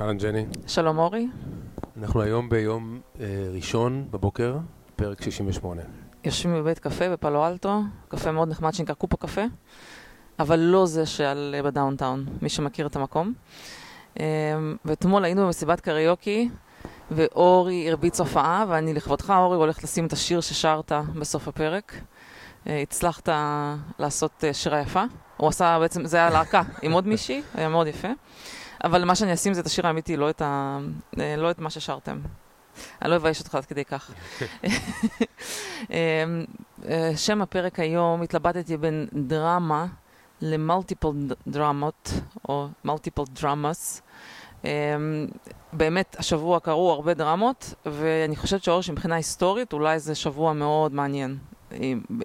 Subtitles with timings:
[0.00, 0.46] אהלן ג'ני.
[0.66, 1.26] שלום אורי.
[1.96, 4.56] אנחנו היום ביום אה, ראשון בבוקר,
[4.96, 5.82] פרק 68.
[6.24, 9.42] יושבים בבית קפה בפלו אלטו, קפה מאוד נחמד שנקרא Coupa Cafe,
[10.38, 13.32] אבל לא זה שעל אה, ב downtown, מי שמכיר את המקום.
[14.20, 14.24] אה,
[14.84, 16.48] ואתמול היינו במסיבת קריוקי,
[17.10, 21.94] ואורי הרביץ הופעה, ואני לכבודך, אורי, הולכת לשים את השיר ששרת בסוף הפרק.
[22.66, 23.28] אה, הצלחת
[23.98, 25.04] לעשות אה, שירה יפה.
[25.36, 28.08] הוא עשה בעצם, זה היה להקה עם עוד מישהי, היה מאוד יפה.
[28.84, 30.78] אבל מה שאני אשים זה את השיר האמיתי, לא את, ה...
[31.20, 32.20] אה, לא את מה ששרתם.
[33.02, 34.10] אני לא אבייש אותך עד כדי כך.
[35.90, 36.24] אה,
[36.88, 39.86] אה, שם הפרק היום, התלבטתי בין דרמה
[40.42, 41.08] למולטיפל
[41.46, 42.12] דרמות,
[42.48, 44.02] או מולטיפל דרמאס.
[45.72, 51.38] באמת, השבוע קרו הרבה דרמות, ואני חושבת שאור שמבחינה היסטורית, אולי זה שבוע מאוד מעניין.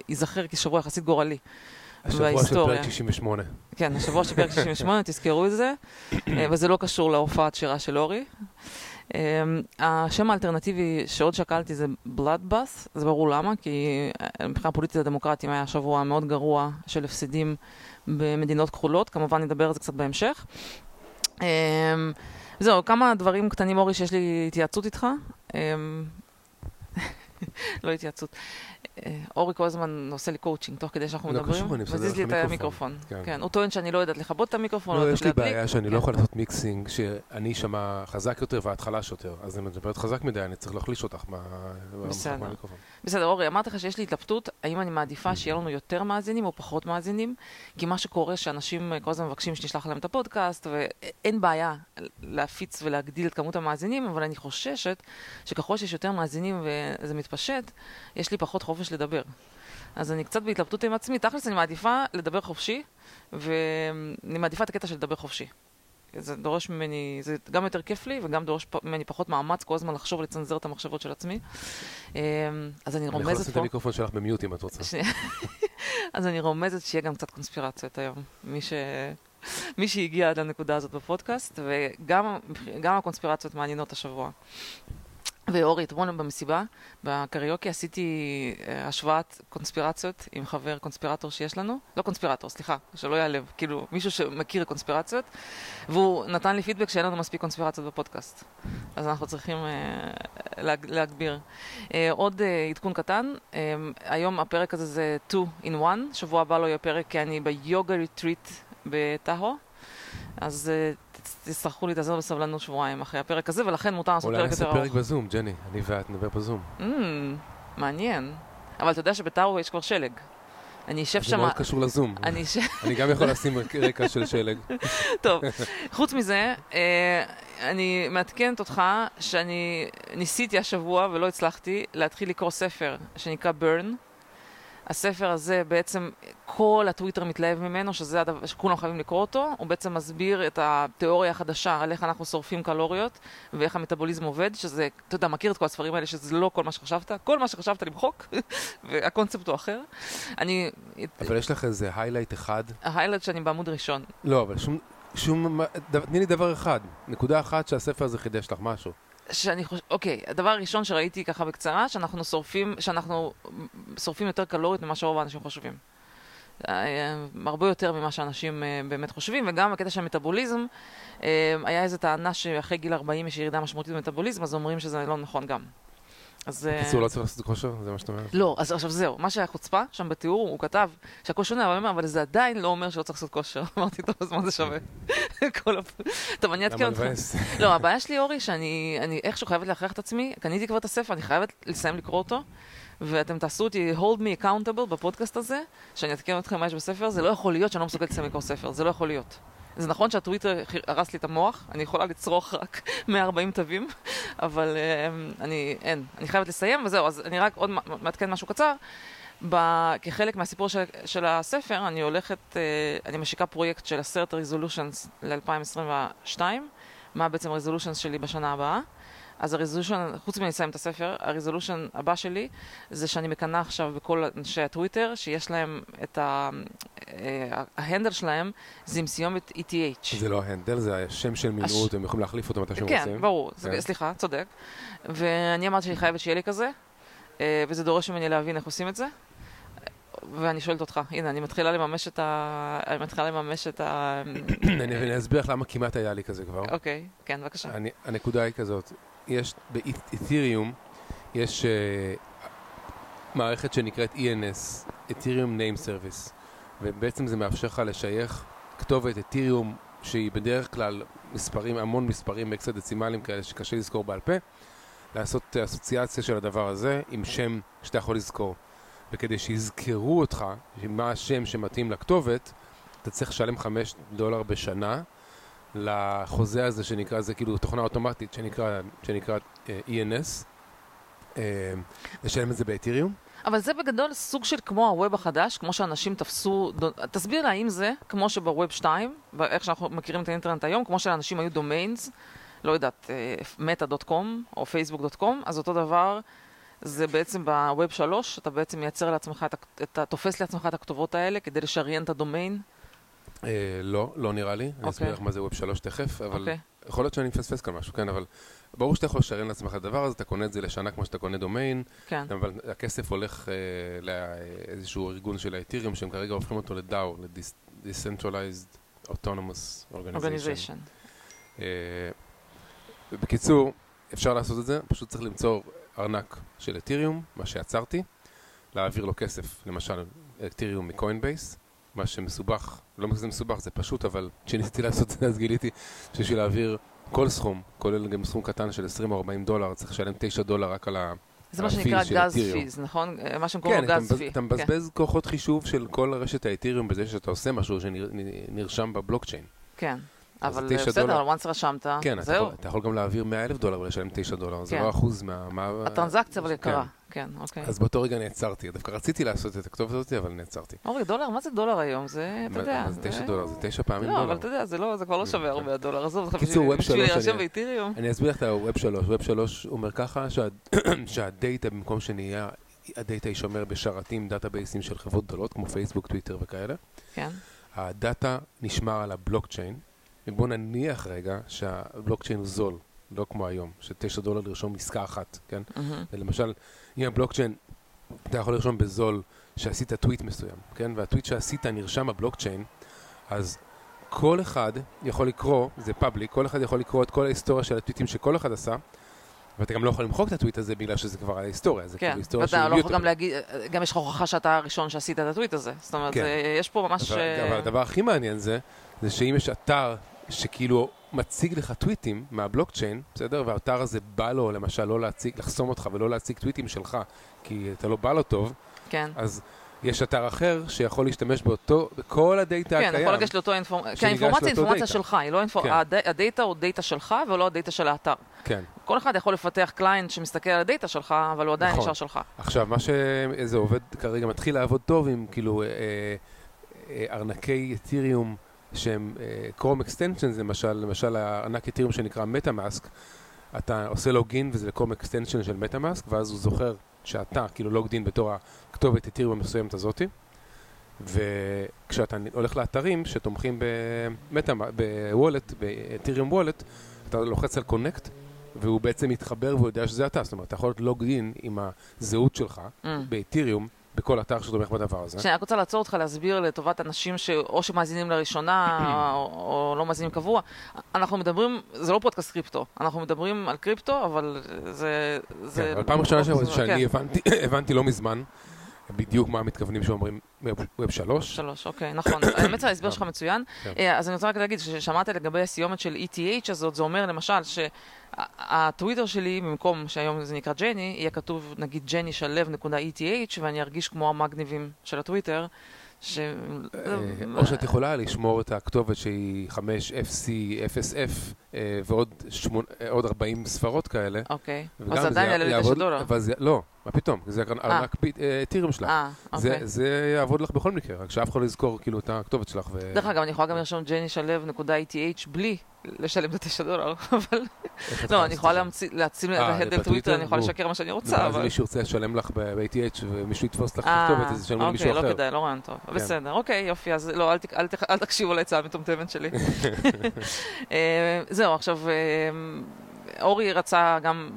[0.08, 1.38] ייזכר כשבוע יחסית גורלי.
[2.04, 3.42] השבוע של פרק 68.
[3.76, 5.72] כן, השבוע של פרק 68, תזכרו את זה,
[6.50, 8.24] וזה לא קשור להופעת שירה של אורי.
[9.78, 13.86] השם האלטרנטיבי שעוד שקלתי זה Bloodbath, זה ברור למה, כי
[14.48, 17.56] מבחינה פוליטית הדמוקרטים היה שבוע מאוד גרוע של הפסדים
[18.06, 20.46] במדינות כחולות, כמובן נדבר על זה קצת בהמשך.
[22.60, 25.06] זהו, כמה דברים קטנים, אורי, שיש לי התייעצות איתך.
[27.84, 28.36] לא התייעצות.
[29.06, 31.64] אה, אורי כל הזמן עושה לי קואוצ'ינג תוך כדי שאנחנו לא מדברים.
[31.80, 32.98] מזיז לי את המיקרופון.
[33.08, 33.22] כן.
[33.24, 34.96] כן, הוא טוען שאני לא יודעת לכבות את המיקרופון.
[34.96, 35.32] לא, יודעת יש לי.
[35.32, 35.96] בעיה שאני לא כן.
[35.96, 39.34] יכול לעשות mixing, שאני אשמע חזק יותר ואת חלש יותר.
[39.42, 41.24] אז אם את מדברת חזק מדי, אני צריך להחליש אותך.
[41.28, 42.76] מהמיקרופון.
[43.04, 46.52] בסדר, אורי, אמרתי לך שיש לי התלבטות, האם אני מעדיפה שיהיה לנו יותר מאזינים או
[46.52, 47.34] פחות מאזינים,
[47.78, 51.74] כי מה שקורה שאנשים אה, כל הזמן מבקשים שנשלח להם את הפודקאסט, ואין בעיה
[52.22, 55.02] להפיץ ולהגדיל את כמות המאזינים, אבל אני חוששת
[55.44, 57.70] שככל שיש יותר מאזינים וזה מתפשט,
[58.16, 59.22] יש לי פחות חופש לדבר.
[59.96, 62.82] אז אני קצת בהתלבטות עם עצמי, תכלס אני מעדיפה לדבר חופשי,
[63.32, 65.46] ואני מעדיפה את הקטע של לדבר חופשי.
[66.16, 69.94] זה דורש ממני, זה גם יותר כיף לי וגם דורש ממני פחות מאמץ כל הזמן
[69.94, 71.38] לחשוב ולצנזר את המחשבות של עצמי.
[72.14, 72.20] אמ,
[72.86, 75.00] אז אני אני יכול רומזת לשים את פה, המיקרופון שלך במיוט אם את רוצה.
[76.14, 78.22] אז אני רומזת שיהיה גם קצת קונספירציות היום.
[78.44, 78.72] מי, ש...
[79.78, 82.38] מי שהגיע עד לנקודה הזאת בפודקאסט, וגם
[82.80, 84.30] גם הקונספירציות מעניינות השבוע.
[85.52, 86.62] ואורי, אתמול במסיבה,
[87.04, 88.04] בקריוקי, עשיתי
[88.68, 91.78] אה, השוואת קונספירציות עם חבר קונספירטור שיש לנו.
[91.96, 95.24] לא קונספירטור, סליחה, שלא יעלב, כאילו מישהו שמכיר קונספירציות,
[95.88, 98.44] והוא נתן לי פידבק שאין לנו מספיק קונספירציות בפודקאסט.
[98.96, 99.58] אז אנחנו צריכים
[100.58, 101.38] להג, להגביר.
[101.94, 103.74] אה, עוד אה, עדכון קטן, אה,
[104.04, 107.94] היום הפרק הזה זה 2 in 1, שבוע הבא לא יהיה פרק כי אני ביוגה
[107.94, 108.48] retreat
[108.86, 109.56] בטאהו.
[110.36, 110.92] אז אה,
[111.44, 114.88] תצטרכו להתאזר בסבלנות שבועיים אחרי הפרק הזה, ולכן מותר לעשות אולי פרק נעשה יותר ארוך.
[114.88, 115.52] פרק בזום, ג'ני.
[115.72, 116.60] אני ואת נדבר בזום.
[116.78, 116.82] Mm,
[117.76, 118.34] מעניין.
[118.80, 120.12] אבל אתה יודע שבטארו יש כבר שלג.
[120.88, 121.36] אני אשב זה שם...
[121.36, 122.14] מאוד קשור לזום.
[122.22, 122.60] אני אשב...
[122.84, 124.58] אני גם יכול לשים רקע של שלג.
[125.20, 125.42] טוב,
[125.92, 127.24] חוץ מזה, אה,
[127.60, 128.82] אני מעדכנת אותך
[129.18, 134.09] שאני ניסיתי השבוע ולא הצלחתי להתחיל לקרוא ספר שנקרא Burn.
[134.90, 136.10] הספר הזה בעצם,
[136.46, 141.30] כל הטוויטר מתלהב ממנו, שזה הדבר שכולם חייבים לקרוא אותו, הוא בעצם מסביר את התיאוריה
[141.30, 143.18] החדשה על איך אנחנו שורפים קלוריות
[143.52, 146.72] ואיך המטאבוליזם עובד, שזה, אתה יודע, מכיר את כל הספרים האלה, שזה לא כל מה
[146.72, 148.26] שחשבת, כל מה שחשבת למחוק,
[148.88, 149.80] והקונספט הוא אחר.
[150.38, 150.70] אני,
[151.20, 152.64] אבל יש לך איזה היילייט אחד?
[152.82, 154.78] ההיילד שאני בעמוד ראשון, לא, אבל שום...
[155.14, 155.60] שום...
[155.90, 156.80] תני לי דבר אחד.
[157.08, 158.92] נקודה אחת שהספר הזה חידש לך משהו.
[159.32, 163.32] שאני חושב, אוקיי, הדבר הראשון שראיתי ככה בקצרה, שאנחנו שורפים, שאנחנו
[163.98, 165.76] שורפים יותר קלוריות ממה שרוב האנשים חושבים.
[166.68, 170.66] אה, הרבה יותר ממה שאנשים אה, באמת חושבים, וגם בקטע של מטאבוליזם,
[171.22, 175.16] אה, היה איזו טענה שאחרי גיל 40 יש ירידה משמעותית במטאבוליזם, אז אומרים שזה לא
[175.16, 175.64] נכון גם.
[176.46, 176.66] אז...
[176.66, 177.74] אה, בקיצור, לא צריך לעשות כושר?
[177.84, 178.34] זה מה שאת אומרת?
[178.34, 180.90] לא, אז עכשיו זהו, מה שהיה חוצפה שם בתיאור, הוא כתב
[181.24, 183.62] שהכל שונה, אבל הוא אומר, אבל זה עדיין לא אומר שלא צריך לעשות כושר.
[183.78, 184.78] אמרתי, טוב, אז מה זה שווה?
[185.62, 185.92] כל הפ...
[186.40, 187.02] טוב, אני אעדכן אותך.
[187.58, 191.14] לא, הבעיה שלי, אורי, שאני אני איכשהו חייבת להכריח את עצמי, קניתי כבר את הספר,
[191.14, 192.42] אני חייבת לסיים לקרוא אותו,
[193.00, 195.60] ואתם תעשו אותי hold me accountable בפודקאסט הזה,
[195.94, 198.42] שאני אעדכן אתכם מה יש בספר, זה לא יכול להיות שאני לא מסוגלת לסיים לקרוא
[198.42, 199.38] ספר, זה לא יכול להיות.
[199.80, 203.88] זה נכון שהטוויטר הרס לי את המוח, אני יכולה לצרוך רק 140 תווים,
[204.42, 207.70] אבל uh, אני, אין, אני חייבת לסיים, וזהו, אז אני רק עוד
[208.02, 208.74] מעדכן משהו קצר.
[209.48, 209.56] ב,
[210.02, 212.56] כחלק מהסיפור של, של הספר, אני הולכת, uh,
[213.08, 216.40] אני משיקה פרויקט של עשרת ה-resolutions ל-2022,
[217.14, 218.80] מה בעצם ה-resolutions שלי בשנה הבאה.
[219.40, 222.48] אז הרזולושן, חוץ מלסיים את הספר, הרזולושן הבא שלי
[222.90, 226.50] זה שאני מקנאה עכשיו בכל אנשי הטוויטר, שיש להם את ה...
[227.08, 228.50] אה, ההנדל שלהם
[228.86, 230.16] זה עם סיומת ETH.
[230.18, 232.98] זה לא ההנדל, זה השם של מילאות, הם יכולים להחליף אותו מתי שהם רוצים.
[233.14, 233.56] כן, ברור, כן.
[233.56, 234.44] זה- סליחה, צודק.
[235.04, 236.70] ואני אמרתי שאני חייבת שיהיה לי כזה,
[237.40, 239.06] אה, וזה דורש ממני להבין איך עושים את זה.
[240.34, 242.80] ואני שואלת אותך, הנה, אני מתחילה לממש את ה...
[242.86, 244.22] אני מתחילה לממש את ה...
[244.84, 246.62] אני אסביר לך למה כמעט היה לי כזה כבר.
[246.72, 247.68] אוקיי, כן, בבקשה.
[248.04, 248.92] הנקודה היא כזאת,
[249.30, 250.72] יש באתיריום,
[251.34, 252.18] יש uh,
[253.34, 256.30] מערכת שנקראת ENS, Ethereum Name Service,
[256.82, 258.44] ובעצם זה מאפשר לך לשייך
[258.78, 264.32] כתובת אתיריום שהיא בדרך כלל מספרים, המון מספרים אקסדצימליים כאלה שקשה לזכור בעל פה,
[265.14, 268.54] לעשות אסוציאציה של הדבר הזה עם שם שאתה יכול לזכור.
[269.12, 270.44] וכדי שיזכרו אותך,
[270.88, 272.52] מה השם שמתאים לכתובת,
[273.02, 275.02] אתה צריך לשלם 5 דולר בשנה
[275.74, 280.44] לחוזה הזה שנקרא, זה כאילו תוכנה אוטומטית שנקרא, שנקרא uh, ENS.
[281.34, 281.38] Uh,
[282.24, 283.12] לשלם את זה באתיריום.
[283.44, 286.72] אבל זה בגדול סוג של כמו הווב החדש, כמו שאנשים תפסו,
[287.10, 291.40] תסביר לה האם זה כמו שבווב 2, ואיך שאנחנו מכירים את האינטרנט היום, כמו שלאנשים
[291.40, 292.10] היו דומיינס,
[292.64, 293.10] לא יודעת,
[293.58, 296.20] מטא.קום או פייסבוק.קום, אז אותו דבר,
[296.82, 299.46] זה בעצם בווב 3, אתה בעצם מייצר לעצמך,
[299.82, 302.58] אתה תופס לעצמך את הכתובות האלה כדי לשריין את הדומיין.
[303.44, 306.58] אה, לא, לא נראה לי, אני אסביר לך מה זה ווב 3 תכף, אבל אוקיי.
[306.88, 308.24] יכול להיות שאני מפספס כאן משהו, כן, אבל
[308.76, 311.18] ברור שאתה יכול לשריין לעצמך את הדבר הזה, אתה קונה את זה לשנה כמו שאתה
[311.18, 312.24] קונה דומיין, כן.
[312.30, 313.54] אבל הכסף הולך אה,
[314.02, 318.78] לאיזשהו ארגון של האתיריום, שהם כרגע הופכים אותו לדאו, ל-Decentralized
[319.08, 320.90] Autonomous Organization.
[321.58, 321.64] אה,
[323.12, 323.72] בקיצור,
[324.14, 325.60] אפשר לעשות את זה, פשוט צריך למצוא
[325.98, 328.02] ארנק של אתיריום, מה שיצרתי,
[328.74, 330.04] להעביר לו כסף, למשל
[330.46, 331.58] אתיריום מקוינבייס,
[331.94, 335.70] מה שמסובך, לא זה מסובך, זה פשוט, אבל כשניסיתי לעשות את זה אז גיליתי
[336.14, 336.76] שבשביל להעביר
[337.12, 340.72] כל סכום, כולל גם סכום קטן של 20 או 40 דולר, צריך לשלם 9 דולר
[340.72, 341.12] רק על ה...
[341.52, 343.16] זה מה שנקרא גז פיז, נכון?
[343.40, 344.28] מה שהם קוראים כן, גז אתה, פי.
[344.28, 349.44] אתה מבזבז כוחות חישוב של כל רשת האתיריום בזה שאתה עושה משהו שנרשם בבלוקצ'יין.
[349.76, 349.98] כן.
[350.42, 351.34] אבל תשע בסדר, דולר.
[351.34, 352.44] once רשמת, כן, אתה זהו.
[352.44, 354.82] יכול, אתה יכול גם להעביר 100 אלף דולר ולשלם 9 דולר, זה כן.
[354.82, 355.48] לא אחוז מה...
[355.50, 356.82] מה הטרנזקציה אבל יקרה.
[356.82, 356.99] כן.
[357.10, 357.62] כן, אוקיי.
[357.66, 360.76] אז באותו רגע נעצרתי, דווקא רציתי לעשות את הכתובת הזאת, אבל נעצרתי.
[360.84, 361.28] אורי, דולר?
[361.30, 362.08] מה זה דולר היום?
[362.08, 362.82] זה, אתה יודע.
[362.86, 363.46] מה זה 9 דולר?
[363.46, 364.24] זה 9 פעמים לא, דולר.
[364.24, 366.06] אבל אתה יודע, זה לא- זה כבר לא שווה הרבה הדולר.
[366.06, 367.92] עזוב, אותך, בשביל- Web שלוש להירשם אני- ב Ethereum.
[367.96, 369.06] אני אסביר לך את ה-Web 3.
[369.06, 370.48] Web 3 אומר ככה שה-
[371.06, 372.48] שהדאטה, במקום שנהיה,
[372.96, 376.74] הדאטה יישמר בשרתים, דאטאבייסים של חברות גדולות, כמו פייסבוק, טוויטר וכאלה.
[377.14, 377.28] כן,
[377.76, 379.76] הדאטה נשמר על הבלוקצ'יין,
[380.28, 382.74] ובוא נניח רגע שהבלוקצ'יין הוא זול,
[383.16, 385.62] לא כמו היום, ש-9 דולר לרשום עסקה אחת, כן?
[385.76, 386.04] מהמם.
[386.12, 386.52] למשל,
[386.98, 387.54] אם הבלוקצ'יין,
[388.26, 389.22] אתה יכול לרשום בזול
[389.56, 390.92] שעשית טוויט מסוים, כן?
[390.96, 392.64] והטוויט שעשית נרשם בבלוקצ'יין,
[393.30, 393.58] אז
[394.08, 394.72] כל אחד
[395.02, 398.52] יכול לקרוא, זה public, כל אחד יכול לקרוא את כל ההיסטוריה של הטוויטים שכל אחד
[398.52, 398.76] עשה,
[399.58, 402.06] ואתה גם לא יכול למחוק את הטוויט הזה בגלל שזה כבר על ההיסטוריה, זה כן,
[402.06, 402.92] כאילו היסטוריה ואתה לא יכול.
[402.92, 403.32] גם להגיד,
[403.70, 405.72] גם יש לך הוכחה שאתה הראשון שעשית את הטוויט הזה.
[405.80, 406.20] זאת אומרת, כן.
[406.22, 407.10] זה- יש פה ממש...
[407.12, 408.58] אבל, אה, אבל הדבר הכי מעניין זה,
[409.02, 409.96] זה שאם יש אתר
[410.28, 413.42] שכאילו מציג לך טוויטים מהבלוקצ'יין, בסדר?
[413.46, 416.98] והאתר הזה בא לו למשל לא להציג, לחסום אותך ולא להציג טוויטים שלך,
[417.44, 418.52] כי אתה לא בא לו טוב,
[418.90, 419.10] כן.
[419.16, 419.40] אז
[419.82, 423.02] יש אתר אחר שיכול להשתמש באותו, בכל הדאטה כן, הקיים.
[423.02, 424.86] יכול לגשת לאותו אינפורמציה, כי האינפורמציה היא אינפורמציה.
[424.86, 425.62] שלך, היא לא אינפור...
[425.62, 425.70] כן.
[425.72, 428.14] הד- הדאטה הוא דאטה שלך ולא הדאטה של האתר.
[428.44, 428.62] כן.
[428.84, 431.82] כל אחד יכול לפתח client שמסתכל על הדאטה שלך, אבל הוא עדיין נכון.
[431.82, 432.20] נשאר שלך.
[432.38, 435.68] עכשיו, מה שזה עובד כרגע, מתחיל לעבוד טוב עם כאילו אה,
[436.90, 438.36] אה, ארנקי Ethereum
[438.74, 439.14] שהם
[439.56, 442.88] Chrome extension, למשל, למשל הארנק Ethereum שנקרא MetaMask,
[443.58, 446.74] אתה עושה login וזה Chrome extension של MetaMask, ואז הוא זוכר
[447.04, 448.32] שאתה כאילו logged in בתור
[448.70, 450.06] הכתובת Ethereum המסוימת הזאתי.
[451.00, 453.58] וכשאתה הולך לאתרים שתומכים
[455.12, 456.62] בוולט, באתיריום וולט,
[457.08, 458.08] אתה לוחץ על קונקט,
[458.56, 460.22] והוא בעצם מתחבר והוא יודע שזה אתה.
[460.22, 461.58] זאת אומרת, אתה יכול להיות לוגד אין עם
[462.00, 462.86] הזהות שלך Mm.
[463.08, 465.22] באתיריום, בכל אתר שתומך בדבר הזה.
[465.22, 468.78] שאני רק רוצה לעצור אותך להסביר לטובת אנשים שאו שמאזינים לראשונה
[469.14, 470.40] או, או לא מאזינים קבוע.
[470.94, 475.18] אנחנו מדברים, זה לא פודקאסט קריפטו, אנחנו מדברים על קריפטו, אבל זה...
[475.44, 478.22] זה כן, אבל פעם ראשונה שאני כן, הבנתי, הבנתי לא מזמן
[478.96, 480.20] בדיוק מה מתכוונים שאומרים
[480.78, 481.36] ווב שלוש.
[481.36, 482.20] שלוש, אוקיי, נכון.
[482.36, 483.44] האמת ההסבר שלך מצוין.
[483.64, 483.72] כן.
[483.78, 486.18] אה, אז אני רוצה רק להגיד, ששמעת לגבי הסיומת של ETH
[486.50, 492.12] הזאת, זה אומר למשל שהטוויטר שלי, במקום שהיום זה נקרא ג'ני, יהיה כתוב נגיד ג'ני
[492.12, 493.02] שלו.ETH,
[493.40, 495.46] ואני ארגיש כמו המגניבים של הטוויטר.
[496.02, 496.18] ש...
[496.18, 496.96] אה,
[497.36, 500.26] או שאת יכולה לשמור את הכתובת שהיא 5 FC
[500.66, 501.10] 0F
[501.54, 504.20] אה, ועוד שמונה- אה, עוד 40 ספרות כאלה.
[504.30, 504.66] אוקיי.
[504.90, 506.02] אז עדיין יעלה לי 9 יעבוד- דולר.
[506.38, 507.96] לא, מה פתאום, זה ארנק
[508.42, 508.88] אתיריום שלך.
[508.88, 509.66] אה, זה, אוקיי.
[509.66, 512.68] זה יעבוד לך בכל מקרה, רק שאף אחד לא יזכור כאילו את הכתובת שלך.
[512.72, 512.92] ו...
[512.94, 517.40] דרך אגב, אני יכולה גם לרשום ג'ני שלו.ETH בלי לשלם את ה-9 דולר, אבל...
[518.10, 519.82] לא, אני יכולה להמציא- להציל אה, את בטוויטר?
[519.82, 520.40] טוויטר, אני יכולה.
[520.40, 520.90] לשקר מה שאני?
[520.90, 521.42] רוצה, אבל...
[521.42, 525.00] מישהו ירצה לשלם לך ב-ATH ומישהו יתפוס לך את אה, הכתובת, אז ישלמו למישהו אוקיי,
[525.00, 525.08] אחר.
[525.08, 525.78] לא כדאי, לא רעיון טוב.
[525.86, 525.94] כן.
[525.94, 527.32] בסדר, אוקיי, יופי, אז לא,
[527.90, 529.30] אל תקשיבו לעצה המטומטמת שלי.
[530.72, 532.30] אה, זהו, עכשיו, אה,
[533.22, 534.30] אורי רצה גם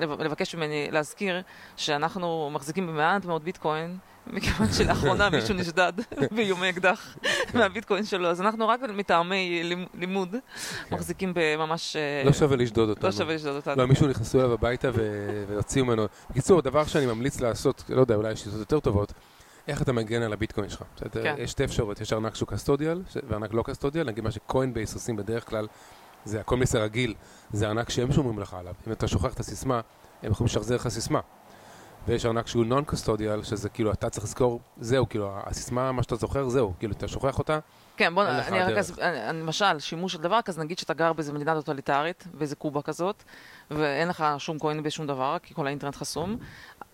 [0.00, 1.42] לבקש ממני להזכיר
[1.76, 5.92] שאנחנו מחזיקים במעט מאוד ביטקוין, מכיוון שלאחרונה מישהו נשדד
[6.30, 7.16] באיומי אקדח
[7.54, 10.36] מהביטקוין שלו, אז אנחנו רק מטעמי לימ- לימוד
[10.90, 11.96] מחזיקים בממש...
[11.96, 13.06] אה, לא שווה לשדוד אותנו.
[13.06, 13.76] לא שווה לשדוד אותנו.
[13.76, 14.90] לא, מישהו נכנסו אליו הביתה
[15.48, 16.06] והוציאו ממנו.
[16.30, 19.12] בקיצור, דבר שאני ממליץ לעשות, לא יודע, אולי יש שיטות יותר טובות,
[19.68, 20.82] איך אתה מגן על הביטקוין שלך.
[21.12, 21.34] כן.
[21.38, 25.16] יש שתי אפשרויות, יש ארנק שהוא קסטודיאל וארנק לא custodial, נגיד מה ש Coinbase עושים
[25.16, 25.66] בדרך כלל,
[26.24, 27.14] זה ה Coinbase הרגיל,
[27.52, 28.74] זה ארנק שהם שומרים לך עליו.
[28.86, 29.80] אם אתה שוכח את הסיסמה,
[30.22, 31.20] הם יכולים לשחזר לך סיסמה.
[32.08, 36.16] ויש ארנק שהוא non custodial, שזה כאילו אתה צריך לזכור, זהו, כאילו הסיסמה, מה שאתה
[36.16, 37.58] זוכר, זהו, כאילו אתה שוכח אותה,
[37.96, 41.54] כן, בוא, אני רק אני- למשל, שימוש של דבר כזה, נגיד שאתה גר באיזה מדינה
[41.54, 43.22] טוטליטרית, באיזה קובה כזאת,
[43.70, 46.36] ואין לך שום coin בשום דבר, כי כל האינטרנט חסום,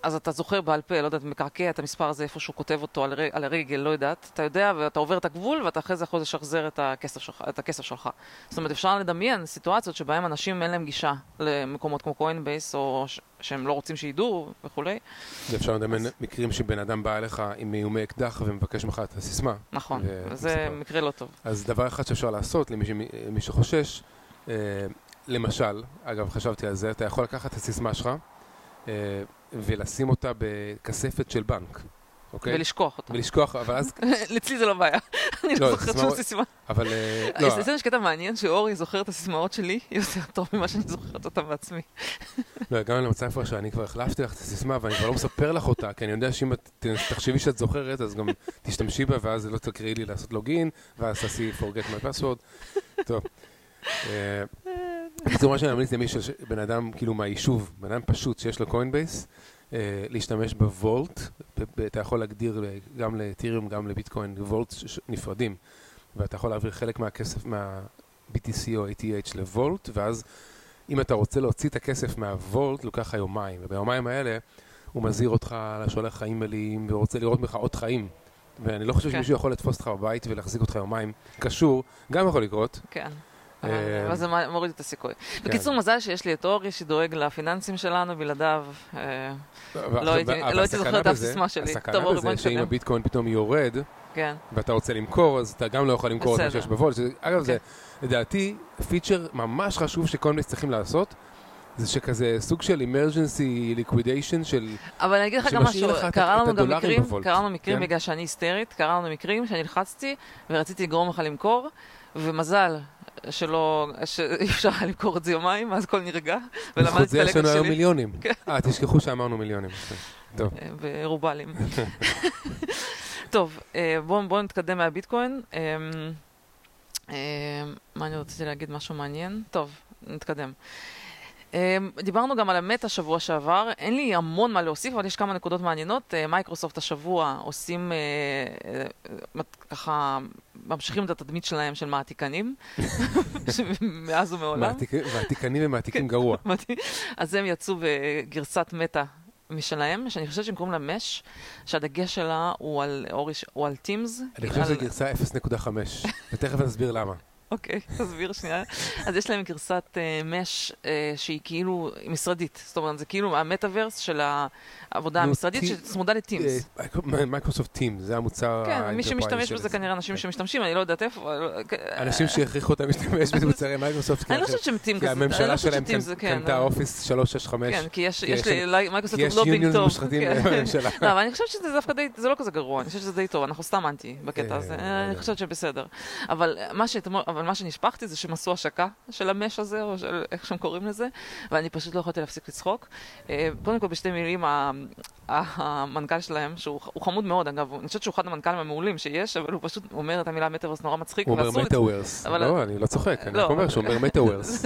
[0.02, 3.04] אז אתה זוכר בעל פה, לא יודעת, מקרקע את המספר הזה איפה שהוא כותב אותו
[3.04, 6.04] על, הר- על הרגל, לא יודעת, אתה יודע, ואתה עובר את הגבול, ואתה אחרי זה
[6.04, 7.42] יכול לשחזר את הכסף שלך.
[7.49, 8.09] את הכסף שלך.
[8.49, 13.21] זאת אומרת, אפשר לדמיין סיטואציות שבהן אנשים אין להם גישה למקומות כמו קוינבייס, או ש...
[13.40, 14.99] שהם לא רוצים שידעו וכולי.
[15.50, 19.54] ואפשר לדמיין מקרים שבן אדם בא אליך עם איומי אקדח ומבקש ממך את הסיסמה.
[19.73, 20.71] נכון, ו- זה מספר.
[20.80, 21.28] מקרה לא טוב.
[21.45, 24.02] אז דבר אחד שאפשר לעשות למי, שמי- מי שחושש,
[24.49, 24.54] אה,
[25.28, 28.11] למשל, אגב חשבתי על זה, אתה יכול לקחת את הסיסמה שלך
[29.52, 31.80] ולשים אותה בכספת של בנק,
[32.32, 32.54] אוקיי?
[32.54, 33.12] ולשכוח אותה.
[33.12, 33.92] ולשכוח, אבל אז,
[34.37, 34.99] אצלי זה לא בעיה.
[35.44, 36.42] אני לא, לא זוכרת שום סיסמה.
[36.68, 40.68] אבל אה, לא, אצלנו יש קטע מעניין שאורי זוכר את הסיסמאות שלי יותר טוב ממה
[40.68, 41.82] שאני זוכרת אותן בעצמי.
[42.70, 45.68] לא, הגענו למצב כבר שאני כבר החלפתי לך את הסיסמה ואני כבר לא מספר לך
[45.68, 48.28] אותה, כי אני יודע שאם את תחשבי שאת זוכרת, אז גם
[48.62, 52.38] תשתמשי בה ואז לא תקראי לי לעשות לוגין, ואז תעשי forget my password.
[53.06, 53.23] טוב.
[55.24, 59.26] בקיצור, מה שאני ממליץ למי שבן אדם, כאילו מהיישוב, בן אדם פשוט שיש לו קוינבייס,
[59.72, 61.20] אה, להשתמש בוולט,
[61.86, 62.64] אתה יכול להגדיר
[62.96, 64.74] גם לאתיריום, גם לביטקוין, וולט
[65.08, 65.56] נפרדים,
[66.16, 70.24] ואתה יכול להעביר חלק מהכסף מה-BTC או ATH לוולט, ואז
[70.90, 74.38] אם אתה רוצה להוציא את הכסף מהוולט, לוקח לך יומיים, וביומיים האלה
[74.92, 75.56] הוא מזהיר אותך,
[75.88, 78.08] שולח לך אימיילים, ורוצה לראות ממך עוד חיים.
[78.64, 79.16] ואני לא חושב כן.
[79.16, 82.80] שמישהו יכול לתפוס אותך בבית ולהחזיק אותך יומיים קשור, גם יכול לקרות.
[82.90, 83.10] כן.
[83.64, 85.12] אה, אבל זה מוריד את הסיכוי.
[85.44, 88.64] בקיצור, מזל שיש לי את אורי שדואג לפיננסים שלנו, בלעדיו
[88.96, 89.32] אה,
[90.02, 91.62] לא הייתי- לא הייתי זוכרת את בזה- הסיסמה שלי.
[91.62, 92.58] הסכנה בזה שאם.
[92.58, 93.76] הביטקוין פתאום יורד,
[94.14, 94.34] כן.
[94.52, 96.50] ואתה רוצה למכור, אז אתה גם לא יכול למכור את מה.
[96.50, 96.96] שיש בוולט.
[97.20, 97.56] אגב, זה
[98.00, 98.06] כן.
[98.06, 98.56] לדעתי
[98.88, 101.14] פיצ'ר ממש חשוב שקונבייס צריכים לעשות,
[101.76, 103.42] זה שכזה סוג של emergency
[103.80, 104.68] liquidation של...
[105.00, 107.02] אבל אני אגיד לך גם משהו, קרה לנו גם מקרים.
[107.22, 107.82] קרה לנו מקרים כן.
[107.82, 110.16] בגלל שאני היסטרית, קרה לנו מקרים שאני לחצתי
[110.50, 111.68] ורציתי לגרום לך למכור,
[112.16, 112.76] ומזל
[113.30, 116.38] שלא, שאי אפשר היה למכור את זה יומיים, אז הכל נרגע,
[116.76, 117.68] ולמדתי בזכות את זה יש הלקח לנו היום שלי.
[117.74, 118.12] מיליונים.
[118.20, 118.32] כן.
[118.48, 119.70] אה, תשכחו שאמרנו מיליונים.
[120.36, 120.52] טוב.
[120.62, 121.54] אה, ורובלים.
[123.30, 125.40] טוב, אה, בואו בוא נתקדם מהביטקוין.
[125.54, 125.76] אה,
[127.94, 128.70] מה אני רציתי להגיד?
[128.70, 129.42] משהו מעניין?
[129.50, 129.70] טוב,
[130.06, 130.52] נתקדם.
[131.54, 135.33] אה, דיברנו גם על המטה שבוע שעבר, אין לי המון מה להוסיף, אבל יש כמה
[135.33, 136.14] נקודות מעניינות.
[136.14, 137.97] אה, מייקרוסופט השבוע עושים, אה,
[139.37, 140.19] אה, ככה,
[140.66, 142.54] ממשיכים את התדמית שלהם של מעתיקנים,
[143.80, 144.61] מאז ומעולם.
[144.61, 146.37] מעתיק- מעתיקנים ומעתיקים גרוע.
[146.45, 146.78] מדהים.
[147.16, 149.02] אז הם יצאו בגרסת מטא
[149.50, 151.23] משלהם, שאני חושבת שהם קוראים לה מש,
[151.66, 154.23] שהדגש שלה הוא על, אוריש, הוא על טימס.
[154.38, 155.69] אני חושב שזו גרסה 0.5,
[156.33, 157.12] ותכף נסביר למה.
[157.50, 158.62] אוקיי, תסביר שנייה.
[159.07, 160.73] אז יש להם גרסת מש
[161.16, 162.62] שהיא כאילו משרדית.
[162.66, 164.21] זאת אומרת, זה כאילו המטאוורס של
[164.92, 166.68] העבודה המשרדית שצמודה ל Teams.
[166.80, 166.87] אה,
[167.26, 169.69] מייקרוסופט Team, זה המוצר כן, מי שמשתמש בזה זה.
[169.69, 171.33] כנראה אנשים שמשתמשים, אני לא יודעת איפה.
[171.97, 174.25] אנשים שהכריחו אותם להשתמש במוצרי מייקרוסופט.
[174.26, 175.07] כי אני לא חושבת שהם כי.
[175.07, 175.85] אני לא הממשלה חושבת שלהם
[176.19, 177.75] כן, קנתה אה, Office 365.
[177.75, 179.85] כן, כי יש כי יש יש לי, כי מייקרוסופט יש לובינג טוב.
[179.85, 180.42] מושחתים כן.
[180.45, 180.90] בממשלה.
[181.00, 183.42] אבל אני חושבת שזה דווקא די, זה לא כזה גרוע, אני חושבת שזה די טוב,
[183.45, 185.16] אנחנו סתם אנטי בקטע אה, הזה, אני.
[185.16, 185.87] חושבת שבסדר.
[186.28, 189.99] אבל מה שאתמול- אבל מה שנשפכתי זה שהם עשו השקה של ה Mesh הזה, או
[189.99, 191.09] של איך שהם קוראים לזה,
[191.50, 192.88] ואני פשוט לא יכולתי להפסיק לצחוק.
[193.30, 194.44] אה, קודם כל, בשתי מילים,
[195.30, 199.52] המנכ"ל שלהם, שהוא הוא חמוד מאוד, אגב, אני חושבת שהוא אחד המנכ"לים המעולים שיש, אבל
[199.52, 202.26] הוא פשוט אומר את המילה מטאוורס נורא מצחיק, הוא אומר מטאוורס.
[202.26, 203.44] לא, אני לא צוחק, אני לא.
[203.44, 204.64] רק אומר שהוא אומר מטאוורס.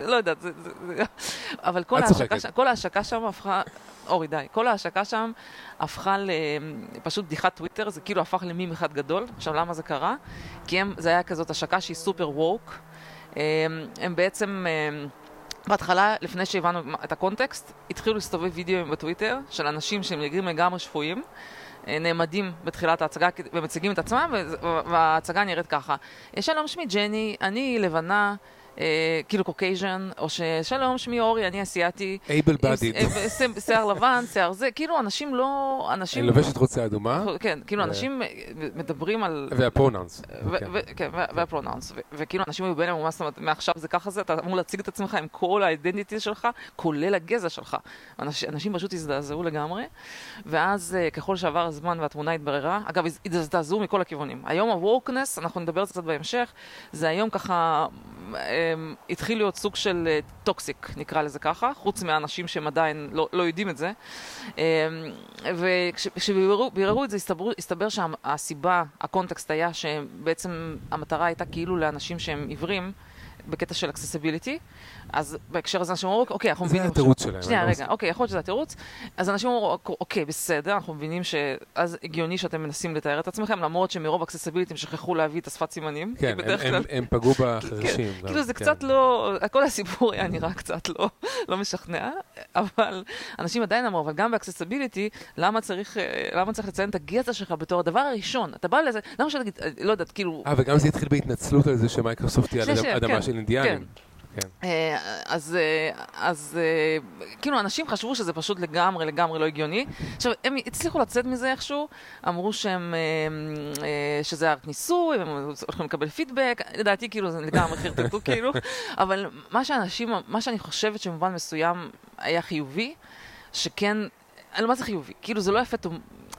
[0.00, 0.36] לא יודעת,
[1.58, 2.40] אבל כל ההשקה.
[2.40, 3.62] שם- כל ההשקה שם הפכה,
[4.08, 5.32] אורי די, כל ההשקה שם
[5.80, 6.16] הפכה
[6.96, 9.26] לפשוט בדיחת טוויטר, זה כאילו הפך למים אחד גדול.
[9.36, 10.14] עכשיו למה זה קרה?
[10.66, 12.78] כי הם, זה היה כזאת השקה שהיא סופר ווק.
[14.00, 14.66] הם בעצם...
[15.66, 21.22] בהתחלה, לפני שהבנו את הקונטקסט, התחילו להסתובב וידאוים בטוויטר של אנשים שהם נראים לגמרי שפויים,
[21.88, 24.34] אה, נעמדים בתחילת ההצגה ומציגים את עצמם,
[24.86, 25.96] וההצגה נראית ככה:
[26.40, 28.34] שלום, שמי ג'ני, אני לבנה,
[29.28, 32.18] כאילו Caucasian, או ששלום, שמי אורי, אני אסיאתי.
[32.28, 32.96] able bodied.
[32.96, 33.04] אה,
[33.60, 35.48] שיער לבן, שיער זה, כאילו אנשים לא...
[35.92, 36.20] אנשים...
[36.24, 38.22] אני לובשת חולצה אדומה, כן, כאילו אנשים
[38.74, 39.48] מדברים על...
[39.56, 40.22] וה pronouns.
[40.58, 40.66] כן.
[40.96, 44.34] כן, וה pronouns, וכאילו אנשים היו ביניהם, מה זאת אומרת, מעכשיו זה ככה זה, אתה
[44.44, 47.76] אמור להציג את עצמך עם כל ה identity שלך, כולל הגזע שלך.
[48.20, 49.84] אנש- אנשים פשוט הזדעזעו לגמרי,
[50.46, 54.42] ואז אה, ככל שעבר הזמן והתמונה התבררה, אגב, הז- הזדעזעו מכל הכיוונים.
[54.46, 56.52] היום ה wokeness, אנחנו נדבר על זה קצת בהמשך,
[56.92, 57.86] זה היום ככה,
[59.10, 63.68] התחיל להיות סוג של toxic, נקרא לזה ככה, חוץ מהאנשים שהם עדיין לא, לא יודעים
[63.68, 63.92] את זה.
[64.58, 64.62] אמ,
[65.54, 72.92] וכשביררו את זה, הסתבר, הסתבר שהסיבה, הקונטקסט היה שבעצם המטרה הייתה כאילו לאנשים שהם עיוורים,
[73.48, 74.58] בקטע של accessibility,
[75.12, 76.90] אז בהקשר הזה אנשים אמרו, אוקיי, אנחנו זה מבינים...
[76.90, 77.42] התירוץ שלהם.
[77.42, 78.76] שנייה, לא רגע, אוקיי, יכול להיות שזה התירוץ.
[79.16, 83.90] אז אנשים אמרו, אוקיי, בסדר, אנחנו מבינים שאז הגיוני שאתם מנסים לתאר את עצמכם, למרות
[83.90, 86.14] שמרוב accessibility הם שכחו להביא את השפת סימנים.
[86.18, 86.36] כן,
[86.90, 88.12] הם- פגעו בחרשים.
[88.20, 88.64] גם, כאילו זה כן.
[88.64, 91.08] קצת לא, כל הסיפור היה נראה קצת לא,
[91.48, 92.10] לא משכנע,
[92.56, 93.04] אבל
[93.38, 97.32] אנשים עדיין אמרו, אבל גם ב accessibility, למה צריך, אה, למה צריך לציין את הגזע
[97.32, 98.52] שלך בתור הדבר הראשון?
[98.54, 101.66] אתה בא לזה, למה שאני אגיד, אה, לא יודעת, כאילו, אה, וגם זה התחיל בהתנצלות
[101.66, 103.86] על זה שמייקרוסופט היא על אדמה כן, של אינדיאנים.
[104.40, 104.48] כן.
[104.64, 106.98] אה, אז, אה, אז אה,
[107.42, 109.86] כאילו אנשים חשבו שזה פשוט לגמרי לגמרי לא הגיוני.
[110.16, 111.88] עכשיו, הם הצליחו לצאת מזה איכשהו,
[112.28, 112.94] אמרו שהם,
[114.22, 115.28] שזה רק ניסוי, הם
[115.66, 118.52] הולכים לקבל פידבק, לדעתי כאילו זה לגמרי חרטטו כאילו,
[118.98, 122.94] אבל מה שאנשים, מה שאני חושבת שבמובן מסוים היה חיובי,
[123.52, 123.96] שכן,
[124.58, 125.12] אה, מה זה חיובי?
[125.22, 125.76] כאילו זה לא יפה,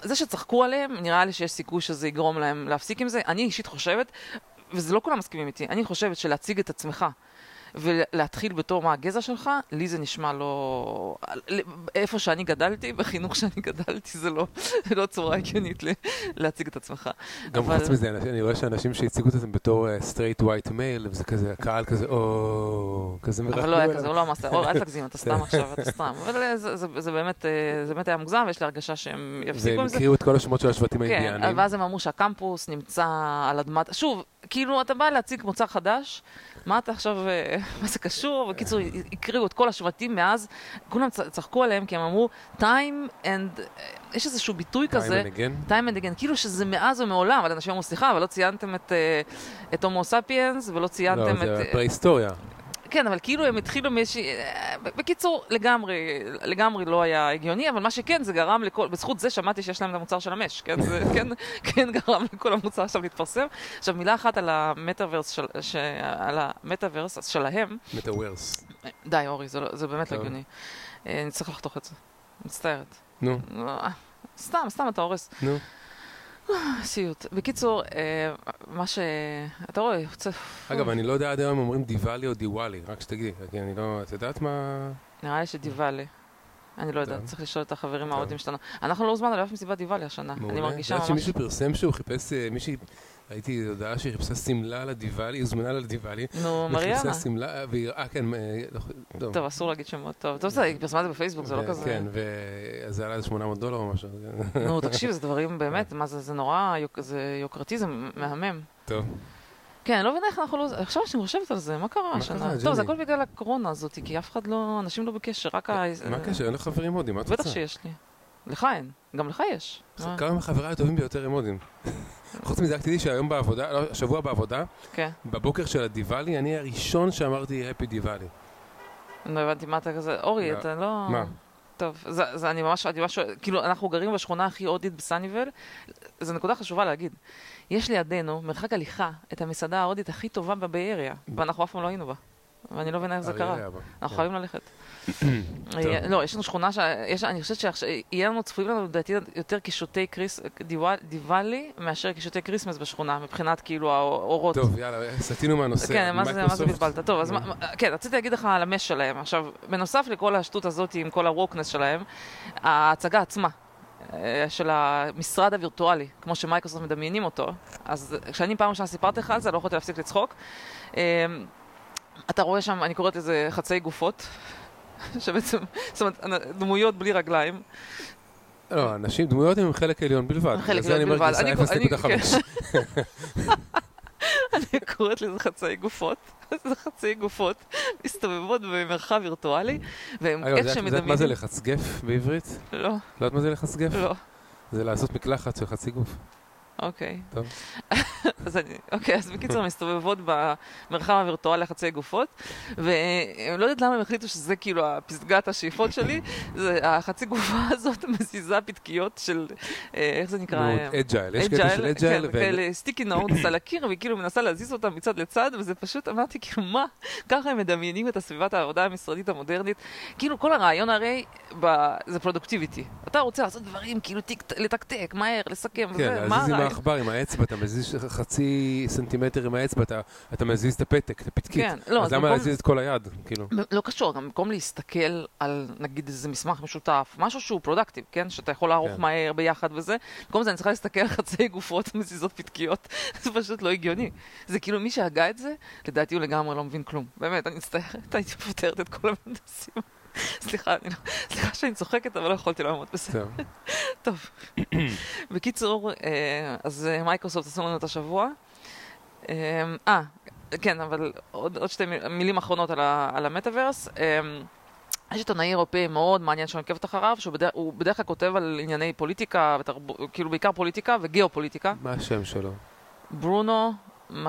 [0.02, 3.22] זה שצחקו עליהם, נראה לי שיש סיכוי שזה יגרום להם להפסיק עם זה.
[3.28, 4.12] אני אישית חושבת,
[4.74, 7.06] וזה לא כולם מסכימים איתי, אני חושבת שלהציג את עצמך
[7.76, 11.16] ולהתחיל בתור מה הגזע שלך, לי זה נשמע לא...
[11.96, 14.48] איפה שאני גדלתי, בחינוך שאני גדלתי, זה לא,
[14.96, 15.84] לא צורה הגיונית
[16.36, 17.10] להציג את עצמך.
[17.52, 21.08] גם אבל- חוץ מזה, אני- אני רואה שאנשים שהציגו את עצמם בתור straight white male,
[21.12, 23.94] וזה כזה, הקהל כזה, או, כזה מרחמים אבל לא היה.
[23.96, 26.14] כזה, הוא לא אמר, "אור, אל תגזים, אתה סתם עכשיו, אתה סתם.
[26.26, 27.52] אבל אה, זה- זה זה באמת אה,
[27.86, 29.96] זה באמת היה מוגזם, ויש לי הרגשה שהם יפסיקו והם עם זה.
[29.96, 31.58] הקריאו את כל השמות של השבטים כן, האינדיאנים.
[31.58, 33.06] ואז הם אמרו שהקמפוס נמצא
[33.50, 33.94] על אדמת...
[33.94, 36.22] שוב, כאילו, אתה בא להציג מוצר חדש,
[36.66, 38.50] מה אתה עכשיו, אה, מה זה קשור?
[38.50, 38.80] בקיצור,
[39.12, 40.48] הקריאו את כל השבטים מאז,
[40.90, 42.30] כולם צחקו עליהם כי הם אמרו,
[42.60, 43.28] time and...
[43.60, 43.64] אה,
[44.14, 45.72] יש איזשהו ביטוי כזה, Time and again.
[45.72, 48.92] time and again, כאילו שזה מאז ומעולם, אבל אנשים אמרו, סליחה, אבל לא ציינתם את,
[48.92, 49.22] אה,
[49.74, 51.58] את הומו ספיאנס, ולא ציינתם לא, את...
[51.58, 52.30] זה אה, פרה-היסטוריה.
[52.90, 54.36] כן, אבל כאילו הם התחילו מאיזושהי...
[54.36, 58.88] אה, בקיצור, לגמרי, לגמרי לא היה הגיוני, אבל מה שכן, זה גרם לכל...
[58.88, 60.82] בזכות זה שמעתי שיש להם את המוצר של המש, כן?
[60.82, 61.28] זה כן,
[61.64, 63.48] כן גרם לכל המוצר עכשיו להתפרסם.
[63.78, 65.46] עכשיו, מילה אחת על המטאוורס של...
[65.62, 65.76] ש...
[66.02, 67.78] על המטאוורס שלהם.
[67.94, 68.64] מטאוורס.
[69.06, 70.18] די, אורי, זה, לא, זה באמת לא.
[70.18, 70.44] הגיוני.
[71.08, 71.96] אה, אני צריך לחתוך את זה.
[72.46, 72.96] מצטערת.
[73.22, 73.90] נו, אה,
[74.38, 75.30] סתם, סתם אתה הורס.
[75.42, 75.58] נו.
[76.84, 77.26] סיוט.
[77.32, 78.36] בקיצור, אה,
[78.68, 79.00] מה ש...
[79.70, 80.30] אתה רואה, יוצא...
[80.70, 83.76] אגב, אני לא יודע עד היום אם אומרים דיוואלי או דיוואלי, רק שתגידי, כי אני
[83.76, 84.02] לא...
[84.02, 84.88] את יודעת מה...
[85.24, 86.06] נראה לי שדיוואלי.
[86.78, 87.26] אני לא יודעת.
[87.26, 88.12] צריך לשאול את החברים.
[88.12, 88.58] ההודים שלנו.
[88.82, 90.34] אנחנו לא הוזמנו לאף מסיבת דיוואלי השנה.
[90.34, 90.62] אני.
[90.62, 91.22] מרגישה את יודעת ממש...
[91.24, 92.78] שמישהו פרסם שהוא חיפש, אה, מישהי,
[93.32, 96.28] ראיתי הודעה שהיא חיפשה שמלה לדיוואלי, היא הוזמנה לדיוואלי.
[96.44, 97.00] נו, מריאנה.
[97.00, 98.40] וחיפשה שמלה, והיא, אה, כן, אה,
[98.72, 100.16] לא- טוב, אסור להגיד שמות.
[100.20, 101.86] טוב, טוב, בסדר, היא פרסמה את זה בפייסבוק, זה לא כזה...
[101.86, 104.10] כן, ואז זה עלה איזה 800 דולר או משהו.
[104.66, 108.62] נו, תקשיב, זה דברים באמת, מה זה, זה נורא, זה יוקרתי, זה מהמם.
[108.86, 109.06] טוב.
[109.84, 110.66] כן, אני לא מבינה איך אנחנו לא...
[110.78, 112.54] עכשיו שאני חושבת על זה, מה קרה השנה?
[112.64, 112.82] טוב, זה?
[112.82, 114.80] הכל בגלל הקורונה הזאת, כי אף אחד לא...
[114.84, 115.84] אנשים לא בקשר, רק ה...
[116.10, 116.46] מה הקשר?
[116.46, 117.44] אין לך חברים הודים, מה את רוצה?
[117.44, 117.92] בטח שיש לי.
[118.50, 119.84] לך אין, גם לך יש.
[120.00, 120.18] מה?
[120.18, 121.58] כמה מחבריי הטובים ביותר הם הודים.
[122.44, 127.12] חוץ מזה, רק תדעי שהיום בעבודה, לא, השבוע בעבודה, כן, בבוקר של הדיוואלי, אני הראשון
[127.12, 128.28] שאמרתי הפי דיוואלי.
[129.26, 130.22] לא הבנתי מה אתה כזה...
[130.22, 130.54] אורי.
[130.54, 131.08] אתה לא...
[131.10, 131.26] מה?
[131.78, 135.48] טוב, זה, זה אני ממש, אני ממש, כאילו, אנחנו גרים בשכונה הכי הודית בסאניווייל,
[136.22, 137.16] זו נקודה חשובה להגיד.
[137.70, 141.82] יש לידינו, מרחק הליכה, את המסעדה ההודית הכי טובה ב Bay Area, ואנחנו אף פעם
[141.82, 142.14] לא היינו בה.
[142.72, 143.58] ואני לא מבינה איך זה קרה.
[144.02, 144.16] אנחנו כן.
[144.16, 144.62] חייבים ללכת.
[145.78, 146.78] אה, לא, יש לנו שכונה, ש...
[147.08, 152.42] יש, אני חושבת שיהיה לנו, צפויים לנו לדעתי יותר קישוטי קריס, דיוואל- דיוואלי מאשר קישוטי
[152.42, 154.56] כריסמס בשכונה, מבחינת כאילו האורות.
[154.56, 155.88] טוב, יאללה, סטינו מהנושא.
[155.88, 156.66] כן, מה זה, מה זה.
[156.66, 157.00] בלבלת?
[157.06, 157.34] טוב, אז
[157.78, 159.18] כן, רציתי להגיד לך על המש שלהם.
[159.18, 162.04] עכשיו, בנוסף לכל השטות הזאת עם כל הווקנס שלהם,
[162.56, 163.48] ההצגה עצמה.
[164.14, 167.48] אה, של המשרד הווירטואלי, כמו שמייקרוסופט מדמיינים אותו,
[167.86, 170.34] אז כשאני פעם ראשונה סיפרתי לך על זה, לא יכולתי להפסיק לצחוק.
[170.98, 171.26] אה,
[172.30, 174.28] אתה רואה שם, אני קוראת לזה חצאי גופות,
[175.20, 175.58] שבעצם,
[175.94, 177.62] זאת אומרת, דמויות בלי רגליים.
[178.72, 180.58] לא, אנשים, דמויות הם חלק עליון בלבד.
[180.58, 181.34] חלק עליון בלבד.
[181.40, 182.68] אני אומר גרסה 0.5.
[184.54, 186.18] אני קוראת לזה חצאי גופות,
[186.52, 187.56] זה חצאי גופות,
[188.06, 189.80] מסתובבות במרחב וירטואלי,
[190.22, 191.28] והם את איך שהם את יודעת מה זה.
[191.28, 192.60] לחצגף בעברית?
[192.74, 193.94] לא, לא יודעת מה זה לחצגף?
[193.94, 194.14] לא.
[194.72, 196.16] זה לעשות מקלחת של חצי גוף.
[196.82, 197.20] אוקיי.
[197.34, 197.48] טוב.
[198.46, 202.28] אז אני, אוקיי, אז בקיצור, מסתובבות במרחב הווירטואלי חצי גופות,
[202.78, 206.22] ולא יודעת למה הם החליטו שזה כאילו פסגת השאיפות שלי,
[206.56, 209.48] זה החצי גופה הזאת מזיזה פתקיות של,
[209.96, 210.72] אה, איך זה נקרא?
[211.00, 212.26] agile, יש קטע של agile.
[212.26, 216.08] כן, כאלה sticky notes על הקיר, והיא כאילו מנסה להזיז אותם מצד לצד, וזה פשוט,
[216.08, 216.86] אמרתי, כאילו, מה?
[217.30, 219.78] ככה הם מדמיינים את הסביבת העבודה המשרדית המודרנית.
[220.18, 221.26] כאילו, כל הרעיון הרי.
[222.08, 222.84] זה productivity.
[223.08, 224.44] אתה רוצה לעשות דברים, כאילו, תק...
[224.58, 226.69] לתקתק, מהר, לסכם, כן, וזה, מה הרעיון?
[226.70, 230.02] העכבר, עם האצבע, אתה מזיז חצי סנטימטר עם האצבע, אתה-
[230.34, 231.66] אתה מזיז את הפתק, את הפתקית.
[231.66, 233.08] כן, לא, אז למה במקום- להזיז את כל היד?
[233.26, 233.48] כאילו.
[233.72, 238.30] לא קשור, גם במקום להסתכל על נגיד איזה מסמך משותף, משהו שהוא productive, כן?
[238.30, 239.02] שאתה יכול לערוך כן.
[239.02, 242.88] מהר ביחד וזה, במקום זה אני צריכה להסתכל על חצי גופות מזיזות פתקיות,
[243.24, 244.10] זה פשוט לא הגיוני.
[244.48, 245.54] זה כאילו מי שהגה את זה,
[245.88, 247.06] לדעתי הוא לגמרי לא מבין כלום.
[247.18, 249.74] באמת, אני מצטערת, הייתי פותרת את כל המהנדסים.
[250.42, 250.96] סליחה, אני לא,
[251.30, 253.12] סליחה שאני צוחקת, אבל לא יכולתי לעמוד בזה.
[253.12, 253.28] זהו.
[254.02, 254.30] טוב.
[255.32, 258.28] בקיצור, אה, אז אה, מייקרוסופט עשו לנו את השבוע.
[259.30, 259.36] אה,
[259.88, 260.02] אה,
[260.62, 263.90] כן, אבל עוד, עוד שתי מיל- מילים אחרונות על, ה, על המטאוורס.
[265.12, 268.94] יש עיתונאי אירופאי מאוד מעניין שאני עוקבת אחריו, שהוא בדרך, בדרך כלל כותב על ענייני
[268.94, 269.78] פוליטיקה, ותרב,
[270.14, 271.74] כאילו בעיקר פוליטיקה וגיאופוליטיקה.
[271.82, 272.52] מה השם שלו?
[273.12, 273.74] ברונו
[274.14, 274.28] מ-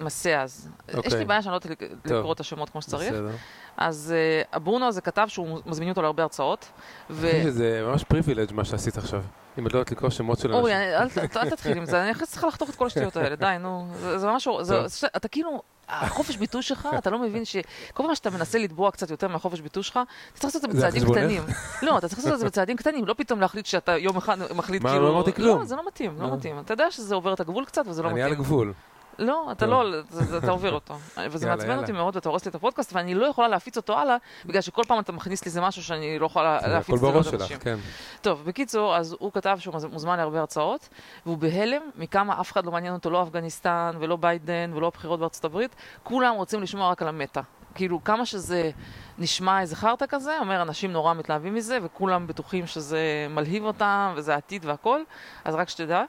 [0.00, 0.68] מסיאז.
[0.88, 1.24] יש לי אוקיי.
[1.24, 3.12] בעיה שאני לא יודעת לק- לקרוא את השמות כמו שצריך.
[3.12, 3.30] בסדר.
[3.76, 4.14] אז
[4.54, 6.64] uh, ברונו הזה כתב שהוא מזמין אותו להרבה הרצאות.
[7.10, 7.30] ו...
[7.44, 9.22] שזה ממש פריבילג' מה שעשית עכשיו.
[9.58, 11.22] אם את לא יודעת לקרוא שמות של אורי, אנשים.
[11.22, 13.56] אני- אל תתחיל עם זה, אני אחרי זה צריכה לחתוך את כל השטויות האלה, די,
[13.60, 13.86] נו.
[14.00, 14.48] זה זה ממש...
[14.62, 14.86] זה-.
[14.88, 15.62] זה- אתה כאילו...
[15.88, 17.62] החופש ביטוי שלך, אתה לא מבין שכל
[18.02, 19.96] פעם שאתה מנסה לתבוע קצת יותר מהחופש ביטוי שלך,
[20.32, 21.12] אתה צריך לעשות את זה זה בצעדים?
[21.12, 21.42] קטנים.
[21.82, 24.82] לא, אתה צריך לעשות את זה בצעדים קטנים, לא פתאום להחליט שאתה יום אחד מחליט
[24.82, 25.04] מה, כאילו...
[25.04, 25.58] לא אמרתי כלום.
[25.58, 26.36] לא, זה לא מתאים, לא.
[26.36, 26.58] מתאים.
[26.58, 28.40] אתה יודע שזה עובר את הגבול קצת וזה לא אני על מתאים.
[28.44, 28.72] הגבול.
[29.18, 29.66] לא, אתה.
[29.66, 30.94] לא, זה- אתה עובר אותו.
[31.30, 31.78] וזה מעצבן.
[31.78, 34.82] אותי מאוד, ואתה הורס לי את הפודקאסט, ואני לא יכולה להפיץ אותו הלאה, בגלל שכל
[34.88, 37.58] פעם אתה מכניס לי איזה משהו שאני לא יכולה להפיץ את זה לעוד אנשים.
[37.58, 37.76] כן.
[38.20, 40.88] טוב, בקיצור, אז הוא כתב שהוא מוזמן להרבה הרצאות,
[41.26, 45.44] והוא בהלם מכמה אף אחד לא מעניין אותו, לא אפגניסטן, ולא ביידן, ולא הבחירות בארצות
[45.44, 47.40] הברית, כולם רוצים לשמוע רק על המטא.
[47.74, 48.70] כאילו, כמה שזה
[49.18, 54.34] נשמע איזה חרטא כזה, אומר, אנשים נורא מתלהבים מזה, וכולם בטוחים שזה מלהיב אותם, וזה
[54.34, 55.00] העתיד והכל,
[55.44, 56.02] אז רק שתדע.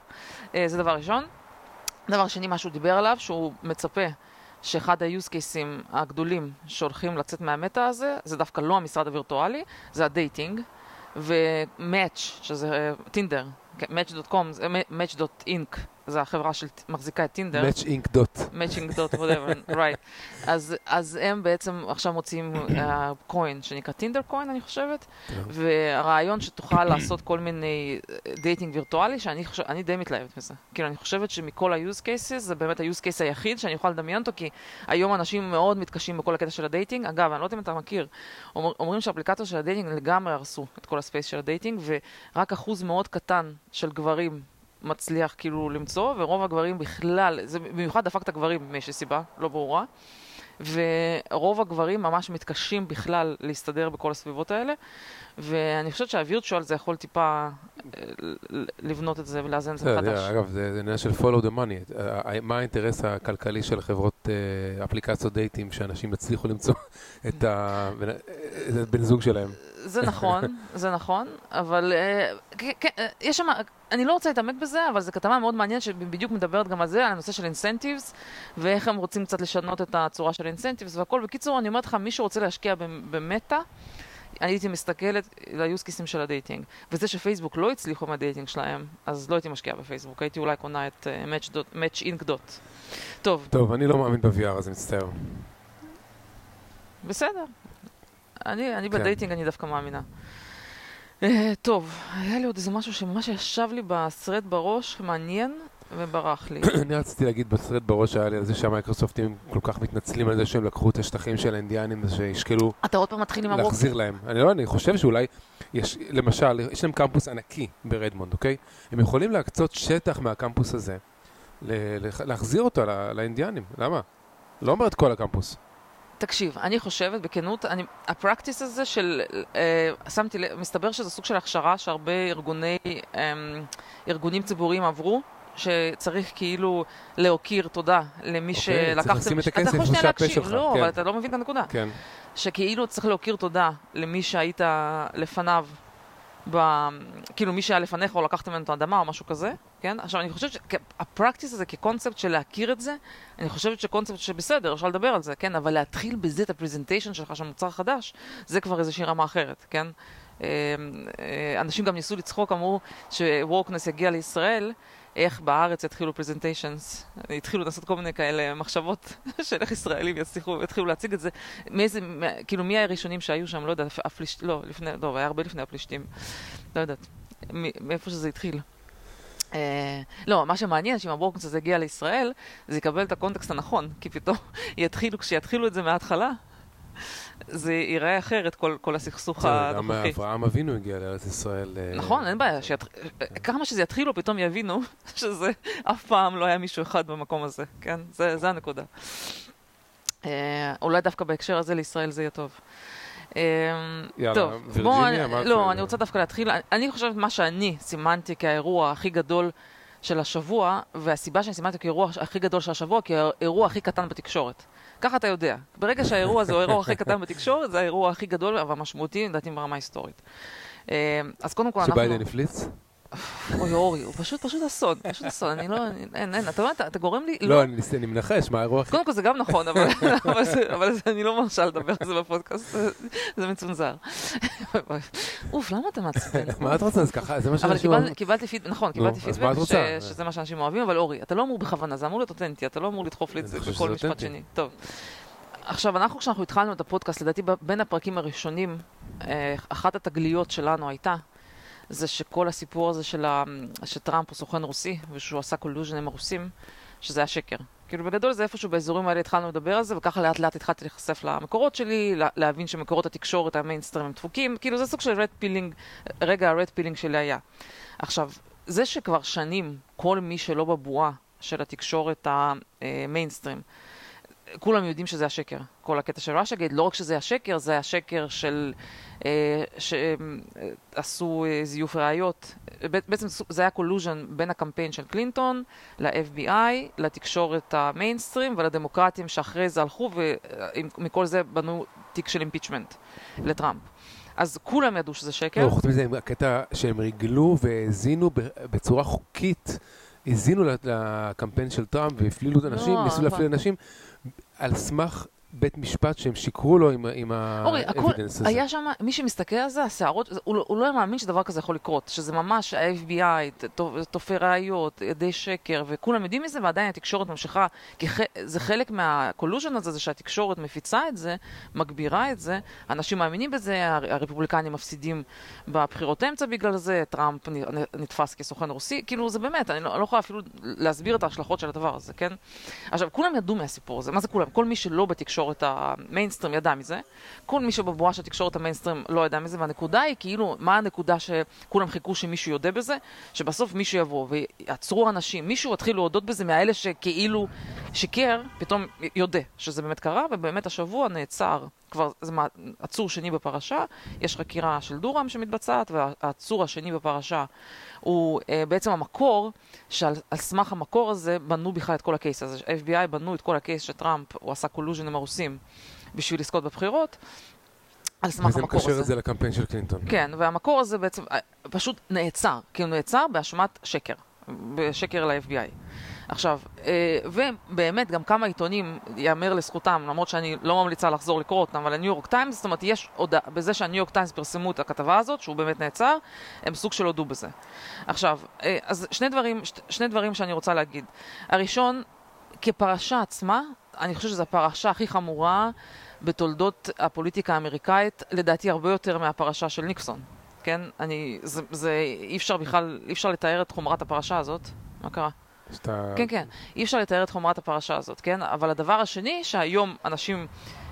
[0.54, 1.24] אה, זה דבר ראשון.
[2.08, 4.06] דבר שני, מה שהוא דיבר עליו, שהוא מצפה
[4.62, 10.04] שאחד ה use cases הגדולים שהולכים לצאת מהמטא הזה, זה דווקא לא המשרד הווירטואלי, זה
[10.04, 10.60] ה dating,
[11.16, 13.46] ו-Match, שזה טינדר,
[13.80, 17.68] Match.com, זה Match.inc, זה החברה שמחזיקה את טינדר.
[17.68, 18.38] Match Inc dot.
[18.52, 19.98] Matching dot, whatever, right.
[20.46, 22.52] אז, אז הם בעצם עכשיו מוציאים
[23.26, 25.06] coin שנקרא טינדר coin, אני חושבת.
[25.48, 28.00] והרעיון שתוכל לעשות כל מיני
[28.42, 30.54] dating וירטואלי, שאני חושב, אני די מתלהבת מזה.
[30.74, 33.92] כאילו, אני חושבת שמכל ה use cases, זה באמת ה use case היחיד שאני יכולה
[33.92, 34.50] לדמיין אותו, כי
[34.86, 37.06] היום אנשים מאוד מתקשים בכל הקטע של ה dating.
[37.06, 38.06] אגב, אני לא יודעת אם אתה מכיר,
[38.56, 41.80] אומר, אומרים שהאפליקציות של ה dating לגמרי הרסו את כל ה space של ה dating,
[42.34, 44.53] ורק אחוז מאוד קטן של גברים
[44.84, 49.84] מצליח כאילו למצוא, ורוב הגברים בכלל, זה במיוחד דפק את הגברים מאיזושהי סיבה, לא ברורה.
[50.60, 54.72] ורוב הגברים ממש מתקשים בכלל להסתדר בכל הסביבות האלה,
[55.38, 57.48] ואני חושבת שהווירטואל זה יכול טיפה
[57.96, 58.02] אה,
[58.78, 60.30] לבנות את זה ולאזן את זה בסדר, מחדש.
[60.30, 61.98] אגב, זה עניין של follow the money.
[61.98, 66.74] אה, מה האינטרס הכלכלי של חברות אה, אפליקציות דייטים, שאנשים יצליחו למצוא
[67.28, 69.50] את הבן זוג שלהם?
[69.84, 70.44] זה נכון,
[70.74, 73.46] זה נכון, אבל אה, כן, אה, יש שם,
[73.94, 77.06] אני לא רוצה להתעמק בזה, אבל זו כתבה מאוד מעניינת שבדיוק מדברת גם על זה,
[77.06, 78.14] על הנושא של incentives,
[78.58, 81.20] ואיך הם רוצים קצת לשנות את הצורה של incentives והכל.
[81.24, 83.58] בקיצור, אני אומרת לך, מי שרוצה להשקיע במ- במטא,
[84.40, 86.64] אני הייתי מסתכלת ל use caseים של ה dating.
[86.92, 90.86] וזה שפייסבוק לא הצליחו מה dating שלהם, אז לא הייתי משקיעה בפייסבוק, הייתי אולי קונה
[90.86, 91.50] את אה, Match
[92.26, 92.60] dot.
[93.22, 95.06] טוב, טוב, אני לא מאמין ב-VR, אז מצטער.
[97.06, 97.44] בסדר.
[98.46, 98.98] אני, אני כן.
[98.98, 100.00] ב dating אני דווקא מאמינה.
[101.24, 105.58] אה, טוב, היה לי עוד איזה משהו שממש ישב לי בסרט בראש, מעניין,
[105.96, 106.60] וברח לי.
[106.82, 110.46] אני רציתי להגיד בסרט בראש שהיה לי על זה שהמייקרוסופטים כל כך מתנצלים על זה
[110.46, 113.72] שהם לקחו את השטחים של האינדיאנים ושישקלו אתה עוד פעם מתחיל עם הברוק.
[113.72, 114.18] להחזיר להם.
[114.26, 115.26] אני לא, אני חושב שאולי,
[115.74, 118.56] יש, למשל, יש להם קמפוס ענקי ברדמונד, אוקיי?
[118.92, 120.96] הם יכולים להקצות שטח מהקמפוס הזה,
[122.24, 122.82] להחזיר אותו
[123.14, 123.62] לאינדיאנים.
[123.78, 124.00] למה?
[124.62, 125.56] לא אומר את כל הקמפוס.
[126.26, 129.22] תקשיב, אני חושבת בכנות, אני, הפרקטיס הזה של,
[129.56, 132.78] אה, שמתי לב, מסתבר שזה סוג של הכשרה שהרבה ארגוני,
[133.14, 133.32] אה,
[134.08, 135.22] ארגונים ציבוריים עברו.
[135.56, 136.84] שצריך כאילו
[137.16, 139.14] להוקיר תודה למי אוקיי, שלקחתם...
[139.14, 140.80] צריך לשים את אתה הכסף יכול שנייה להקשיב, לא, כן.
[140.80, 141.62] אבל אתה לא מבין את הנקודה.
[141.68, 141.88] כן.
[142.34, 144.60] שכאילו צריך להוקיר תודה למי שהיית
[145.14, 145.66] לפניו,
[146.50, 146.88] ב...
[147.36, 149.52] כאילו מי שהיה לפניך או לקחת ממנו את האדמה או משהו כזה,
[149.84, 150.00] כן?
[150.00, 152.96] עכשיו אני חושבת שהפרקטיס הזה כקונספט של להכיר את זה,
[153.38, 155.54] אני חושבת שקונספט שבסדר, אפשר לדבר על זה, כן?
[155.54, 158.14] אבל להתחיל בזה את הפרזנטיישן שלך של מוצר חדש,
[158.46, 159.86] זה כבר איזושהי רמה אחרת, כן?
[160.42, 160.48] אה,
[161.18, 164.72] אה, אנשים גם ניסו לצחוק, אמרו שוורקנס יגיע לישראל,
[165.16, 169.16] איך בארץ יתחילו פרזנטיישנס, התחילו לעשות כל מיני כאלה מחשבות
[169.48, 171.30] של איך ישראלים יצליחו והתחילו להציג את זה.
[171.70, 172.00] מאיזה,
[172.46, 176.06] כאילו מי הראשונים שהיו שם, לא יודעת, הפלישתים, לא, לפני, לא, היה הרבה לפני הפלישתים,
[176.76, 177.06] לא יודעת,
[177.80, 178.60] מאיפה שזה התחיל.
[179.54, 179.56] Uh,
[180.26, 182.32] לא, מה שמעניין שאם הברוקנס הזה יגיע לישראל,
[182.68, 184.36] זה יקבל את הקונטקסט הנכון, כי פתאום
[184.76, 186.30] יתחילו, כשיתחילו את זה מההתחלה,
[187.48, 189.76] זה ייראה אחרת, כל, כל הסכסוך הנוכחי.
[189.76, 191.68] גם אברהם אבינו הגיע לארץ ישראל.
[191.76, 192.62] אה, נכון, אין בעיה.
[192.62, 192.84] שית...
[193.42, 194.80] כמה שזה יתחילו, פתאום יבינו
[195.16, 195.50] שזה
[195.84, 198.00] אף פעם לא היה מישהו אחד במקום הזה, כן?
[198.12, 198.82] זה, זה הנקודה.
[200.26, 202.60] אה, אולי דווקא בהקשר הזה לישראל זה יהיה טוב.
[203.36, 203.42] אה,
[204.18, 206.48] יאללה, טוב, וירג'יניה, בוא, לא, אני רוצה דווקא להתחיל.
[206.72, 209.50] אני חושבת מה שאני סימנתי כאירוע הכי גדול
[210.02, 214.62] של השבוע, והסיבה שאני סימנתי כאירוע הכי גדול של השבוע, כי האירוע הכי קטן בתקשורת.
[215.00, 215.56] ככה אתה יודע.
[215.76, 219.74] ברגע שהאירוע הזה הוא האירוע הכי קטן בתקשורת, זה האירוע הכי גדול והמשמעותי, לדעתי, ברמה
[219.74, 220.22] ההיסטורית.
[220.90, 221.94] אה, אז קודם כל אנחנו...
[221.94, 222.68] שביידן הפליץ?
[223.58, 225.76] אוי אורי, הוא פשוט פשוט אסון, פשוט אסון, אני לא,
[226.14, 228.90] אין, אין, אתה יודע, אתה גורם לי, לא, אני מנחש, מה האירוע הכי...
[228.90, 229.86] קודם כל זה גם נכון, אבל
[231.06, 232.76] אני לא מרשה לדבר על זה בפודקאסט,
[233.36, 233.94] זה מצונזר.
[235.52, 236.44] אוף, למה אתה מעצבן?
[236.60, 237.00] מה את רוצה?
[237.00, 238.06] אז ככה, זה מה שאנשים אוהבים.
[238.06, 239.54] אבל קיבלתי פידבק, נכון, קיבלתי פידבק
[240.00, 242.80] שזה מה שאנשים אוהבים, אבל אורי, אתה לא אמור בכוונה, זה אמור להיות אותנטי, אתה
[242.80, 244.42] לא אמור לדחוף לי את זה בכל משפט שני.
[244.54, 244.70] טוב.
[245.64, 248.78] עכשיו, אנחנו, כשאנחנו התחלנו את הפודקאסט, לדעתי בין הפרקים הראשונים,
[249.22, 251.14] אה, אחת התגליות שלנו הייתה
[251.88, 253.44] זה שכל הסיפור הזה של ה...
[253.84, 256.48] שטראמפ הוא סוכן רוסי, ושהוא עשה collusion עם הרוסים,
[257.00, 257.56] שזה היה שקר.
[257.88, 261.24] כאילו בגדול זה איפשהו באזורים האלה התחלנו לדבר על זה, וככה לאט לאט התחלתי להיחשף
[261.24, 265.74] למקורות שלי, להבין שמקורות התקשורת, המיינסטרים הם דפוקים, כאילו זה סוג של red pilling,
[266.20, 267.38] רגע ה red pilling שלי היה.
[267.98, 268.30] עכשיו,
[268.66, 273.62] זה שכבר שנים כל מי שלא בבועה של התקשורת המיינסטרים,
[274.58, 278.72] כולם יודעים שזה השקר, כל הקטע של Russiagate, לא רק שזה השקר, זה השקר של...
[279.24, 282.54] אה, שעשו אה, זיוף ראיות.
[283.08, 285.62] בעצם זה היה collusion בין הקמפיין של קלינטון
[285.98, 290.10] ל-FBI, לתקשורת המיינסטרים ולדמוקרטים שאחרי זה הלכו
[290.98, 292.94] ומכל זה בנו תיק של impeachment
[293.38, 293.80] לטראמפ.
[294.36, 295.64] אז כולם ידעו שזה שקר.
[295.64, 298.30] לא, חוץ מזה, הקטע שהם ריגלו והאזינו
[298.70, 299.78] בצורה חוקית,
[300.26, 303.74] האזינו לקמפיין של טראמפ והפלילו את האנשים, לא, ניסו להפליל אנשים.
[304.58, 308.48] על סמך בית משפט שהם שיקרו לו עם ה evidence הזה.
[308.48, 311.74] היה שם, מי שמסתכל על זה, השערות, הוא, לא, הוא לא מאמין שדבר כזה יכול
[311.74, 313.66] לקרות, שזה ממש ה-FBI,
[314.10, 317.66] זיופי ראיות, עדי שקר, וכולם יודעים מזה, ועדיין התקשורת ממשיכה,
[317.98, 321.36] כי ח, זה חלק מה collusion הזה, זה שהתקשורת מפיצה את זה,
[321.74, 322.58] מגבירה את זה,
[322.90, 325.22] אנשים מאמינים בזה, הרפובליקנים מפסידים
[325.68, 327.48] בבחירות אמצע בגלל זה, טראמפ
[327.96, 331.68] נתפס כסוכן רוסי, כאילו זה באמת, אני לא, לא יכולה אפילו להסביר את ההשלכות של
[331.68, 332.32] הדבר הזה, כן?
[332.90, 334.46] עכשיו, כולם ידעו מהסיפור הזה, מה זה כולם?
[334.50, 335.43] כל מי שלא בתקשורת...
[335.50, 335.62] התקשורת
[336.08, 337.00] המיינסטרים ידע מזה,
[337.46, 341.88] כל מי שבבואה של התקשורת המיינסטרים לא ידע מזה, והנקודה היא כאילו, מה הנקודה שכולם
[341.88, 342.96] חיכו שמישהו יודה בזה?
[343.34, 347.46] שבסוף מישהו יבוא ויעצרו אנשים, מישהו יתחיל להודות בזה מהאלה שכאילו
[347.92, 351.66] שיקר, פתאום יודה שזה באמת קרה, ובאמת השבוע נעצר.
[351.90, 352.32] כבר זה
[352.78, 353.84] עצור שני בפרשה,
[354.20, 357.44] יש חקירה של דורם שמתבצעת, והעצור השני בפרשה
[358.04, 359.52] הוא uh, בעצם המקור,
[359.88, 362.58] שעל סמך המקור הזה בנו בכלל את כל ה case הזה.
[362.66, 365.58] ה-FBI בנו את כל ה case שטראמפ, הוא עשה collusion עם הרוסים
[366.14, 367.16] בשביל לזכות בבחירות.
[368.22, 368.88] על סמך המקור הזה.
[368.88, 370.00] וזה מקשר את זה לקמפיין של קלינטון.
[370.08, 371.38] כן, והמקור הזה בעצם אה,
[371.70, 374.14] פשוט נעצר, כי הוא נעצר באשמת שקר,
[374.74, 375.70] בשקר ל-FBI.
[376.28, 381.78] עכשיו, אה, ובאמת גם כמה עיתונים, ייאמר לזכותם, למרות שאני לא ממליצה לחזור לקרוא אותם,
[381.78, 385.18] אבל הניו יורק טיימס, זאת אומרת, יש הודעה, בזה שהניו יורק טיימס פרסמו את הכתבה
[385.18, 386.18] הזאת, שהוא באמת נעצר,
[386.62, 387.48] הם סוג של הודו בזה.
[388.06, 391.04] עכשיו, אה, אז שני דברים, שני דברים שאני רוצה להגיד.
[391.48, 392.02] הראשון,
[392.62, 393.62] כפרשה עצמה,
[394.00, 395.70] אני חושבת שזו הפרשה הכי חמורה
[396.22, 400.20] בתולדות הפוליטיקה האמריקאית, לדעתי הרבה יותר מהפרשה של ניקסון.
[400.62, 400.80] כן?
[401.00, 404.60] אני, זה, זה, אי אפשר בכלל, אי אפשר לתאר את חומרת הפרשה הזאת.
[405.02, 405.28] מה קרה?
[405.72, 406.12] שאתה...
[406.16, 406.44] כן, כן.
[406.76, 408.42] אי אפשר לתאר את חומרת הפרשה הזאת, כן?
[408.42, 410.46] אבל הדבר השני, שהיום אנשים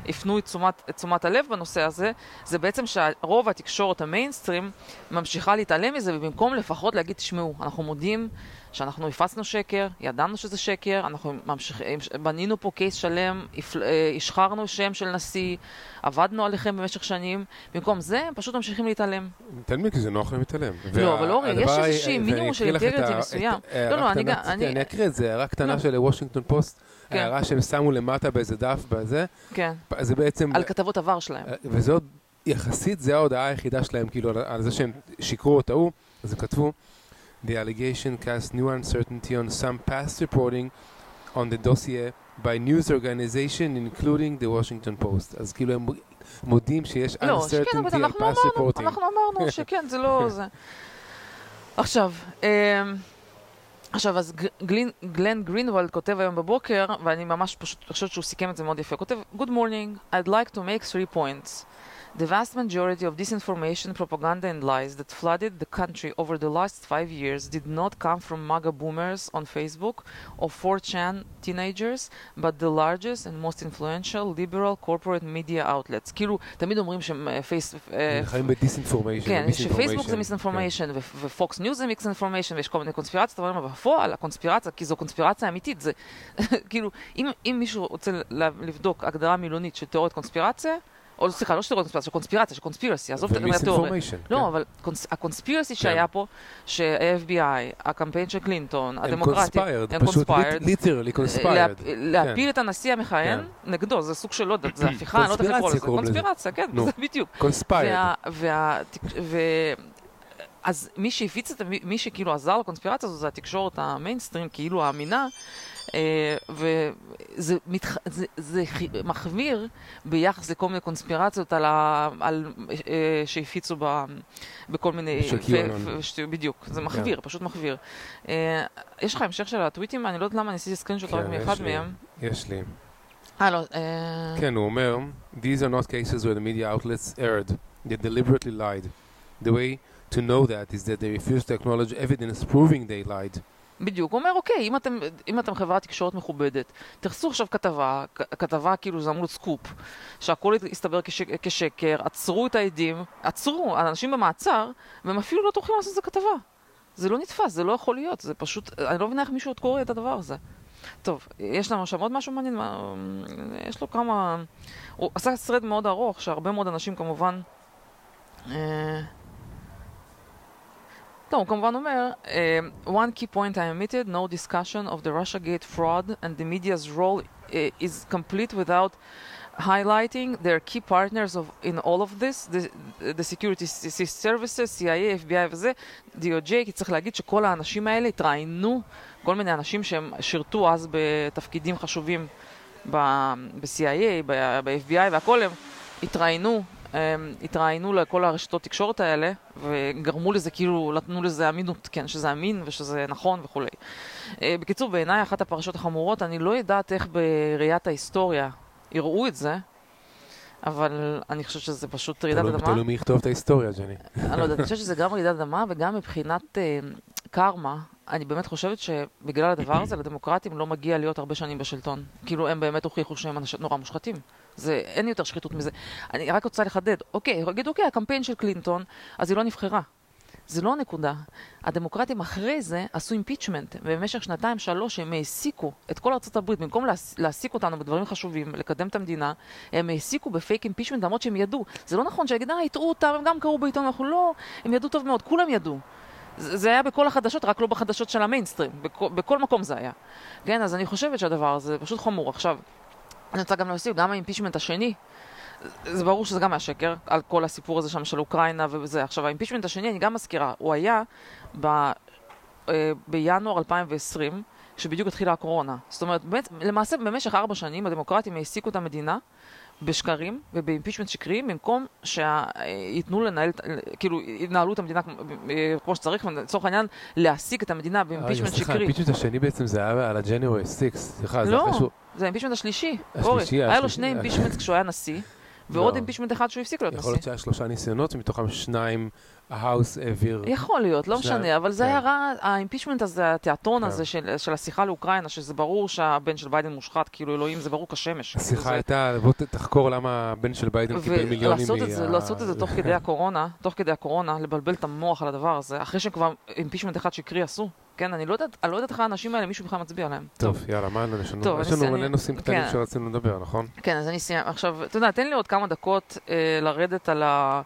[0.09, 2.13] הפנו את תשומת, את תשומת הלב בנושא הזה,
[2.45, 4.71] זה בעצם שרוב התקשורת המיינסטרים
[5.11, 8.29] ממשיכה להתעלם מזה, ובמקום לפחות להגיד, תשמעו, אנחנו מודים
[8.73, 13.47] שאנחנו הפצנו שקר, ידענו שזה שקר, אנחנו ממשיכים, בנינו פה case שלם,
[13.83, 15.57] אה, השחרנו שם של נשיא,
[16.03, 19.29] עבדנו עליכם במשך שנים, במקום זה הם פשוט ממשיכים להתעלם.
[19.57, 20.75] מתעלמים כי זה נוח להם להתעלם.
[20.95, 23.61] לא, אבל אורי, יש איזושהי מינימום של integrity מסוים.
[23.75, 24.67] לא, לא, אני...
[24.67, 25.79] אני אקריא את זה, הערה קטנה לא.
[25.79, 26.83] של וושינגטון פוסט.
[27.13, 27.19] כן.
[27.19, 29.73] הערה שהם שמו למטה באיזה דף בזה, כן.
[30.01, 30.57] זה בעצם...
[30.57, 31.47] על כתבות עבר שלהם.
[31.47, 32.05] אה, עוד,
[32.47, 35.91] יחסית זה ההודעה היחידה שלהם, כאילו, על, על זה שהם שיקרו או טעו,
[36.25, 36.73] אז הם כתבו,
[37.46, 40.70] The allegation cast new uncertainty on some past reporting
[41.35, 45.40] on the dossier by news organization, including the Washington Post.
[45.40, 45.87] אז כאילו הם
[46.44, 48.81] מודים שיש לא, uncertainty על past reporting.
[48.81, 50.44] אנחנו אמרנו שכן, זה לא זה.
[51.76, 52.48] עכשיו, אמ,
[53.92, 58.57] עכשיו, אז גלן, גלן גרינוולד כותב היום בבוקר, ואני ממש פשוט חושבת שהוא סיכם את
[58.57, 58.94] זה מאוד יפה.
[58.94, 61.64] הוא כותב, Good morning, I'd like to make three points.
[62.14, 66.85] The vast majority of disinformation, propaganda, and lies that flooded the country over the last
[66.85, 70.05] five years did not come from MAGA boomers on Facebook
[70.37, 76.12] or 4chan teenagers, but the largest and most influential liberal corporate media outlets.
[76.12, 77.75] כאילו, תמיד אומרים שפייס...
[78.25, 79.29] חיים ב disinformation.
[79.29, 84.72] כן, שפייסבוק זה misinformation, ופוקס ניוז זה misinformation, ויש כל מיני קונספירציות, אבל בפועל הקונספירציה,
[84.72, 85.92] כי זו קונספירציה אמיתית, זה
[86.70, 88.11] כאילו, אם מישהו רוצה
[88.61, 90.77] לבדוק הגדרה מילונית של תיאוריית קונספירציה,
[91.23, 93.93] או סליחה, לא של קונספירציה, של קונספירציה, של conspiracy, עזוב את התיאוריה.
[94.31, 94.45] לא, כן.
[94.45, 94.65] אבל
[95.11, 96.27] ה conspiracy שהיה פה,
[96.67, 101.75] שה-FBI, הקמפיין של קלינטון, הדמוקרטים, הם conspired, literally conspired.
[101.87, 105.49] להפיל את הנשיא המכהן נגדו, זה סוג של, לא יודעת, זה הפיכה, אני לא יודעת
[105.51, 105.81] לקרוא לזה.
[105.81, 107.29] קונספירציה, כן, זה בדיוק.
[107.38, 108.14] conspired.
[110.65, 115.27] אז מי שהפיץ את, מי שכאילו עזר לקונספירציה הזו זה התקשורת המיינסטרים, כאילו האמינה.
[115.95, 117.97] אה, וזה מתח...
[118.05, 118.64] זה, זה
[119.05, 119.68] מחמיר
[120.05, 122.09] ביחס לכל מיני קונספירציות על ה...
[122.21, 122.53] על...
[122.71, 124.05] אה, שהפיצו ב...
[124.71, 125.21] בכל מיני...
[126.18, 126.31] ו...
[126.31, 126.87] בדיוק, זה כן.
[126.87, 127.21] מחוויר, yeah.
[127.21, 127.77] פשוט מחוויר.
[128.29, 128.64] אה,
[129.03, 130.07] יש לך המשך של הטוויטים?
[130.07, 131.92] אני לא יודעת למה אני עשיתי סקרינשוט כן, רק מאחד מהם.
[132.23, 132.62] יש לי.
[133.40, 133.62] אה, לא.
[134.40, 134.99] כן, הוא אומר,
[135.35, 137.59] These are not cases where the media outlets erred.
[137.87, 138.90] They deliberately lied.
[139.42, 139.79] The way
[140.11, 143.42] to know that is that they refuse to acknowledge evidence proving they lied.
[143.83, 148.77] בדיוק, הוא אומר, אוקיי, אם אתם, אם אתם חברת תקשורת מכובדת, תחסו עכשיו כתבה, כתבה
[148.77, 149.61] כאילו זה אמור סקופ,
[150.21, 154.71] שהכל יסתבר כשק, כשקר, עצרו את העדים, עצרו, אנשים במעצר,
[155.05, 156.31] והם אפילו לא טורחים לעשות את זה כתבה.
[156.95, 159.61] זה לא נתפס, זה לא יכול להיות, זה פשוט, אני לא מבינה איך מישהו עוד
[159.61, 160.37] קורא את הדבר הזה.
[161.03, 162.95] טוב, יש לנו עכשיו עוד משהו מעניין, מה,
[163.68, 164.42] יש לו כמה...
[164.97, 167.40] הוא עשה סרט מאוד ארוך, שהרבה מאוד אנשים כמובן...
[168.51, 169.01] אה,
[171.33, 172.29] לא, הוא כמובן אומר, uh,
[172.87, 176.90] one key point I omitted, no discussion of the Russia Gate fraud and the media's
[176.90, 178.92] role uh, is complete without
[179.59, 182.61] highlighting their key partners of, in all of this, the,
[183.18, 183.66] the security
[184.25, 185.73] services, CIA, FBI וזה,
[186.21, 188.83] DOJ, כי צריך להגיד שכל האנשים האלה התראיינו,
[189.23, 192.27] כל מיני אנשים שהם שירתו אז בתפקידים חשובים
[192.90, 195.51] ב-CIA, ב-FBI והכל, הם
[196.03, 196.62] התראיינו
[197.42, 203.07] התראיינו לכל הרשתות תקשורת האלה, וגרמו לזה, כאילו, נתנו לזה אמינות, כן, שזה אמין ושזה
[203.09, 203.68] נכון וכולי.
[204.42, 208.50] אה, בקיצור, בעיניי אחת הפרשות החמורות, אני לא יודעת איך בראיית ההיסטוריה
[208.92, 209.57] יראו את זה,
[210.66, 212.59] אבל אני חושבת שזה פשוט רעידת אדמה.
[212.59, 213.94] תלוי מי יכתוב את ההיסטוריה, ג'ני.
[214.16, 216.81] אני לא יודעת, אני חושבת שזה גם רעידת אדמה וגם מבחינת אה,
[217.31, 217.78] קרמה,
[218.09, 222.05] אני באמת חושבת שבגלל הדבר הזה לדמוקרטים לא מגיע להיות הרבה שנים בשלטון.
[222.26, 224.16] כאילו הם באמת הוכיחו שהם אנשים נורא מושחתים.
[224.57, 225.71] זה, אין יותר שחיתות מזה.
[226.15, 228.85] אני רק רוצה לחדד, אוקיי, יגיד אוקיי, הקמפיין של קלינטון,
[229.19, 229.81] אז היא לא נבחרה.
[230.47, 231.15] זה לא הנקודה.
[231.65, 236.87] הדמוקרטים אחרי זה עשו impeachment, ובמשך שנתיים, שלוש, הם העסיקו את כל ארה"ב, במקום
[237.19, 239.33] להעסיק אותנו בדברים חשובים, לקדם את המדינה,
[239.73, 241.65] הם העסיקו ב fake impeachment, למרות שהם ידעו.
[241.87, 244.33] זה לא נכון שיגיד, אה, הטעו אותם, הם גם קראו בעיתון, אנחנו לא,
[244.65, 245.79] הם ידעו טוב מאוד, כולם ידעו.
[246.37, 249.93] זה היה בכל החדשות, רק לא בחדשות של המיינסטרים, בכל, בכל מקום זה היה.
[250.45, 252.31] כן, אז אני חושבת שהדבר הזה פשוט חמור.
[252.31, 252.59] עכשיו,
[253.33, 254.95] אני רוצה גם להוסיף, גם האימפישמנט השני,
[255.85, 259.05] זה ברור שזה גם היה שקר, על כל הסיפור הזה שם של אוקראינה וזה.
[259.05, 261.03] עכשיו, האימפישמנט השני, אני גם מזכירה, הוא היה
[261.61, 264.42] ב, אה, בינואר 2020,
[264.77, 265.77] כשבדיוק התחילה הקורונה.
[265.88, 269.18] זאת אומרת, באמת, למעשה במשך ארבע שנים הדמוקרטים העסיקו את המדינה
[269.85, 273.51] בשקרים ובאימפיצ'מנט שקריים, במקום שייתנו לנהל,
[273.99, 275.01] כאילו, ינהלו את המדינה
[275.85, 278.77] כמו שצריך, לצורך העניין, להעסיק את המדינה ב impeachment שקרי.
[278.77, 281.83] ה impeachment השני בעצם זה היה על ה January 6, סליחה, זה אחרי שהוא...
[281.83, 282.97] לא, זה ה impeachment השלישי.
[283.14, 285.21] השלישי, היה לו שני impeachment כשהוא היה נשיא.
[285.73, 286.37] ועוד impeachment לא.
[286.37, 287.01] אחד שהוא הפסיק להיות נשיא.
[287.01, 289.11] יכול להיות שהיה שלושה ניסיונות, מתוכם שניים
[289.51, 290.43] ה House העביר...
[290.47, 291.91] יכול להיות, לא משנה, אבל זה כן.
[291.91, 294.39] היה רע, ה impeachment הזה, התיאטרון הזה כן.
[294.39, 298.37] של השיחה לאוקראינה, שזה ברור שהבן של ביידן מושחת, כאילו אלוהים, זה ברור כשמש.
[298.37, 302.07] השיחה הייתה, בוא תחקור למה הבן של ביידן קיבל מיליונים מה...
[302.07, 305.83] לעשות את זה תוך כדי הקורונה, תוך כדי הקורונה, לבלבל את המוח על הדבר הזה,
[305.83, 307.69] אחרי שכבר impeachment אחד שקרי עשו.
[307.96, 310.26] כן, אני לא יודעת, אני לא יודעת איך האנשים האלה, מישהו בכלל מצביע עליהם.
[310.38, 311.16] טוב, יאללה, מה לנו?
[311.16, 312.68] לנו יש לנו מלא נושאים קטנים כן.
[312.72, 313.66] שרצינו לדבר, נכון?
[313.83, 314.40] כן, אז אני אסיים.
[314.46, 317.62] עכשיו, אתה יודע, תן לי עוד כמה דקות אה, לרדת על ה...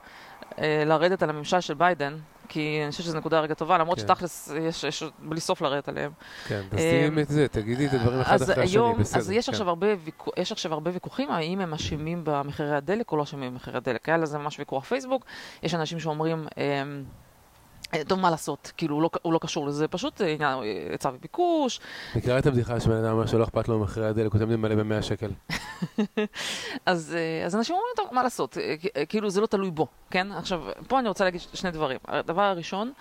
[0.59, 2.17] אה, לרדת על הממשל של ביידן,
[2.49, 4.05] כי אני חושבת שזו נקודה רגע טובה, למרות כן.
[4.05, 6.13] שתכלס יש, יש בלי סוף לרדת עליהם.
[6.47, 9.21] כן, תשימי את זה, תגידי את הדברים אחד אחרי השני, בסדר.
[9.21, 9.53] אז יש, כן.
[9.53, 13.53] עכשיו הרבה ויכוח, יש עכשיו הרבה ויכוחים, האם הם אשמים במחירי הדלק או לא אשמים
[13.53, 14.09] במחירי הדלק.
[14.09, 15.25] היה לזה ממש ויכוח פייסבוק,
[15.63, 16.47] יש אנשים שאומרים...
[16.59, 16.83] אה,
[18.09, 18.73] טוב, מה לעשות?
[18.77, 20.59] כאילו, הוא לא, הוא לא קשור לזה, פשוט אה, עניין
[20.91, 21.81] היצע וביקוש.
[22.17, 25.03] מכירה את הבדיחה שבן אדם אומר שלא אכפת לו ממחירי הדלק, הוא תמיד מלא ב-100
[25.03, 25.31] שקל.
[26.87, 28.57] אז, אה, אז אנשים אומרים, טוב, מה לעשות?
[29.09, 30.33] כאילו, זה לא תלוי בו, כן?
[30.33, 31.99] עכשיו, פה אני רוצה להגיד שני דברים.
[32.09, 32.93] הדבר הראשון,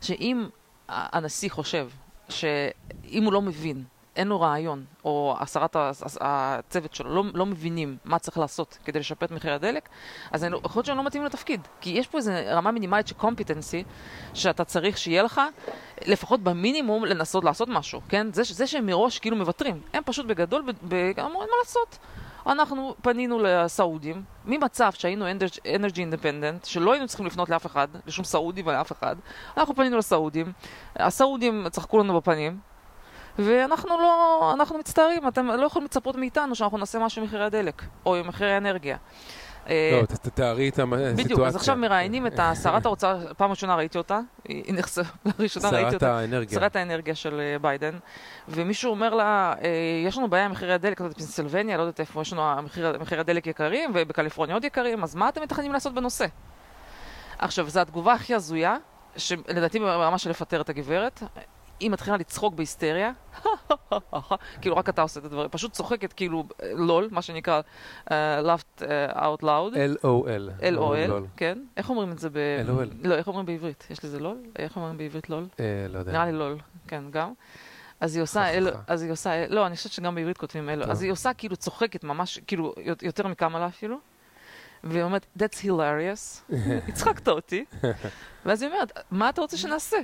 [0.00, 0.46] שאם
[0.88, 1.88] הנשיא חושב
[2.28, 3.84] שאם הוא לא מבין,
[4.16, 5.90] אין לו רעיון, או עשרת ה-
[6.20, 9.88] הצוות שלו לא, לא מבינים מה צריך לעשות כדי לשפר את מחירי הדלק,
[10.32, 11.60] אז לא- יכול להיות שהם לא מתאימים לתפקיד.
[11.80, 13.84] כי יש פה איזו רמה מינימלית של competency,
[14.34, 15.40] שאתה צריך שיהיה לך,
[16.06, 18.32] לפחות במינימום, לנסות לעשות משהו, כן?
[18.32, 19.80] זה, זה שהם מראש כאילו מוותרים.
[19.92, 21.98] הם פשוט בגדול, ב- אומרים מה לעשות.
[22.46, 25.24] אנחנו פנינו לסעודים, ממצב שהיינו
[25.74, 29.16] energy independent, שלא היינו צריכים לפנות לאף אחד, לשום סעודי ולאף אחד,
[29.56, 30.52] אנחנו פנינו לסעודים,
[30.96, 32.58] הסעודים צחקו לנו בפנים,
[33.38, 37.82] ואנחנו לא, אנחנו מצטערים, אתם לא יכולים לצפות מאיתנו שאנחנו נעשה משהו עם מחירי הדלק,
[38.06, 38.96] או עם מחירי האנרגיה.
[39.68, 41.24] אה, לא, תתארי את הסיטואציה.
[41.24, 45.02] בדיוק, אז עכשיו מראיינים את שרת האוצר, פעם ראשונה ראיתי אותה, היא נחשפה,
[45.38, 46.18] לראשונה ראיתי שרת אותה.
[46.18, 46.58] האנרגיה.
[46.58, 47.98] שרת האנרגיה של אה, ביידן,
[48.48, 49.68] ומישהו אומר לה, אה,
[50.06, 52.62] יש לנו בעיה עם מחירי הדלק, לא יודעת, פנסילבניה, לא יודעת איפה, יש לנו
[53.00, 56.26] מחירי הדלק יקרים, ובקליפורניה עוד יקרים, אז מה אתם מתכננים לעשות בנושא?
[57.38, 58.76] עכשיו, זו התגובה הכי הזויה,
[59.16, 61.22] שלדעתי ברמה של לפטר את הגברת,
[61.80, 63.12] היא מתחילה לצחוק בהיסטריה,
[64.60, 67.60] כאילו רק אתה עושה את הדברים, פשוט צוחקת כאילו לול, מה שנקרא
[68.06, 68.10] uh,
[68.44, 70.62] laughed uh, out loud, LOL.
[70.76, 71.10] LOL.
[71.36, 72.38] כן, איך אומרים את זה ב...
[72.66, 72.94] LOL.
[73.02, 73.86] לא, איך אומרים בעברית?
[73.90, 74.36] יש לזה לול?
[74.58, 75.46] איך אומרים בעברית לול?
[75.60, 76.12] אה, לא יודע.
[76.12, 76.58] נראה לי לול,
[76.88, 77.32] כן, גם.
[78.00, 78.50] אז היא עושה.
[78.50, 80.84] אל, אז היא עושה, לא, אני חושבת שגם בעברית כותבים אלו.
[80.84, 83.96] אז היא עושה כאילו צוחקת ממש, כאילו, יותר מקמאלה אפילו,
[84.84, 86.52] והיא אומרת, that's hilarious,
[86.88, 87.64] הצחקת אותי,
[88.46, 89.96] ואז היא אומרת, מה אתה רוצה שנעשה?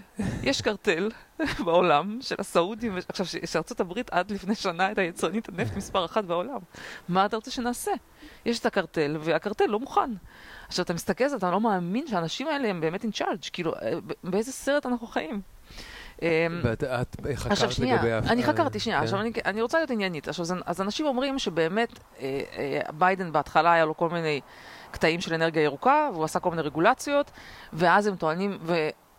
[0.43, 1.11] יש קרטל
[1.65, 6.59] בעולם של הסעודים, עכשיו, שארצות הברית עד לפני שנה הייתה יצרנית הנפט מספר אחת בעולם,
[7.09, 7.93] מה אתה רוצה שנעשה?
[8.45, 10.11] יש את הקרטל, והקרטל לא מוכן.
[10.69, 13.75] עכשיו, אתה מסתכל על זה, אתה לא מאמין שהאנשים האלה הם באמת in charge, כאילו,
[13.75, 13.93] אה,
[14.25, 15.41] באיזה סרט אנחנו חיים?
[16.23, 18.29] אמ, ואת את חקרת עכשיו שנייה, לגבי...
[18.29, 19.05] אני חקרתי שנייה, כן.
[19.05, 20.29] עכשיו אני, אני רוצה להיות עניינית.
[20.29, 24.41] עכשיו, אז, אז אנשים אומרים שבאמת אה, אה, ביידן בהתחלה היה לו כל מיני
[24.91, 27.31] קטעים של אנרגיה ירוקה, והוא עשה כל מיני רגולציות,
[27.73, 28.59] ואז הם טוענים,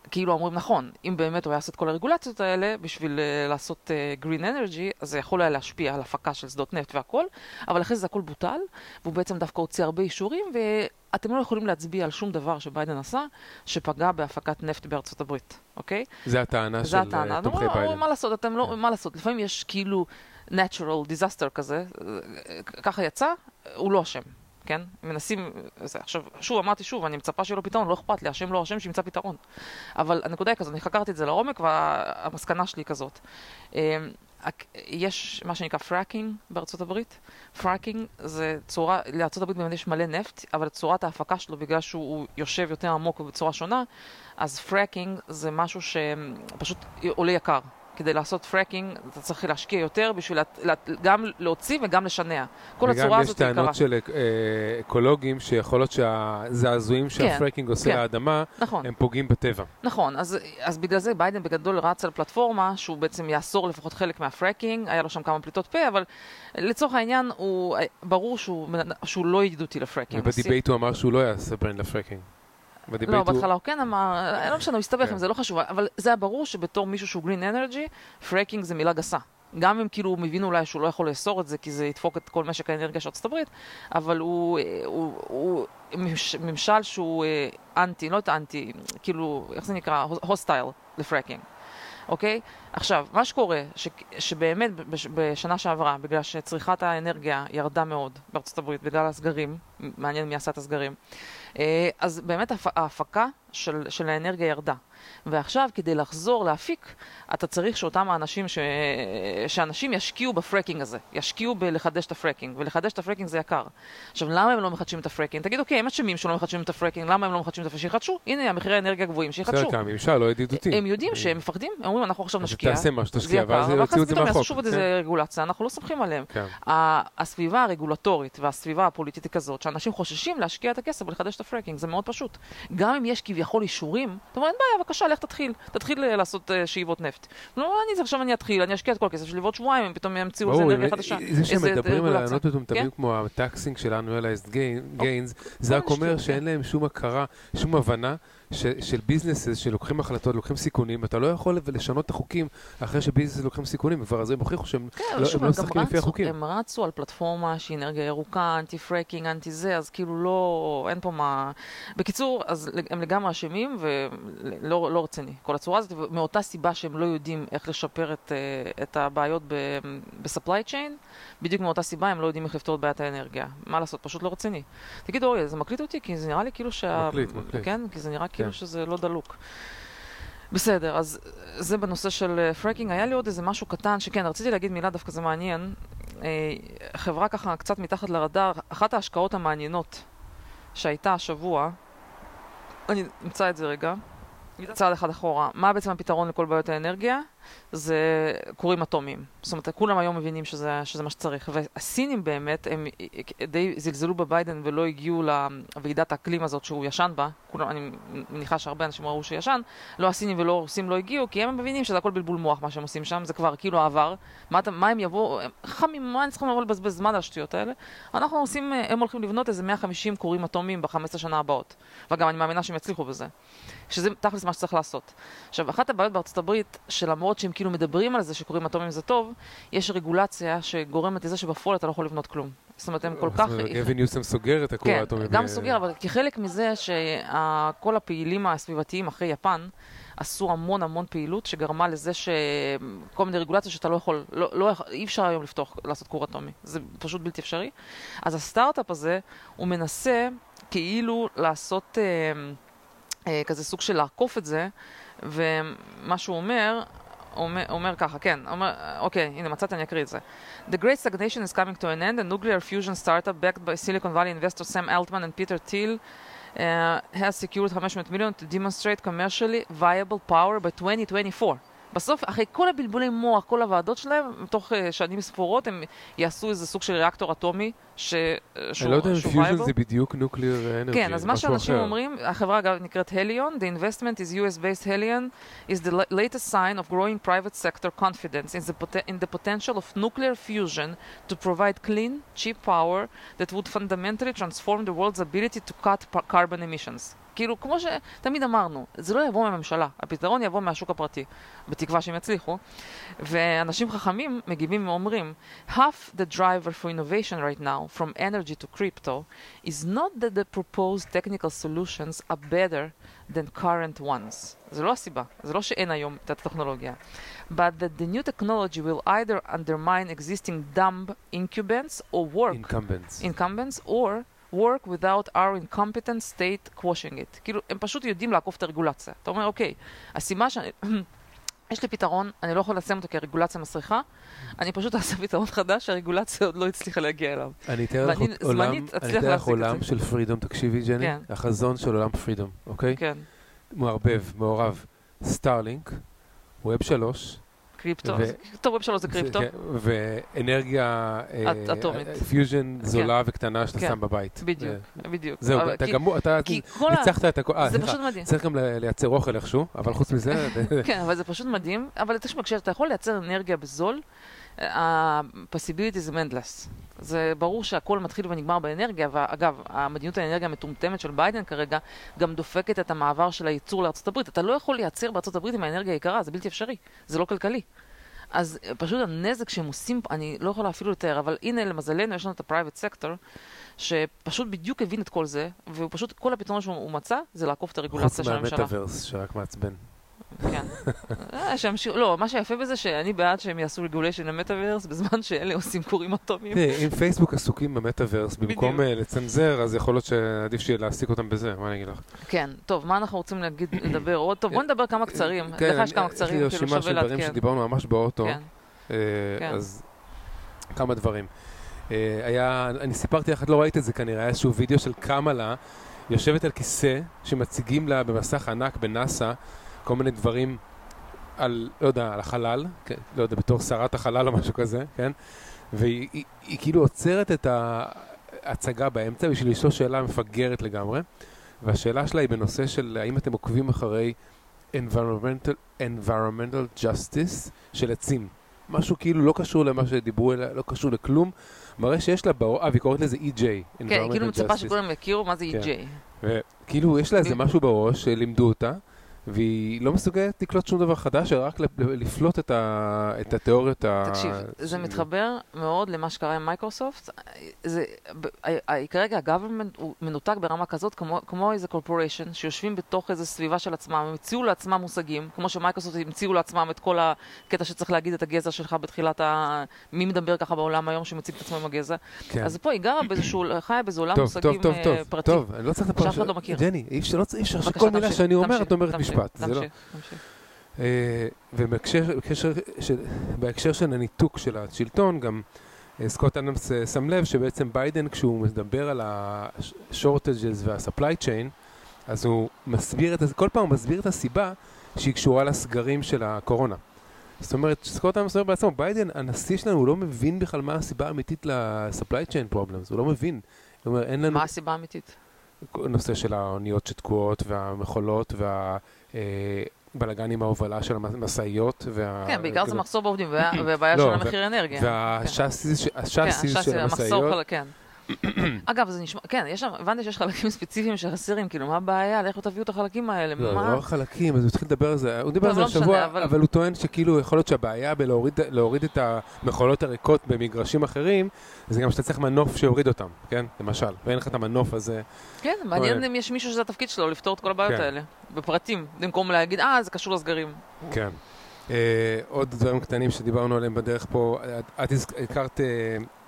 [0.08, 3.91] וכאילו אומרים, נכון, אם באמת הוא היה עושה את כל הרגולציות האלה בשביל אה, לעשות
[3.91, 7.26] אה, green energy, אז זה יכול היה להשפיע על הפקה של שדות נפט והכל,
[7.68, 8.60] אבל אחרי זה הכל בוטל,
[9.04, 13.26] והוא בעצם דווקא הוציא הרבה אישורים, ואתם לא יכולים להצביע על שום דבר שביידן עשה,
[13.66, 16.06] שפגע בהפקת נפט בארצות הברית, אוקיי?
[16.26, 17.41] זה הטענה של זה אה, הטענה.
[17.41, 17.97] תומכי לא, ביידן.
[17.97, 18.80] מה לעשות, אתם לא, כן.
[18.80, 20.06] מה לעשות, לפעמים יש כאילו
[20.52, 21.86] natural disaster כזה,
[22.84, 23.34] ככה יצא,
[23.76, 24.22] הוא לא אשם,
[24.66, 24.82] כן?
[25.03, 25.51] מנסים,
[25.84, 28.64] זה, עכשיו, שוב, אמרתי שוב, אני מצפה שיהיה לו פתרון, לא אכפת לי, אשם לא
[28.64, 29.36] אשם, שימצא פתרון.
[29.95, 33.20] אבל הנקודה היא כזאת, אני חקרתי את זה לעומק, והמסקנה שלי היא כזאת.
[34.43, 37.20] הק- יש מה שנקרא fracking בארצות הברית.
[37.62, 42.28] fracking זה צורה, לארצות הברית באמת יש מלא נפט, אבל צורת ההפקה שלו, בגלל שהוא
[42.38, 43.84] יושב יותר עמוק ובצורה שונה,
[44.38, 46.78] אז fracking זה משהו שפשוט
[47.16, 47.59] עולה יקר.
[48.02, 52.45] כדי לעשות fracking, אתה צריך להשקיע יותר בשביל לה, לה, גם להוציא וגם לשנע.
[52.78, 53.54] כל הצורה וגם יש הזאת יקרה.
[53.54, 53.99] טענות של אה,
[54.80, 57.97] אקולוגים שיכול להיות שהזעזועים שה fracking עושה כן.
[57.97, 59.64] לאדמה, נכון, הם פוגעים בטבע.
[59.84, 60.16] נכון.
[60.16, 64.32] אז, אז בגלל זה ביידן בגדול רץ על פלטפורמה שהוא בעצם יאסור לפחות חלק מה
[64.32, 66.04] fracking, היה לו שם כמה פליטות פה, אבל
[66.56, 68.70] לצורך העניין, הוא, ברור שהוא,
[69.06, 70.22] שהוא לא ידידותי ל fracking.
[70.26, 72.22] וב debate הוא אמר שהוא לא יעשה ban ל fracking.
[72.88, 73.26] לא, ב debate.
[73.26, 75.12] בהתחלה הוא כן אמר, לא משנה, הוא הסתבך.
[75.12, 77.88] עם זה, לא חשוב, אבל זה היה ברור שבתור מישהו שהוא green energy,
[78.30, 79.18] fracking זה מילה גסה.
[79.60, 82.18] גם אם כאילו הוא מבין אולי שהוא לא יכול לאסור את זה, כי זה ידפוק
[82.18, 83.50] את כל משק האנרגיה של ארצות הברית,
[83.96, 85.66] אבל הוא, אה, הוא, הוא
[85.96, 87.50] מש- ממשל שהוא אה,
[87.84, 88.72] אנטי, לא את האנטי,
[89.04, 90.06] כאילו, איך זה נקרא?
[90.22, 90.66] hostile
[90.97, 91.39] ל fracking.
[92.10, 92.42] אוקיי?
[92.74, 93.88] עכשיו, מה שקורה, ש,
[94.20, 100.36] שבאמת בש, בשנה שעברה, בגלל שצריכת האנרגיה ירדה מאוד בארצות הברית, בגלל הסגרים, מעניין מי
[100.36, 101.18] עשה את הסגרים, אה,
[101.99, 104.74] אז באמת ההפ- ההפקה של, של האנרגיה ירדה.
[105.26, 106.95] ועכשיו, כדי לחזור להפיק,
[107.34, 108.58] אתה צריך שאותם האנשים, ש...
[109.47, 113.38] שאנשים ישקיעו ב fracking הזה, ישקיעו בלחדש את ה fracking, ולחדש את ה fracking זה
[113.38, 113.64] יקר.
[114.12, 115.43] עכשיו, למה הם לא מחדשים את ה fracking?
[115.43, 117.69] תגיד, אוקיי, הם אשמים שלא מחדשים את ה fracking, למה הם לא מחדשים את ה
[117.69, 117.82] fracking?
[117.82, 119.58] שיחדשו, הנה, המחירי האנרגיה גבוהים, שיחדשו.
[119.58, 120.78] בסדר, כמה ממשל לא ידידותי.
[120.78, 124.08] הם יודעים שהם מפחדים, הם אומרים, אנחנו עכשיו נשקיע, תעשה משהו, תשקיע, ואז יוציאו את
[124.08, 124.43] זה מהחוק.
[124.43, 126.26] שוב כן, איזה רגולציה, אנחנו לא סומכים עליהם.
[126.30, 126.45] כן.
[127.18, 131.78] הסביבה הרגולטורית והסביבה הפוליטית היא כזאת, שאנשים חוששים להשקיע את הכסף ולחדש את ה fracking,
[131.78, 132.38] זה מאוד פשוט.
[132.76, 136.52] גם אם יש כביכול אישורים, אתה אומר, אין בעיה, בבקשה, לך תתחיל, תתחיל אה, לעשות
[136.52, 137.28] אה, שאיבות נפט.
[137.58, 140.18] לא, אני עכשיו אני אתחיל, אני אשקיע את כל הכסף שלי, ועוד שבועיים הם פתאום
[140.18, 141.18] ימציאו איזה אנרגיה אם- חדשה.
[141.32, 142.64] זה שהם איזה מדברים על כן?
[142.66, 146.44] תמיד כמו ה taxing של unrealized gain- gains, זה רק אומר שאין כן.
[146.46, 147.26] להם שום הכרה,
[147.56, 148.16] שום הבנה
[148.52, 152.47] ש- של businesses שלוקחים החלטות, לוקחים סיכונים, ואתה לא יכול לשנות את החוקים
[152.80, 155.82] אחרי ש businesses לוקחים סיכונים, וכבר אז הם הוכיחו שהם כן, לא- הם לא משחקים
[155.82, 156.28] לפי רצו, החוקים.
[156.28, 160.99] הם רצו על פלטפורמה שהיא אנרגיה ירוקה, אנטי fracking, אנטי זה, אז כאילו לא, אין
[161.02, 161.52] פה מה...
[161.97, 167.06] בקיצור, אז הם לגמרי אשמים ולא לא רציני, כל הצורה הזאת, מאותה סיבה שהם לא
[167.06, 170.91] יודעים איך לשפר את, אה, את הבעיות ב-supply chain,
[171.42, 173.48] בדיוק מאותה סיבה הם לא יודעים איך לפתור את בעיית האנרגיה.
[173.66, 174.64] מה לעשות, פשוט לא רציני.
[175.04, 176.02] תגיד אורי, זה מקליט אותי?
[176.02, 177.08] כי זה נראה לי כאילו שה...
[177.08, 177.66] מקליט, מקליט.
[177.66, 177.82] כן?
[177.92, 178.58] כי זה נראה כאילו כן.
[178.58, 179.38] שזה לא דלוק.
[180.52, 181.20] בסדר, אז
[181.58, 182.92] זה בנושא של פרקינג.
[182.92, 185.74] היה לי עוד איזה משהו קטן, שכן, רציתי להגיד מילה, דווקא זה מעניין.
[186.24, 186.54] אה,
[186.98, 190.04] חברה ככה קצת מתחת לרדאר, אחת ההשקעות המעניינות
[190.74, 191.70] שהייתה השבוע,
[192.89, 193.94] אני אמצא את זה רגע,
[194.74, 195.49] צעד אחד אחורה.
[195.53, 197.20] מה בעצם הפתרון לכל בעיות האנרגיה?
[197.72, 197.97] זה
[198.57, 199.24] כורים אטומיים.
[199.41, 201.49] זאת אומרת, כולם היום מבינים שזה, שזה מה שצריך.
[201.53, 202.88] והסינים באמת, הם
[203.47, 207.30] די זלזלו בביידן ולא הגיעו לוועידת האקלים הזאת שהוא ישן בה.
[207.51, 207.91] כולם, אני
[208.30, 209.62] מניחה שהרבה אנשים ראו שישן.
[209.99, 212.84] לא הסינים ולא הרוסים לא הגיעו, כי הם מבינים שזה הכל בלבול מוח מה שהם
[212.84, 214.16] עושים שם, זה כבר כאילו עבר.
[214.49, 217.72] מה, מה הם יבואו, חמים, מה הם צריכים לבוא לבזבז זמן על השטויות האלה?
[218.14, 221.76] אנחנו עושים, הם הולכים לבנות איזה 150 כורים אטומיים ב-15 שנה הבאות.
[222.12, 223.28] וגם אני מאמינה שהם יצליחו בזה.
[223.92, 225.14] שזה תכלס מה שצריך לעשות.
[225.50, 229.34] עכשיו, אחת הבעיות בארצות הברית, שלמרות שהם כאילו מדברים על זה שקוראים אטומים זה טוב,
[229.72, 232.50] יש רגולציה שגורמת לזה שבפועל אתה לא יכול לבנות כלום.
[232.78, 233.50] זאת אומרת, הם כל כך...
[233.74, 235.26] גבי ניוסם סוגר את הכור האטומי.
[235.26, 239.68] כן, גם סוגר, אבל כחלק מזה שכל הפעילים הסביבתיים אחרי יפן,
[240.18, 245.04] עשו המון המון פעילות שגרמה לזה שכל מיני רגולציות שאתה לא יכול, לא, לא, אי
[245.04, 246.52] אפשר היום לפתוח, לעשות כור אטומי.
[246.64, 247.70] זה פשוט בלתי אפשרי.
[248.24, 249.20] אז הסטארט-אפ הזה,
[249.56, 250.28] הוא מנסה
[250.72, 252.52] כאילו לעשות אה, אה,
[253.45, 254.67] כזה סוג של לעקוף את זה,
[255.24, 256.84] ומה שהוא אומר,
[257.36, 260.19] אומר, אומר ככה, כן, אומר, אוקיי, הנה מצאתי, אני אקריא את זה.
[260.69, 262.19] The great stagnation is coming to an end.
[262.19, 265.97] A nuclear fusion startup backed by Silicon Valley investors Sam Altman and Peter Thiel
[266.57, 271.59] uh, has secured 500 million to demonstrate commercially viable power by 2024.
[271.94, 275.84] בסוף, אחרי כל הבלבולי מוח, כל הוועדות שלהם, תוך uh, שנים ספורות הם
[276.18, 278.14] יעשו איזה סוג של reactor אטומי ש...
[278.56, 282.60] אני לא יודע אם פיוז'ן זה בדיוק nuclear energy, כן, אז מה שאנשים אומרים, החברה
[282.60, 285.32] אגב נקראת Helion, the investment is US-based Helion
[285.72, 289.86] is the latest sign of growing private sector confidence in the, in the potential of
[289.96, 290.89] nuclear fusion
[291.28, 296.62] to provide clean, cheap power that would fundamentally transform the world's ability to cut carbon
[296.64, 297.16] emissions.
[297.36, 301.26] כאילו, כמו שתמיד אמרנו, זה לא יבוא מהממשלה, הפתרון יבוא מהשוק הפרטי,
[301.68, 302.58] בתקווה שהם יצליחו.
[303.20, 305.34] ואנשים חכמים מגיבים ואומרים,
[305.70, 309.26] half the driver for innovation right now, from energy to crypto,
[309.66, 312.94] is not that the proposed technical solutions are better
[313.34, 314.56] than current ones.
[314.72, 316.94] זה לא הסיבה, זה לא שאין היום את הטכנולוגיה.
[317.52, 322.56] But that the new technology will either undermine existing dumb incumbents or work...
[322.56, 323.22] Incumbents.
[323.22, 327.39] Incumbents, or work without our incompetent state quashing it.
[327.43, 329.14] כאילו, הם פשוט יודעים לעקוף את הרגולציה.
[329.24, 329.74] אתה אומר, אוקיי,
[330.16, 330.72] הסיבה שאני...
[331.72, 334.02] יש לי פתרון, אני לא יכול לשים אותו כי הרגולציה מסריחה,
[334.60, 337.52] אני פשוט אעשה פתרון חדש שהרגולציה עוד לא הצליחה להגיע אליו.
[337.70, 341.20] אני אתאר לך עולם, אני אתאר לך עולם של freedom, תקשיבי ג'ני, כן.
[341.30, 342.97] החזון של עולם freedom, אוקיי?
[342.97, 343.18] כן.
[343.72, 344.86] מערבב, מעורב,
[345.24, 345.91] Starlink,
[346.66, 347.38] Web שלוש,
[347.82, 348.14] קריפטו,
[348.62, 349.40] טוב, Web שלוש זה קריפטו.
[349.40, 351.20] כן, ואנרגיה
[351.74, 352.08] אטומית.
[352.30, 354.42] פיוז'ן זולה וקטנה שאתה שם בבית.
[354.46, 355.42] בדיוק, בדיוק.
[355.42, 356.40] זהו, אתה גמור, אתה
[356.90, 357.54] ניצחת את הכל.
[357.70, 358.26] זה פשוט מדהים.
[358.26, 360.50] צריך גם לייצר אוכל איכשהו, אבל חוץ מזה...
[360.86, 361.90] כן, אבל זה פשוט מדהים.
[361.98, 364.02] אבל תשמע, כשאתה יכול לייצר אנרגיה בזול,
[364.60, 366.68] ה-possibility זה endless.
[367.02, 371.78] זה ברור שהכל מתחיל ונגמר באנרגיה, ואגב, המדיניות האנרגיה המטומטמת של ביידן כרגע
[372.20, 374.30] גם דופקת את המעבר של הייצור לארצות הברית.
[374.30, 376.76] אתה לא יכול לייצר בארצות הברית עם האנרגיה היקרה, זה בלתי אפשרי,
[377.08, 377.62] זה לא כלכלי.
[378.32, 382.34] אז פשוט הנזק שהם עושים, אני לא יכולה אפילו לתאר, אבל הנה למזלנו יש לנו
[382.34, 383.12] את ה private sector,
[383.78, 387.78] שפשוט בדיוק הבין את כל זה, והוא פשוט, כל הפתרון שהוא מצא זה לעקוף את
[387.78, 388.49] הרגולציה של הממשלה.
[388.49, 389.74] חוץ מהמטאוורס שרק מעצבן.
[390.52, 390.66] כן.
[391.34, 391.54] אה,
[391.96, 396.58] לא, מה שיפה בזה שאני בעד שהם יעשו רגוליישן למטאוורס בזמן שאלה עושים כורים אטומיים.
[396.58, 401.56] אם פייסבוק עסוקים במטאוורס במקום אה, לצנזר, אז יכול להיות שעדיף שיהיה להעסיק אותם בזה,
[401.56, 402.02] מה אני אגיד לך?
[402.28, 404.38] כן, טוב, מה אנחנו רוצים להגיד, לדבר עוד?
[404.38, 405.46] טוב, בוא נדבר כמה קצרים.
[405.58, 406.76] כן, לך יש כמה קצרים, כאילו שווה לעדכן.
[406.76, 408.28] יש לי רשימה של דברים שדיברנו ממש באוטו.
[408.88, 409.52] כן.
[409.54, 409.82] אז
[410.76, 411.26] כמה דברים.
[412.24, 415.56] היה, אני סיפרתי לך, את לא ראית את זה כנראה, היה איזשהו וידאו של קמאלה
[416.10, 419.34] יושבת על כיסא שמציגים לה במסך ענק בנאסא
[419.84, 420.58] כל מיני דברים
[421.38, 425.12] על, לא יודע, על החלל, כן, לא יודע, בתור שרת החלל או משהו כזה, כן?
[425.74, 427.48] והיא היא, היא כאילו עוצרת את
[428.44, 431.02] ההצגה באמצע בשביל לשאול שאלה מפגרת לגמרי,
[431.64, 434.14] והשאלה שלה היא בנושא של האם אתם עוקבים אחרי
[434.76, 438.28] environmental, environmental justice של עצים.
[438.70, 441.32] משהו כאילו לא קשור למה שדיברו אליה, לא קשור לכלום,
[441.80, 443.42] מראה שיש לה אה, והיא קוראת לזה EJ,
[443.90, 445.64] כן, כאילו מצפה שכולם יכירו מה זה EJ.
[445.64, 445.86] כן.
[446.24, 448.72] וכאילו יש לה איזה משהו בראש שלימדו אותה.
[449.28, 454.03] והיא לא מסוגלת לקלוט שום דבר חדש, אלא רק לפלוט את, ה, את התיאוריות ה...
[454.07, 457.09] תקשיב, זה מתחבר מאוד למה שקרה עם מייקרוסופט.
[457.63, 457.84] זה,
[458.89, 463.59] כרגע ה government הוא מנותק ברמה כזאת, כמו, כמו איזה corporation, שיושבים בתוך איזו סביבה
[463.59, 468.13] של עצמם, הם המציאו לעצמם מושגים, כמו שמייקרוסופט המציאו לעצמם את כל הקטע שצריך להגיד
[468.13, 469.63] את הגזע שלך בתחילת ה...
[469.93, 471.95] מי מדבר ככה בעולם היום שמציג את עצמו עם הגזע?
[472.30, 472.43] כן.
[472.43, 475.32] אז פה היא גרה באיזשהו, חיה באיזה עולם מושגים טוב, טוב, פרטי.
[475.32, 476.57] טוב, טוב, אני לא צריך שאף אחד לא מכיר.
[476.57, 477.24] ג'ני, אי אפשר
[477.61, 479.38] שכל מילה שאני אומר, את אומרת משפט.
[479.38, 480.20] תמשיך, לא- תמשיך.
[480.80, 482.20] אה, ובהקשר
[482.80, 482.97] של,
[483.39, 485.41] בהקשר של הניתוק של השלטון, גם
[486.01, 491.49] אה, סקוט אדמס אה, שם לב שבעצם ביידן, כשהוא מדבר על ה-shortages וה-supply chain,
[492.07, 494.53] אז הוא מסביר, את, כל פעם הוא מסביר את הסיבה
[494.97, 496.76] שהיא קשורה לסגרים של הקורונה.
[497.39, 501.07] זאת אומרת, סקוט אדמס אומר בעצמו, ביידן, הנשיא שלנו, הוא לא מבין בכלל מה הסיבה
[501.07, 503.39] האמיתית ל-supply chain problems, הוא לא מבין.
[503.84, 504.32] הוא אומר, אין לנו...
[504.32, 505.16] מה הסיבה האמיתית?
[505.76, 508.78] נושא של האוניות שתקועות והמכולות וה...
[509.16, 509.20] אה,
[509.95, 511.84] בלאגן עם ההובלה של המשאיות.
[511.91, 512.24] וה...
[512.28, 514.80] כן, בעיקר זה כאילו- מחסור בעובדים וה- והבעיה לא, של המחיר אנרגיה.
[514.84, 517.66] והשאסיס כן, השאסיס השאסי, של המחסור המשאיות, חלק- כן.
[518.66, 522.22] אגב, זה נשמע, כן, יש שם, הבנתי שיש חלקים ספציפיים שחסרים, כאילו, מה הבעיה?
[522.24, 523.76] לכו תביאו את החלקים האלה, לא, מה?
[523.76, 526.24] לא חלקים, אז הוא התחיל לדבר על זה, הוא דיבר על זה לא השבוע, אבל-
[526.24, 528.97] אבל הוא טוען שכאילו יכול להיות שהבעיה בלהוריד להוריד את
[529.43, 531.30] המכולות הריקות במגרשים אחרים,
[531.70, 533.45] זה גם שאתה צריך מנוף שיוריד אותם, כן?
[533.60, 535.02] למשל, ואין לך את המנוף הזה.
[535.41, 537.82] כן, מעניין אם יש מישהו שזה התפקיד שלו, לפתור את כל הבעיות כן.
[537.82, 538.02] האלה,
[538.34, 540.54] בפרטים, במקום להגיד, אה, זה קשור לסגרים.
[540.91, 541.10] כן.
[541.70, 541.76] אה,
[542.30, 545.66] עוד דברים קטנים שדיברנו עליהם בדרך פה, את- את הזכ- הכרת אה,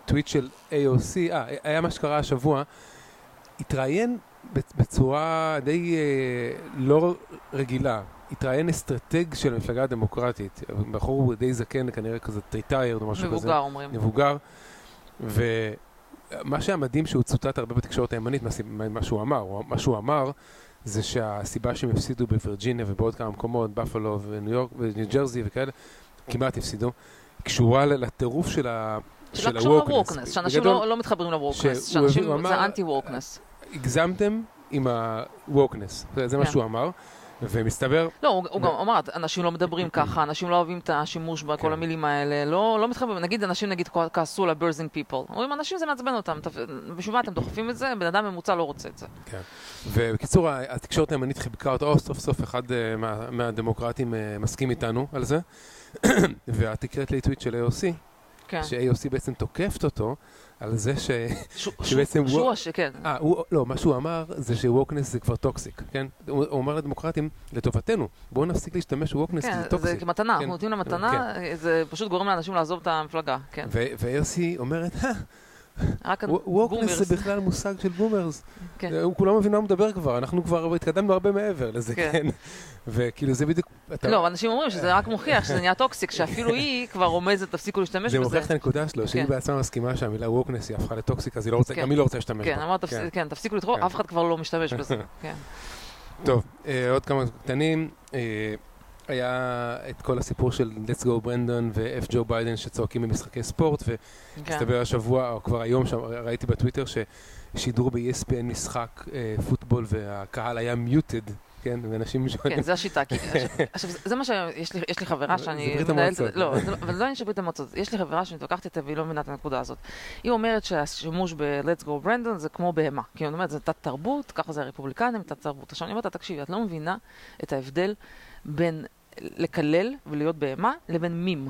[0.05, 2.63] טוויט של AOC, אה, היה מה שקרה השבוע,
[3.59, 4.17] התראיין
[4.53, 5.99] בצ- בצורה די אה,
[6.77, 7.15] לא
[7.53, 8.01] רגילה,
[8.31, 13.35] התראיין אסטרטג של המפלגה הדמוקרטית, בחור די זקן, כנראה כזה retired או משהו כזה.
[13.35, 13.91] מבוגר, אומרים.
[13.91, 14.37] מבוגר,
[15.19, 18.41] ומה שהיה מדהים שהוא צוטט הרבה בתקשורת הימנית,
[18.89, 20.31] מה שהוא אמר, הוא- מה שהוא אמר
[20.85, 25.71] זה שהסיבה שהם הפסידו בווירג'יניה ובעוד כמה מקומות, בפלו וניו יורק וניו ג'רזי וכאלה,
[26.29, 26.91] כמעט הפסידו,
[27.43, 28.97] קשורה לטירוף של ה...
[29.33, 33.39] שלא קשור ל-wokeness, שאנשים לא לא מתחברים ל-wokeness, שהוא- שאנשים, אמר- זה אנטי-wokeness.
[33.73, 36.51] הגזמתם עם ה-wokeness, זה זה מה כן.
[36.51, 36.89] שהוא אמר,
[37.41, 41.67] ומסתבר, לא, הוא גם אמר, אנשים לא מדברים ככה, אנשים לא אוהבים את השימוש בכל
[41.67, 41.73] כן.
[41.73, 45.85] המילים האלה, לא לא מתחברים, נגיד אנשים נגיד כעסו על ה-bursing people, אומרים אנשים זה
[45.85, 46.39] מעצבן אותם,
[46.95, 49.05] בשביל מה אתם דוחפים את זה, בן אדם ממוצע לא רוצה את זה.
[49.25, 49.39] כן.
[49.87, 55.07] ובקיצור, התקשורת הימנית חיבקה אותו, או סוף סוף אחד אה, מה- מהדמוקרטים אה, מסכים איתנו
[55.13, 55.39] על זה,
[56.47, 57.93] ואת הקראת לי טוויט של AOC,
[58.53, 58.63] כן.
[58.63, 60.15] ש-AOC בעצם תוקפת אותו
[60.59, 61.09] על זה ש...
[61.55, 62.91] שהוא- שבעצם שהוא הוא- הש- כן.
[63.05, 66.07] אה, הוא, לא, מה שהוא אמר זה ש wokeness זה כבר toxic, כן?
[66.27, 69.97] הוא, הוא אמר לדמוקרטים, לטובתנו, בואו נפסיק להשתמש ב wokeness כן, זה זה.
[69.97, 70.39] כמתנה, כן.
[70.39, 73.67] אנחנו נותנים לה מתנה, זה פשוט גורם לאנשים לעזוב את המפלגה, כן.
[73.71, 75.11] ו-AOC אומרת, "אה,
[76.05, 77.07] רק wokeness, boomers.
[77.07, 78.43] זה בכלל מושג של boomers.
[78.77, 78.93] כן.
[79.03, 82.09] הוא כולם מבין מה הוא מדבר כבר, אנחנו כבר התקדמנו הרבה מעבר לזה, כן.
[82.11, 82.27] כן?
[82.87, 83.67] וכאילו זה בדיוק...
[83.93, 87.79] אתה- לא, אנשים אומרים שזה רק מוכיח שזה נהיה toxic, שאפילו היא כבר רומזת, תפסיקו
[87.79, 88.23] להשתמש זה בזה.
[88.27, 89.29] מוכיח את הנקודה שלו, שהיא כן.
[89.29, 91.81] בעצמה מסכימה שהמילה wokeness היא הפכה ל toxic, אז לא רוצה, כן.
[91.81, 92.77] גם היא לא רוצה להשתמש כן, בה.
[93.11, 93.83] כן, תפסיקו כן.
[93.85, 94.95] אף אחד כבר לא משתמש בזה.
[95.21, 95.33] כן.
[96.23, 97.89] טוב, אה, עוד כמה קטנים.
[99.07, 99.29] היה
[99.89, 103.95] את כל הסיפור של Let's Go Brandon ו-F Joe Biden שצועקים במשחקי ספורט, כן.
[104.45, 106.83] והסתבר השבוע, או כבר היום, שם, ראיתי בטוויטר
[107.55, 111.21] ששידרו ב-ESPN משחק אה, פוטבול והקהל היה muted,
[111.63, 111.79] כן?
[111.91, 113.05] ואנשים כן, זה השיטה.
[113.05, 113.15] כי-
[113.73, 116.35] עכשיו, זה מה שיש לי, יש לי חברה זה שאני ברית מנהלת, המועצות.
[116.35, 118.81] לא, זה לא- אבל זה לא עניין של ברית המועצות, יש לי חברה שמתווכחת איתה
[118.85, 119.77] והיא לא מבינה את הנקודה הזאת.
[120.23, 123.01] היא אומרת שהשימוש ב-Let's Go Brandon זה כמו בהמה.
[123.15, 125.71] כי היא אומרת, זה תת תרבות, ככה זה הרפובליקנים, תת תרבות.
[125.71, 126.97] עכשיו אני אומרת לה, תקשיבי, את לא מבינה
[127.43, 127.93] את ההבדל
[128.45, 128.85] בין
[129.21, 131.49] לקלל ולהיות בהמה לבין מים.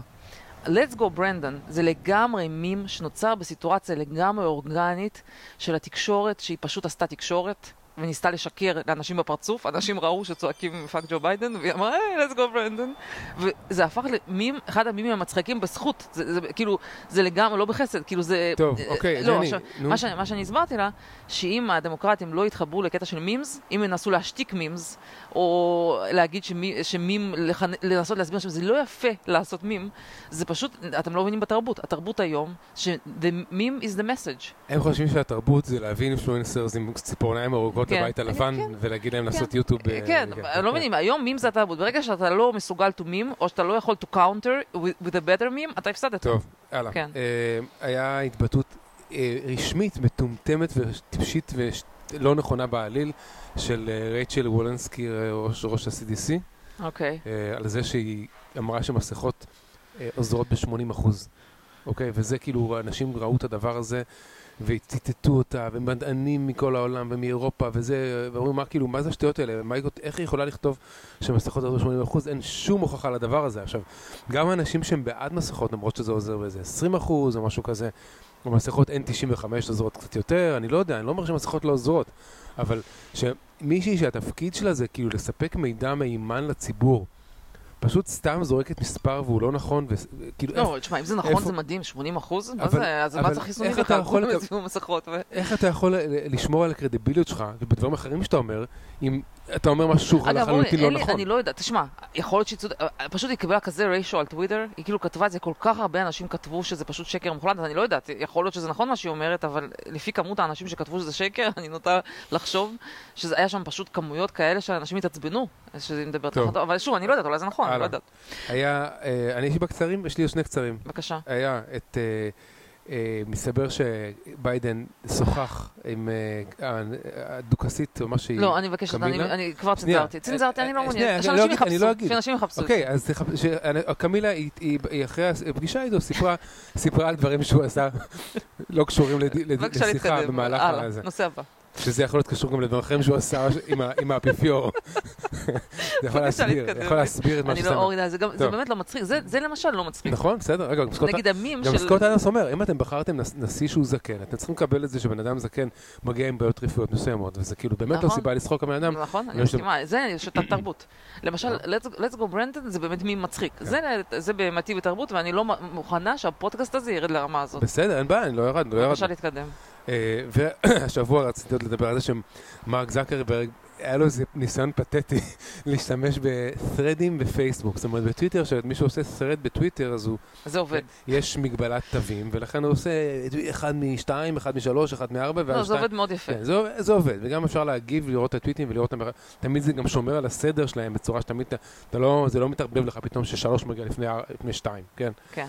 [0.65, 5.23] Let's go ברנדון זה לגמרי מים שנוצר בסיטואציה לגמרי אורגנית
[5.57, 7.67] של התקשורת שהיא פשוט עשתה תקשורת
[7.97, 12.41] וניסתה לשקר לאנשים בפרצוף, אנשים ראו שצועקים fuck Joe Biden והיא אמרה היי, let's go
[12.53, 12.93] Brandon
[13.37, 16.77] וזה הפך למים, אחד המימים המצחיקים בזכות, זה, זה כאילו,
[17.09, 18.53] זה לגמרי לא בחסד, כאילו זה...
[18.57, 19.89] טוב, אה, אוקיי, לא, דני, עכשיו, נו.
[19.89, 20.89] מה, שאני, מה שאני הסברתי לה,
[21.27, 24.97] שאם הדמוקרטים לא יתחברו לקטע של memes, אם ינסו להשתיק memes,
[25.35, 27.71] או להגיד שמי, שמים, לכנ...
[27.83, 29.89] לנסות להסביר שזה לא יפה לעשות memes,
[30.29, 31.79] זה פשוט, אתם לא מבינים בתרבות.
[31.79, 34.53] התרבות היום, ש-the meme is the message.
[34.69, 38.03] הם חושבים שהתרבות זה להביא אינפלואנסרס עם ציפורניים ארוכות כן.
[38.03, 38.71] לבית הלבן, כן.
[38.79, 39.33] ולהגיד להם כן.
[39.33, 39.81] לעשות יוטיוב.
[39.89, 40.29] אה, כן,
[40.61, 41.77] לא מבינים, היום מים זה התרבות.
[41.77, 45.49] ברגע שאתה לא מסוגל to meme, או שאתה לא יכול to counter with, a better
[45.49, 46.21] meme, אתה הפסדת.
[46.21, 46.91] טוב, הלאה.
[46.91, 47.09] כן.
[47.15, 48.65] אה, היה התבטאות
[49.11, 51.53] אה, רשמית, מטומטמת וטיפשית
[52.13, 53.11] ולא נכונה בעליל
[53.57, 56.33] של רייצ'ל וולנסקי, ראש ראש ה-CDC,
[56.79, 57.19] אוקיי.
[57.25, 58.27] אה, על זה שהיא
[58.57, 59.45] אמרה שמסכות
[59.99, 61.29] אה, עוזרות ב-80 אחוז.
[61.85, 62.11] אוקיי?
[62.13, 64.03] וזה כאילו, אנשים ראו את הדבר הזה.
[64.61, 69.63] וציטטו אותה, ומדענים מכל העולם ומאירופה וזה, ואומרים מה כאילו, מה זה השטויות האלה?
[69.63, 70.77] מה, איך היא יכולה לכתוב
[71.21, 72.29] שמסכות עוזרות ב-80%?
[72.29, 73.63] אין שום הוכחה לדבר הזה.
[73.63, 73.81] עכשיו,
[74.31, 76.61] גם אנשים שהם בעד מסכות, למרות שזה עוזר באיזה
[76.95, 77.89] 20% או משהו כזה,
[78.45, 82.07] או מסכות N95 עוזרות קצת יותר, אני לא יודע, אני לא אומר שמסכות לא עוזרות,
[82.57, 82.81] אבל
[83.13, 87.05] שמישהי שהתפקיד שלה זה כאילו לספק מידע מהימן לציבור,
[87.83, 91.83] פשוט סתם זורקת מספר והוא לא נכון, וכאילו, לא, תשמע, אם זה נכון, זה מדהים,
[91.83, 92.53] 80 אחוז?
[92.57, 94.03] מה זה, אז מה צריך חיסונים איך אתה בכלל?
[94.11, 95.07] כולם לקב- יצאו מסכות.
[95.07, 95.95] ו- איך אתה יכול
[96.29, 98.65] לשמור על הקרדיביליות שלך, ובדברים אחרים שאתה אומר,
[99.01, 99.21] אם
[99.55, 101.13] אתה אומר משהו שהוא לחלוטין לא נכון.
[101.13, 101.83] אני לא יודעת, תשמע,
[102.15, 105.31] יכול להיות שהיא צודקת, פשוט היא קיבלה כזה ריישו על טוויטר, היא כאילו כתבה את
[105.31, 108.45] זה, כל כך הרבה אנשים כתבו שזה פשוט שקר מוחלט, אז אני לא יודעת, יכול
[108.45, 111.99] להיות שזה נכון מה שהיא אומרת, אבל לפי כמות האנשים שכתבו שזה שקר, אני נוטה
[112.31, 112.75] לחשוב
[113.15, 115.47] שזה היה שם פשוט כמויות כאלה שאנשים התעצבנו,
[115.79, 116.29] שזה מדבר.
[116.29, 117.83] תחת, אבל שוב, אני לא יודעת, אולי זה נכון, אני לא.
[117.83, 118.01] יודעת.
[118.49, 120.77] היה, אה, אני יש לי בקצרים, יש לי שני קצרים.
[120.85, 121.19] בבקשה.
[121.25, 122.29] היה את, אה, אה,
[123.27, 124.83] מסתבר שביידן
[125.17, 126.81] שוחח עם אה, ה-
[127.37, 128.39] הדוכסית, או מה שהיא.
[128.39, 129.19] לא, אני מבקשת, אני?
[129.23, 129.75] אני כבר.
[129.75, 132.07] צנזרתי, צנזרתי, אני לא אה, מעוניינת, אני לא שאנשים אני לא יחפשו.
[132.07, 132.61] שאנשים יחפשו.
[132.61, 132.87] אוקיי.
[132.87, 133.11] אז
[133.97, 134.49] קמילה, היא-
[135.05, 135.97] אחרי הפגישה איתו,
[136.77, 137.89] סיפרה על דברים שהוא עשה,
[138.69, 141.01] לא קשורים לד- לד- בבקשה לשיחה להתקדם, במהלך הלאה, הזה.
[141.03, 141.43] נושא הבא.
[141.77, 143.47] שזה יכול להיות קשור גם אחרים שהוא עשה
[144.01, 144.71] עם האפיפיור.
[146.01, 146.85] זה יכול להסביר, להתקדם.
[146.85, 147.75] יכול להסביר את מה אני שעושה.
[147.75, 148.49] לא אורידה, זה זה.
[148.49, 150.13] באמת לא מצחיק, זה זה למשל לא מצחיק.
[150.13, 150.69] נכון, בסדר.
[150.69, 151.77] רגע, גם סקוט- נגיד המים גם של...
[151.77, 155.19] סקוט אדמס אומר, אם אתם בחרתם נשיא שהוא זקן, אתם צריכים לקבל את זה שבן
[155.19, 155.67] אדם זקן
[156.03, 158.09] מגיע עם בעיות רפואיות מסוימות, וזה כאילו באמת לא נכון.
[158.09, 158.97] סיבה לצחוק על בן אדם.
[159.01, 160.85] נכון, אני מסכימה, זה שיטת תרבות.
[161.23, 161.77] למשל, אה.
[161.77, 163.53] Let's- Go Brandon זה באמת מים מצחיק.
[163.59, 163.65] כן.
[163.65, 163.79] זה-
[164.17, 167.63] זה במטיב בתרבות, ואני לא מוכנה שהפודקאסט הזה ירד לרמה הזאת.
[167.63, 168.87] בסדר, אין בעיה, אני לא ירד, לא ירד.
[168.89, 169.47] בבקשה להתקדם.
[169.89, 169.93] אה,
[170.65, 172.13] והשבוע רציתי עוד לדבר על זה
[172.67, 175.19] שמרק זקרברג, היה לו איזה ניסיון פתטי
[175.65, 177.75] להשתמש בת'רדים בפייסבוק.
[177.75, 180.81] זאת אומרת, בטוויטר, כשמישהו עושה thread בטוויטר, אז הוא, זה עובד.
[181.07, 182.89] יש מגבלת תווים, ולכן הוא עושה
[183.49, 185.79] אחד משתיים, אחד משלוש, אחד מארבע, לא, ואז זה שתיים.
[185.83, 186.33] עובד מאוד יפה.
[186.33, 188.93] כן, זה, זה עובד, וגם אפשר להגיב, לראות את הטוויטים ולראות
[189.39, 191.47] תמיד זה גם שומר על הסדר שלהם בצורה שתמיד,
[191.89, 195.11] אתה- לא, זה לא מתערבב לך פתאום ששלוש מגיע לפני, לפני שתיים, כן?
[195.31, 195.47] כן.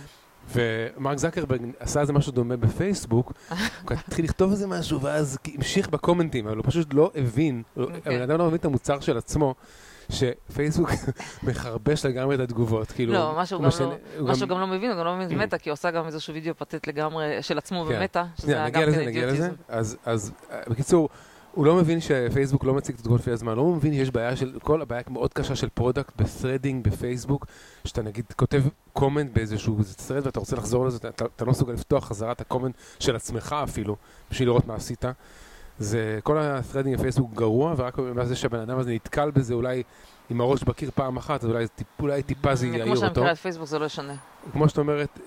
[0.52, 3.56] ומרק זקרברג עשה איזה משהו דומה בפייסבוק, הוא
[4.08, 8.10] התחיל לכתוב איזה משהו, ואז המשיך בקומנטים, אבל הוא פשוט לא הבין, הוא- כן.
[8.10, 9.54] הבן אדם לא מבין את המוצר של עצמו,
[10.08, 10.90] שפייסבוק
[11.42, 13.12] מחרבש לגמרי את התגובות, כאילו...
[13.12, 13.86] לא, משהו הוא גם משנה-
[14.18, 15.90] לא- מה שהוא גם- גם לא מבין, הוא גם לא מבין מטה, כי הוא עושה
[15.90, 17.94] גם איזשהו וידאו פתט לגמרי של עצמו כן.
[18.00, 19.32] ומטה, שזה נגיע גם לזה, כן נגיע לזה.
[19.32, 19.54] אידיוטיזם.
[19.68, 21.08] אז, אז אה, בקיצור,
[21.54, 24.58] הוא לא מבין שפייסבוק לא מציג את התגובות לפי הזמן, לא מבין שיש בעיה של,
[24.62, 27.46] כל הבעיה מאוד קשה של product ב threading בפייסבוק,
[27.84, 32.04] שאתה נגיד כותב comment באיזשהו thread ואתה רוצה לחזור לזה, אתה, אתה לא מסוגל לפתוח
[32.08, 33.96] חזרה את ה comment של עצמך אפילו,
[34.30, 35.04] בשביל לראות מה עשית.
[35.78, 39.82] זה, כל ה-threading בפייסבוק גרוע, ורק בגלל זה שהבן אדם הזה נתקל בזה אולי
[40.30, 43.04] עם הראש בקיר פעם אחת, אז אולי, טיפ, אולי טיפה זה יעיר כמו אותו.
[43.04, 44.14] שהמקרה על פייסבוק זה לא ישנה.
[44.52, 45.18] כמו שאת אומרת,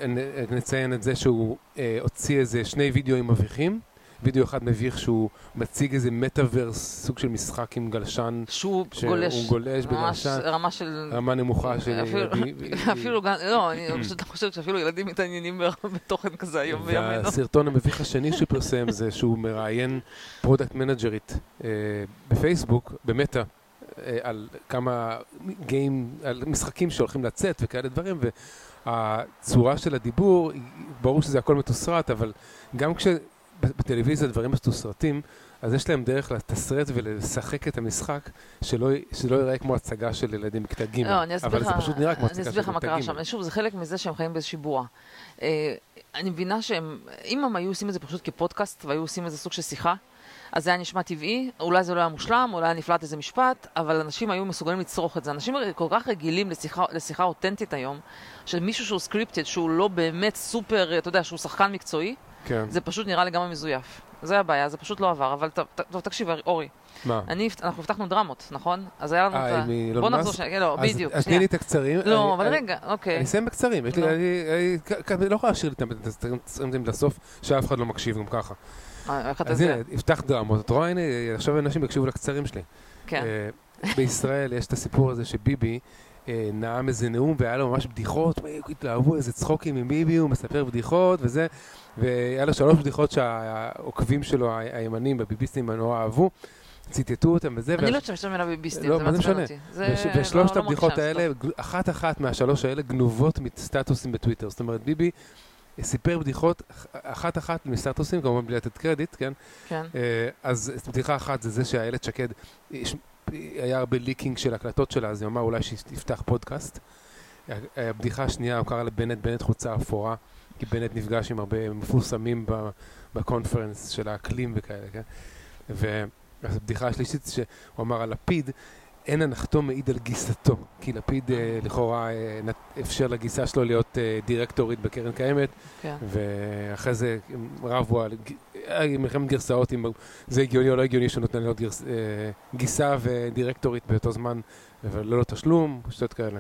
[0.52, 3.80] נציין את זה שהוא אה, הוציא איזה שני וידאוים מביכים.
[4.24, 9.46] וידאו אחד מביך שהוא מציג איזה מטאוורס, סוג של משחק עם גלשן, שהוא שהוא גולש.
[9.50, 11.10] גולש ממש בגלשן, רמה של...
[11.14, 12.04] רמה נמוכה של...
[12.04, 12.56] אפילו- ילדים.
[12.94, 15.62] אפילו גם, לא, אני פשוט לא חושבת שאפילו ילדים מתעניינים
[15.94, 17.24] בתוכן כזה היום בימינו.
[17.24, 20.00] והסרטון המביך השני שהוא פרסם זה שהוא מראיין
[20.42, 21.70] product מנג'רית אה,
[22.30, 23.44] בפייסבוק, במטא,
[24.06, 25.18] אה, על כמה
[25.66, 28.20] גיים, על משחקים שהולכים לצאת וכאלה דברים,
[28.86, 30.52] והצורה של הדיבור,
[31.02, 32.32] ברור שזה הכל מתוסרט, אבל
[32.76, 32.94] גם
[33.62, 35.22] כשבטלוויזיה דברים מתוסרטים,
[35.62, 38.30] אז יש להם דרך לתסרט ולשחק את המשחק,
[38.64, 41.98] שלא, שלא ייראה כמו הצגה של ילדים בכיתה ג', לא, אני אבל לך, זה פשוט
[41.98, 43.02] נראה כמו אני הצגה של אסביר לך מה קרה ג'.
[43.02, 43.24] שם.
[43.24, 44.84] שוב, זה חלק מזה שהם חיים באיזושהי בועה.
[45.42, 45.76] אה,
[46.16, 49.54] אני מבינה שהם, אם הם היו עושים את זה פשוט כפודקאסט, והיו עושים איזה סוג
[49.54, 49.96] של שיחה,
[50.52, 53.68] אז זה היה נשמע טבעי, אולי זה לא היה מושלם, אולי היה נפלט איזה משפט,
[53.76, 55.32] אבל אנשים היו מסוגלים לצרוך את זה.
[55.32, 58.00] אנשים כל כך רגילים לשיחה, לשיחה אותנטית היום,
[58.46, 62.16] של מישהו שהוא סקריפטד, שהוא לא באמת סופר, אתה יודע, שהוא שחקן מקצועי,
[62.48, 64.02] כן, זה פשוט נראה לגמרי מזויף.
[64.22, 65.34] זה הבעיה, זה פשוט לא עבר.
[65.34, 66.68] אבל טוב, תקשיב, אורי,
[67.06, 67.22] מה?
[67.28, 68.86] אני, אנחנו הבטחנו דרמות, נכון?
[69.00, 69.64] אז היה לנו את אה, ה...
[69.64, 70.34] עם אילון בוא נחזור?
[70.34, 71.40] שנייה, לא, בדיוק, אז תני.
[71.40, 72.00] לי את הקצרים.
[72.06, 73.16] לא, אבל רגע, אוקיי.
[73.16, 74.08] אני אסיים בקצרים, יש לי, לא.
[75.12, 78.54] אני, לא יכול להשאיר את זה לסוף, שאף אחד לא מקשיב גם ככה.
[79.10, 79.62] אה, אז?
[79.62, 81.02] הנה, יפתח דרמות, את רואה, הנה,
[81.36, 82.62] עכשיו אנשים יקשיבו לקצרים שלי.
[83.08, 83.24] כן.
[83.26, 83.50] אה,
[83.98, 85.80] בישראל יש את הסיפור הזה שביבי
[86.54, 91.20] נאם איזה נאום והיה לו ממש בדיחות, התלהבו איזה צחוקים עם ביבי, הוא מספר בדיחות
[91.24, 91.48] וזה,
[91.98, 96.30] והיה לו שלוש בדיחות שהעוקבים שלו, הימנים, הביביסטים, נורא אהבו,
[96.92, 97.74] ציטטו אותם וזה.
[97.74, 99.42] אני לא חושבת שאתה ביביסטים, לא, זה מה זה מעצבן?
[99.42, 99.58] אותי.
[99.78, 99.86] לא-
[100.22, 104.50] ושלושת לא הבדיחות האלה, אחת-אחת מהשלוש האלה גנובות מסטטוסים בטוויטר.
[104.50, 105.12] זאת אומרת, ביבי
[105.82, 106.62] סיפר בדיחות
[106.94, 109.34] אחת-אחת מסטטוסים, כמובן בלי לתת קרדיט, כן?
[109.68, 109.84] כן.
[109.96, 112.28] אה, אז בדיחה אחת זה זה שאיילת שקד,
[112.72, 112.96] יש-
[113.32, 116.80] היה הרבה ליקינג של הקלטות שלה, אז היא אמרה אולי שיפתח פודקאסט.
[117.78, 120.16] הבדיחה השנייה, הוא קרא לבנט, בנט חוצה אפורה,
[120.60, 122.46] כי בנט נפגש עם הרבה מפורסמים
[123.16, 125.02] בקונפרנס של האקלים וכאלה, כן?
[125.70, 127.46] ואז הבדיחה השלישית, שהוא
[127.80, 128.50] אמר על לפיד,
[129.08, 132.40] אין הנחתו מעיד על גיסתו, כי לפיד אה, לכאורה אה,
[132.82, 135.50] אפשר לגיסה שלו להיות אה, דירקטורית בקרן קיימת,
[135.82, 135.96] כן.
[136.02, 138.12] ואחרי זה הם רבו על
[138.68, 139.86] היה מלחמת גרסאות אם
[140.28, 141.88] זה הגיוני או לא הגיוני שנותן להיות גרס, אה,
[142.56, 144.42] גיסה ודירקטורית באותו זמן,
[144.84, 146.40] וללא תשלום, שטויות כאלה.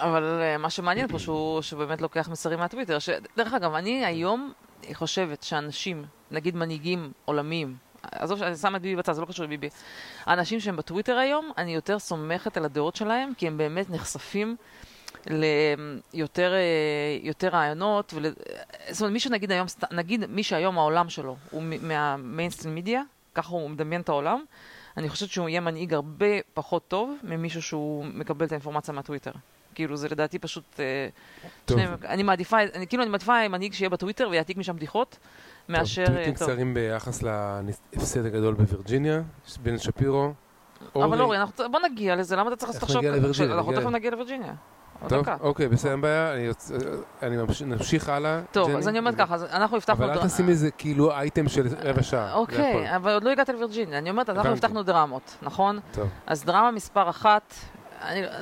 [0.00, 2.98] אבל אה, מה שמעניין פה שהוא שהוא באמת לוקח מסרים מהטוויטר.
[2.98, 4.52] ש- דרך אגב, אני היום
[4.92, 7.76] חושבת שאנשים, נגיד מנהיגים עולמיים,
[8.12, 9.68] עזוב שאני שמה את ביבי בצד, זה לא קשור לביבי.
[10.26, 14.56] האנשים שהם בטוויטר היום, אני יותר סומכת על הדעות שלהם, כי הם באמת נחשפים
[15.26, 16.58] ליותר אה,
[17.22, 18.14] יותר רעיונות.
[18.14, 18.26] ול...
[18.90, 23.02] זאת אומרת, מי שנגיד היום, נגיד מי שהיום העולם שלו הוא מהמיינסטרים מידיה,
[23.34, 24.44] ככה הוא מדמיין את העולם,
[24.96, 29.32] אני חושבת שהוא יהיה מנהיג הרבה פחות טוב ממישהו שהוא מקבל את האינפורמציה מהטוויטר.
[29.74, 30.80] כאילו, זה לדעתי פשוט...
[30.80, 31.08] אה,
[31.64, 31.78] טוב.
[31.78, 35.18] שני, אני מעדיפה, אני, כאילו, אני מעדיפה מנהיג שיהיה בטוויטר ויעתיק משם בדיחות,
[35.68, 36.06] מאשר...
[36.06, 36.48] טוב, אה, טוויטים טוב.
[36.48, 39.22] קצרים ביחס להפסד הגדול בווירג'יניה,
[39.62, 40.32] בן שפירו.
[40.96, 41.38] אבל אורי,
[41.70, 42.96] בוא נגיע לזה, למה אתה צריך?
[42.96, 43.56] נגיע לווירג'יניה?
[43.56, 44.52] אנחנו תכף נגיע לווירג'יניה.
[45.08, 45.26] טוב.
[45.40, 46.32] אוקיי, בסדר, אין בעיה,
[47.22, 47.36] אני
[47.66, 48.40] נמשיך הלאה.
[48.52, 48.70] טוב.
[48.70, 50.04] אז אני אומרת ככה, אנחנו הבטחנו...
[50.04, 52.34] אבל אל תשימי איזה כאילו אייטם של רבע שעה.
[52.34, 52.96] אוקיי.
[52.96, 53.98] אבל עוד לא הגעת לווירג'יניה.
[53.98, 54.50] אני אומרת, אנחנו.
[54.50, 55.80] הבטחנו דרמות, נכון?
[55.92, 56.08] טוב.
[56.26, 57.54] אז דרמה מספר אחת,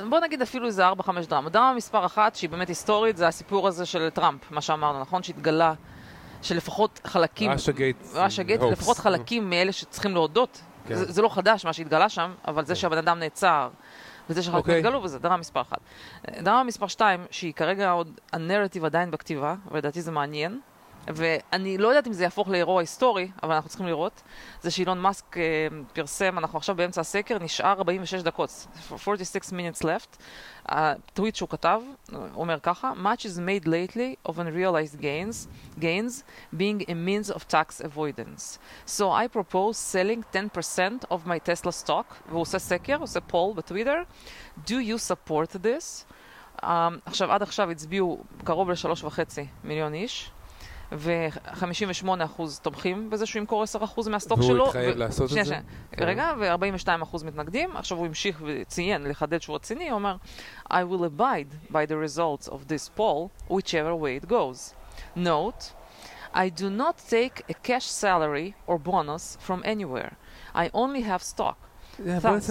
[0.09, 1.51] בוא נגיד אפילו איזה ארבע, חמש דרמות.
[1.51, 5.23] דרמה מספר אחת, שהיא באמת היסטורית, זה הסיפור הזה של טראמפ, מה שאמרנו, נכון?
[5.23, 5.73] שהתגלה
[6.43, 7.51] שלפחות חלקים...
[7.51, 7.97] ראשה גייט.
[8.13, 8.77] ראשה גייט, הופס.
[8.77, 10.61] לפחות חלקים מאלה שצריכים להודות.
[10.87, 10.95] כן.
[10.95, 12.79] זה, זה לא חדש מה שהתגלה שם, אבל זה כן.
[12.79, 13.69] שהבן אדם נעצר,
[14.29, 14.77] וזה שחלקים אוקיי.
[14.77, 15.77] התגלו, וזה דרמה מספר אחת.
[16.41, 20.59] דרמה מספר שתיים, שהיא כרגע עוד, הנרטיב עדיין בכתיבה, ולדעתי זה מעניין,
[21.07, 24.21] ואני לא יודעת אם זה יהפוך לאירוע היסטורי, אבל אנחנו צריכים לראות,
[24.61, 30.17] זה שאילון מאסק אה, פרסם, אנחנו עכשיו באמצע הסקר, נשאר 46 דקות, 46 minutes left.
[30.65, 31.81] הטוויט שהוא כתב,
[32.11, 35.47] הוא אומר ככה, much is made lately of unrealized gains,
[35.79, 36.23] gains
[36.57, 38.59] being a means of tax avoidance.
[38.85, 44.01] So I propose selling 10% of my Tesla stock, והוא עושה סקר, עושה פול בטוויטר,
[44.65, 46.05] do you support this?
[46.61, 46.65] Um,
[47.05, 50.31] עכשיו, עד עכשיו הצביעו קרוב לשלוש וחצי מיליון איש.
[50.91, 52.07] ו-58%
[52.61, 54.65] תומכים בזה שהוא ימכור 10% מהסטוק והוא שלו.
[54.67, 55.49] התחייב ו- לעשות את שנייה, זה?
[55.49, 55.63] שנייה.
[55.91, 56.05] כן.
[56.05, 57.77] רגע, ו-42% מתנגדים.
[57.77, 60.15] עכשיו הוא המשיך וציין, לחדד שהוא רציני, הוא אומר,
[60.71, 64.73] I will abide by the results of this poll, whichever way it goes.
[65.15, 65.73] Note,
[66.33, 70.11] I do not take a cash salary or bonus from anywhere.
[70.55, 71.55] I only have stock.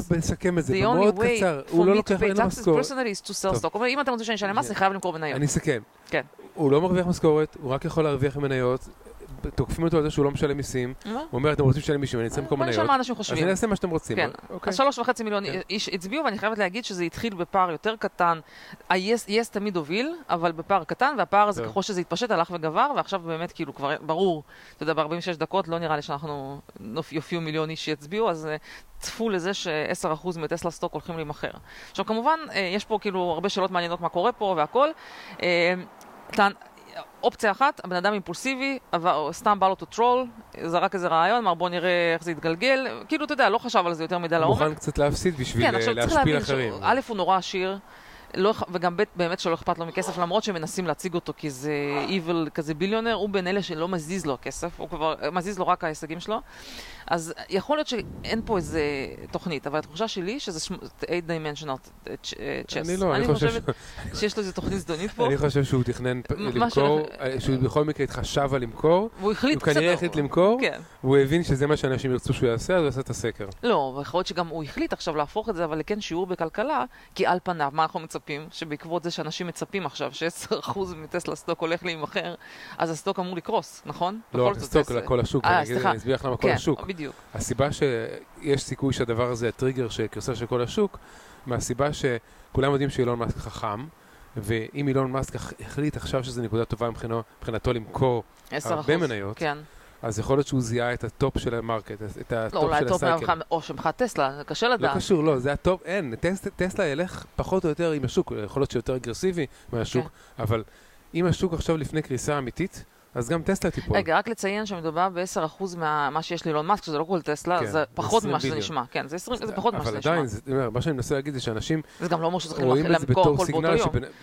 [0.08, 1.60] בוא נסכם את זה, The only מאוד way קצר.
[1.68, 2.84] for הוא לא me to לוקח, pay taxes משכורת.
[2.84, 3.54] personally is to sell טוב.
[3.56, 3.62] stock.
[3.62, 5.36] הוא אומר, אם אתם רוצים שאני אשלם מס, אני חייב למכור מניות.
[5.36, 5.82] אני אסכם.
[6.06, 6.22] כן.
[6.55, 8.88] הוא לא מרוויח משכורת, הוא רק יכול להרוויח מניות.
[9.55, 10.94] תוקפים אותו על זה שהוא לא משלם מיסים.
[11.05, 12.90] הוא אומר, אתם רוצים לשלם מיסים, אני אצא למכור בוא מניות.
[13.20, 13.32] אז.
[13.42, 14.16] אני אעשה מה שאתם רוצים.
[14.16, 14.70] כן, אוקיי.
[14.70, 15.61] אז שלוש וחצי מיליון כן.
[15.70, 18.40] איש הצביעו, ואני חייבת להגיד שזה התחיל בפער יותר קטן.
[18.90, 21.70] ה-yes yes תמיד הוביל, אבל בפער קטן, והפער הזה, טוב.
[21.70, 24.42] ככל שזה התפשט, הלך וגבר, ועכשיו באמת, כאילו, כבר ברור,
[24.76, 26.61] אתה יודע, ב-46 דקות לא נראה לי שאנחנו
[27.12, 28.57] יופיעו מיליון איש שיצביעו, אז אה,
[28.98, 31.50] צפו לזה ש-10% מטסלה סטוק הולכים להימכר.
[31.90, 34.88] עכשיו, כמובן, אה, יש פה כאילו הרבה שאלות מעניינות מה קורה פה והכל.
[36.36, 36.52] טען-
[37.22, 40.26] אופציה אחת, הבן אדם אימפולסיבי, אבל סתם בא לו to טרול,
[40.66, 43.94] זרק איזה רעיון, אמר בוא נראה איך זה יתגלגל, כאילו, אתה יודע, לא חשב על
[43.94, 44.60] זה יותר מדי לעומק.
[44.60, 46.72] מוכן קצת להפסיד בשביל כן, אה, עכשיו צריך להשפיל להבין, אחרים.
[46.82, 47.78] א', הוא נורא עשיר,
[48.34, 51.72] לא, וגם ב', באמת שלא אכפת לו מכסף, למרות שמנסים להציג אותו כאיזה
[52.08, 55.84] evil, כזה ביליונר, הוא בין אלה שלא מזיז לו הכסף, הוא כבר, מזיז לו רק
[55.84, 56.40] ההישגים שלו.
[57.06, 58.82] אז יכול להיות שאין פה איזה
[59.30, 62.80] תוכנית, אבל התחושה שלי שזה 8-dimensional chess.
[62.80, 63.76] אני לא, אני חושב חושבת
[64.14, 68.04] שיש לו איזה תוכנית זדונית פה, אני חושב שהוא תכנן למכור, אה, שהוא בכל מקרה
[68.04, 70.80] התחשב על למכור, והוא החליט הוא כנראה החליט למכור, כן.
[71.04, 73.46] והוא הבין שזה מה שאנשים ירצו שהוא יעשה, אז הוא עשה את הסקר.
[73.62, 77.26] לא, ויכול להיות שגם הוא החליט עכשיו להפוך את זה, אבל לכן שיעור בכלכלה, כי
[77.26, 78.21] על פניו, מה אנחנו מצפים?
[78.50, 82.34] שבעקבות זה שאנשים מצפים עכשיו ש-10% מטסלה stock הולך להימכר,
[82.78, 84.20] אז ה stock אמור לקרוס, נכון?
[84.34, 85.90] לא ה stock, אלא כל השוק, אה, סליחה.
[85.90, 86.82] אני אסביר לך למה כל כן, השוק.
[86.86, 87.14] בדיוק.
[87.34, 90.98] הסיבה שיש סיכוי שהדבר הזה הטריגר של קריסה של כל השוק,
[91.46, 93.86] מהסיבה שכולם יודעים שאילון מאסק חכם,
[94.36, 98.52] ואם אילון מאסק הח- החליט עכשיו שזו נקודה טובה מבחינתו למכור, 10%.
[98.70, 99.58] הרבה מניות, כן.
[100.03, 102.62] אז יכול להיות שהוא זיהה את ה top של ה market, את לא, ה top
[102.62, 103.16] אולי של טוב ה cycle.
[103.16, 104.96] מהבחן, או שמבחינת טסלה, זה קשה לא לדעת.
[104.96, 108.61] קשור, לא, זה ה top, אין, טס, טסלה ילך פחות או יותר עם השוק, יכול
[108.61, 110.42] להיות שיותר אגרסיבי מהשוק, כן.
[110.42, 110.64] אבל
[111.14, 112.84] אם השוק עכשיו לפני קריסה אמיתית,
[113.14, 113.96] אז גם טסלה תיפול.
[113.96, 115.76] רגע, רק לציין שמדובר ב-10%
[116.10, 118.56] מה שיש לאילון מאסק, שזה לא כל טסלה, כן, זה זה פחות 20 ממה שזה.
[118.56, 118.82] נשמע.
[118.90, 120.12] כן, זה 20, זה פחות ממה אבל שזה נשמע.
[120.12, 122.86] עדיין, אני אומר, מה שאני מנסה להגיד זה שאנשים זה גם לא אומר שצריכים רואים
[122.86, 123.76] את זה למכור הכל באותו signal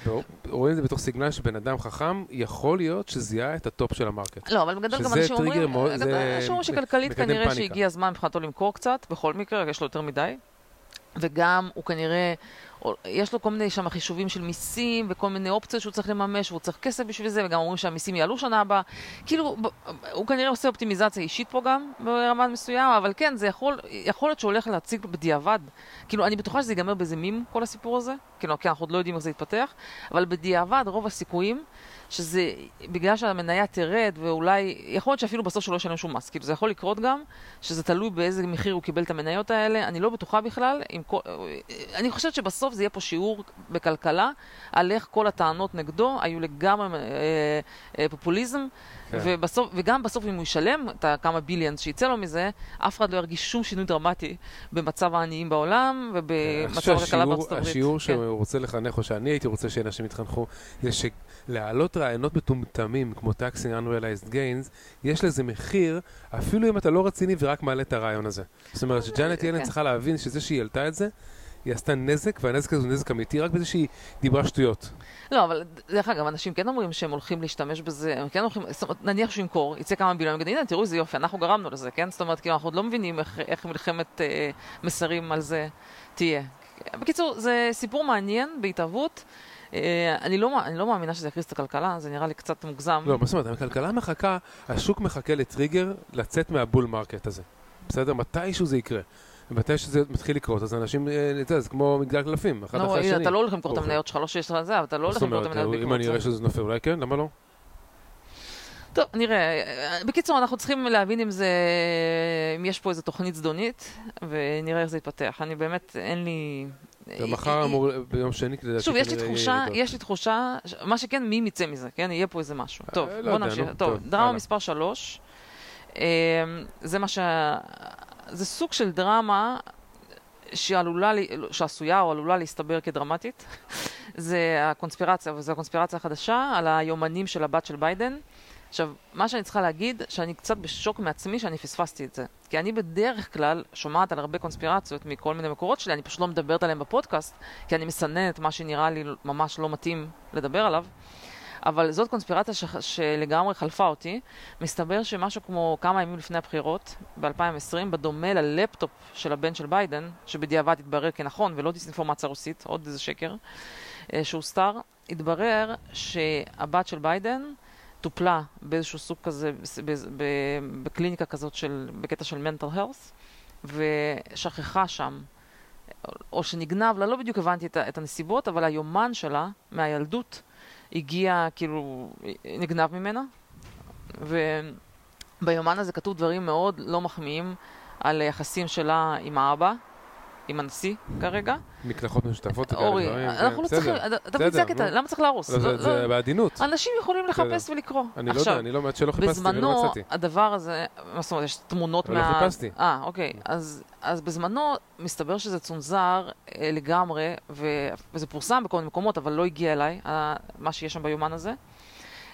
[0.05, 0.21] יום.
[0.49, 4.07] רואים את זה בתור signal שבן אדם חכם, יכול להיות שזיהה את ה top של
[4.07, 4.51] ה market.
[4.51, 7.55] לא, אבל בגדול גם אנשים אומרים, אנשים אומרים שכלכלית כנראה.
[7.55, 10.37] שהגיע הזמן מבחינתו למכור קצת, בכל מקרה, יש לו יותר מדי.
[11.15, 12.33] וגם הוא כנראה,
[13.05, 16.59] יש לו כל מיני שם חישובים של מיסים וכל מיני אופציות שהוא צריך לממש, והוא
[16.59, 18.81] צריך כסף בשביל זה, וגם אומרים שהמיסים יעלו שנה הבאה.
[19.25, 19.55] כאילו,
[20.13, 24.39] הוא כנראה עושה אופטימיזציה אישית פה גם, ברמה מסוים, אבל כן, זה יכול, יכול להיות
[24.39, 25.59] שהוא הולך להציג בדיעבד.
[26.07, 28.13] כאילו, אני בטוחה שזה ייגמר באיזה מים, כל הסיפור הזה.
[28.39, 29.73] כאילו, כי אנחנו עוד לא יודעים איך זה יתפתח,
[30.11, 31.63] אבל בדיעבד, רוב הסיכויים
[32.09, 32.51] שזה
[32.91, 36.29] בגלל שהמניה תרד, ואולי, יכול להיות שאפילו בסוף שהוא לא ישלם שום מס.
[36.29, 37.21] כאילו, זה יכול לקרות גם,
[37.61, 39.87] שזה תלוי באיזה מחיר הוא קיבל את המניות האלה.
[39.87, 40.81] אני לא בטוחה בכלל.
[41.07, 41.19] כל,
[41.95, 44.31] אני חושבת שבסוף בסוף זה יהיה פה שיעור בכלכלה,
[44.71, 47.59] על איך כל הטענות נגדו היו לגמרי אה,
[47.99, 48.67] אה, פופוליזם,
[49.11, 49.19] כן.
[49.23, 53.17] ובסוף, וגם בסוף אם הוא ישלם את הכמה ביליאנס שיצא לו מזה, אף אחד לא
[53.17, 54.35] ירגיש שום שינוי דרמטי
[54.71, 57.67] במצב העניים בעולם ובמצב חושב הכלכלה בארצות הברית.
[57.67, 57.99] השיעור כן.
[57.99, 60.47] שהוא רוצה לחנך, או שאני הייתי רוצה שאנשים יתחנכו,
[60.83, 64.69] זה שלהעלות רעיונות מטומטמים כמו Taxing Unrealized Gains,
[65.03, 68.43] יש לזה מחיר, אפילו אם אתה לא רציני ורק מעלה את הרעיון הזה.
[68.73, 69.63] זאת אומרת שג'אנט ילן כן.
[69.63, 71.07] צריכה להבין שזה שהיא העלתה את זה,
[71.65, 73.87] היא עשתה נזק, והנזק הזה הוא נזק אמיתי, רק בזה שהיא
[74.21, 74.89] דיברה שטויות.
[75.31, 78.83] לא, אבל דרך אגב, אנשים כן אומרים שהם הולכים להשתמש בזה, הם כן הולכים, זאת
[78.83, 81.91] אומרת, נניח שהוא ימכור, יצא כמה ביליון, יגיד, הנה, תראו איזה יופי, אנחנו גרמנו לזה,
[81.91, 82.11] כן?
[82.11, 84.49] זאת אומרת, כאילו, אנחנו עוד לא מבינים איך, איך מלחמת אה,
[84.83, 85.67] מסרים על זה
[86.15, 86.41] תהיה.
[86.93, 89.23] בקיצור, זה סיפור מעניין בהתהוות.
[89.73, 93.03] אה, אני, לא, אני לא מאמינה שזה יקריס את הכלכלה, זה נראה לי קצת מוגזם.
[93.05, 94.37] לא, מה זאת אומרת, הכלכלה מחכה,
[94.69, 97.41] השוק מחכה לטריגר לצאת מה bull market הזה.
[97.89, 98.13] בסדר?
[98.13, 99.01] מתישהו זה יקרה.
[99.51, 102.99] ומתי שזה מתחיל לקרות, אז אנשים, אה, אתה יודע, זה כמו מגדל קלפים, אחד אחרי
[102.99, 103.21] השני.
[103.21, 103.89] אתה לא הולך למכור את אוקיי.
[103.89, 105.95] המניות שלך, לא שיש לך זה, אבל אתה לא הולך למכור את המניות אם בעקבות
[105.95, 106.11] אני זה.
[106.11, 107.27] אראה שזה נופל, אולי כן, למה לא?
[108.93, 109.61] טוב, נראה.
[110.05, 111.47] בקיצור, אנחנו צריכים להבין אם זה,
[112.57, 113.93] אם יש פה איזו תוכנית זדונית,
[114.29, 115.37] ונראה איך זה יתפתח.
[115.41, 116.67] אני באמת, אין לי...
[117.19, 119.65] ומחר אמור, ביום שני, לדעתי, שוב, יש לי תחושה.
[119.73, 122.11] יש לי תחושה, מה שכן, מי יצא מזה, כן?
[122.11, 122.85] יהיה פה איזה משהו.
[122.89, 123.65] אה, טוב, לא בוא נמשיך.
[123.77, 124.31] טוב, דרמה.
[124.31, 125.19] מספר שלוש.
[125.95, 126.01] אמ,
[126.81, 127.19] זה מה ש...
[128.31, 129.57] זה סוג של דרמה
[130.53, 131.11] שעלולה,
[131.51, 133.45] שעשויה או עלולה להסתבר כדרמטית.
[134.15, 138.17] זה הקונספירציה, וזו הקונספירציה החדשה על היומנים של הבת של ביידן.
[138.69, 142.25] עכשיו, מה שאני צריכה להגיד, שאני קצת בשוק מעצמי שאני פספסתי את זה.
[142.49, 146.27] כי אני בדרך כלל שומעת על הרבה קונספירציות מכל מיני מקורות שלי, אני פשוט לא
[146.27, 147.35] מדברת עליהן בפודקאסט,
[147.67, 150.85] כי אני מסננת מה שנראה לי ממש לא מתאים לדבר עליו.
[151.65, 152.63] אבל זאת קונספירציה ש...
[152.79, 154.19] שלגמרי חלפה אותי.
[154.61, 160.75] מסתבר שמשהו כמו כמה ימים לפני הבחירות, ב-2020, בדומה ללפטופ של הבן של ביידן, שבדיעבד
[160.79, 163.35] התברר כנכון ולא דיסאינפורמציה רוסית, עוד איזה שקר,
[164.13, 164.71] אה, שהוסתר,
[165.09, 167.41] התברר שהבת של ביידן
[168.01, 169.51] טופלה באיזשהו סוג כזה,
[170.83, 173.13] בקליניקה כזאת של, בקטע של mental health,
[173.63, 175.21] ושכחה שם,
[176.33, 180.41] או שנגנב לה, לא בדיוק הבנתי את הנסיבות, אבל היומן שלה מהילדות
[180.93, 182.09] הגיע, כאילו,
[182.59, 183.23] נגנב ממנה,
[185.41, 187.55] וביומן הזה כתוב דברים מאוד לא מחמיאים
[187.99, 189.73] על היחסים שלה עם האבא,
[190.49, 191.55] עם הנשיא כרגע.
[191.85, 193.95] מקלחות משותפות וכאלה אורי, דברים, אנחנו כן, לא צריכים.
[194.27, 194.95] אתה בסדר, הקטע, נו.
[194.95, 195.49] למה צריך להרוס?
[195.49, 196.61] לא, לא- זה- זה לא- בעדינות.
[196.61, 198.03] אנשים יכולים לחפש ולקרוא.
[198.17, 200.01] אני לא יודע, אני לא, עד שלא חיפשתי, אני לא בזמנו, מצאתי.
[200.09, 202.39] הדבר הזה, מה זאת אומרת, יש תמונות אבל לא מה...
[202.39, 202.69] חיפשתי.
[202.79, 203.33] אה, אוקיי.
[203.45, 203.83] אז,
[204.23, 204.61] בזמנו
[204.99, 210.01] מסתבר שזה צונזר אה, לגמרי, וזה פורסם בכל מיני מקומות, אבל לא הגיע אליי,
[210.59, 211.53] מה שיש שם ביומן הזה.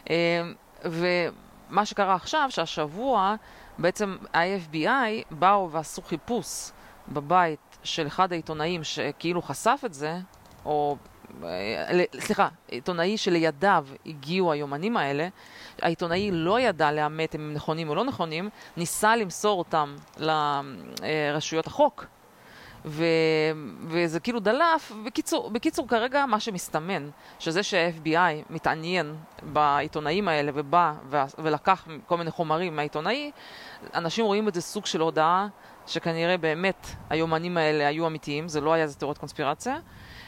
[0.09, 0.41] אה,
[0.85, 3.35] ומה שקרה עכשיו, שהשבוע
[3.77, 6.71] בעצם ה-FBI באו ועשו חיפוש
[7.07, 10.17] בבית של אחד העיתונאים שכאילו חשף את זה,
[10.65, 10.97] או...
[11.43, 15.27] אה, סליחה, עיתונאי שלידיו הגיעו היומנים האלה,
[15.81, 22.05] העיתונאי לא ידע לאמת אם הם נכונים או לא נכונים, ניסה למסור אותם לרשויות החוק.
[22.85, 23.05] ו...
[23.87, 24.91] וזה כאילו דלף.
[25.05, 27.09] בקיצור, בקיצור, כרגע מה שמסתמן,
[27.39, 28.17] שזה שה-FBI
[28.49, 30.93] מתעניין בעיתונאים האלה ובא.
[31.37, 33.31] ולקח כל מיני חומרים מהעיתונאי,
[33.95, 35.47] אנשים רואים את זה סוג של הודעה
[35.87, 39.77] שכנראה באמת היומנים האלה היו אמיתיים, זה לא היה איזה תיאוריית קונספירציה.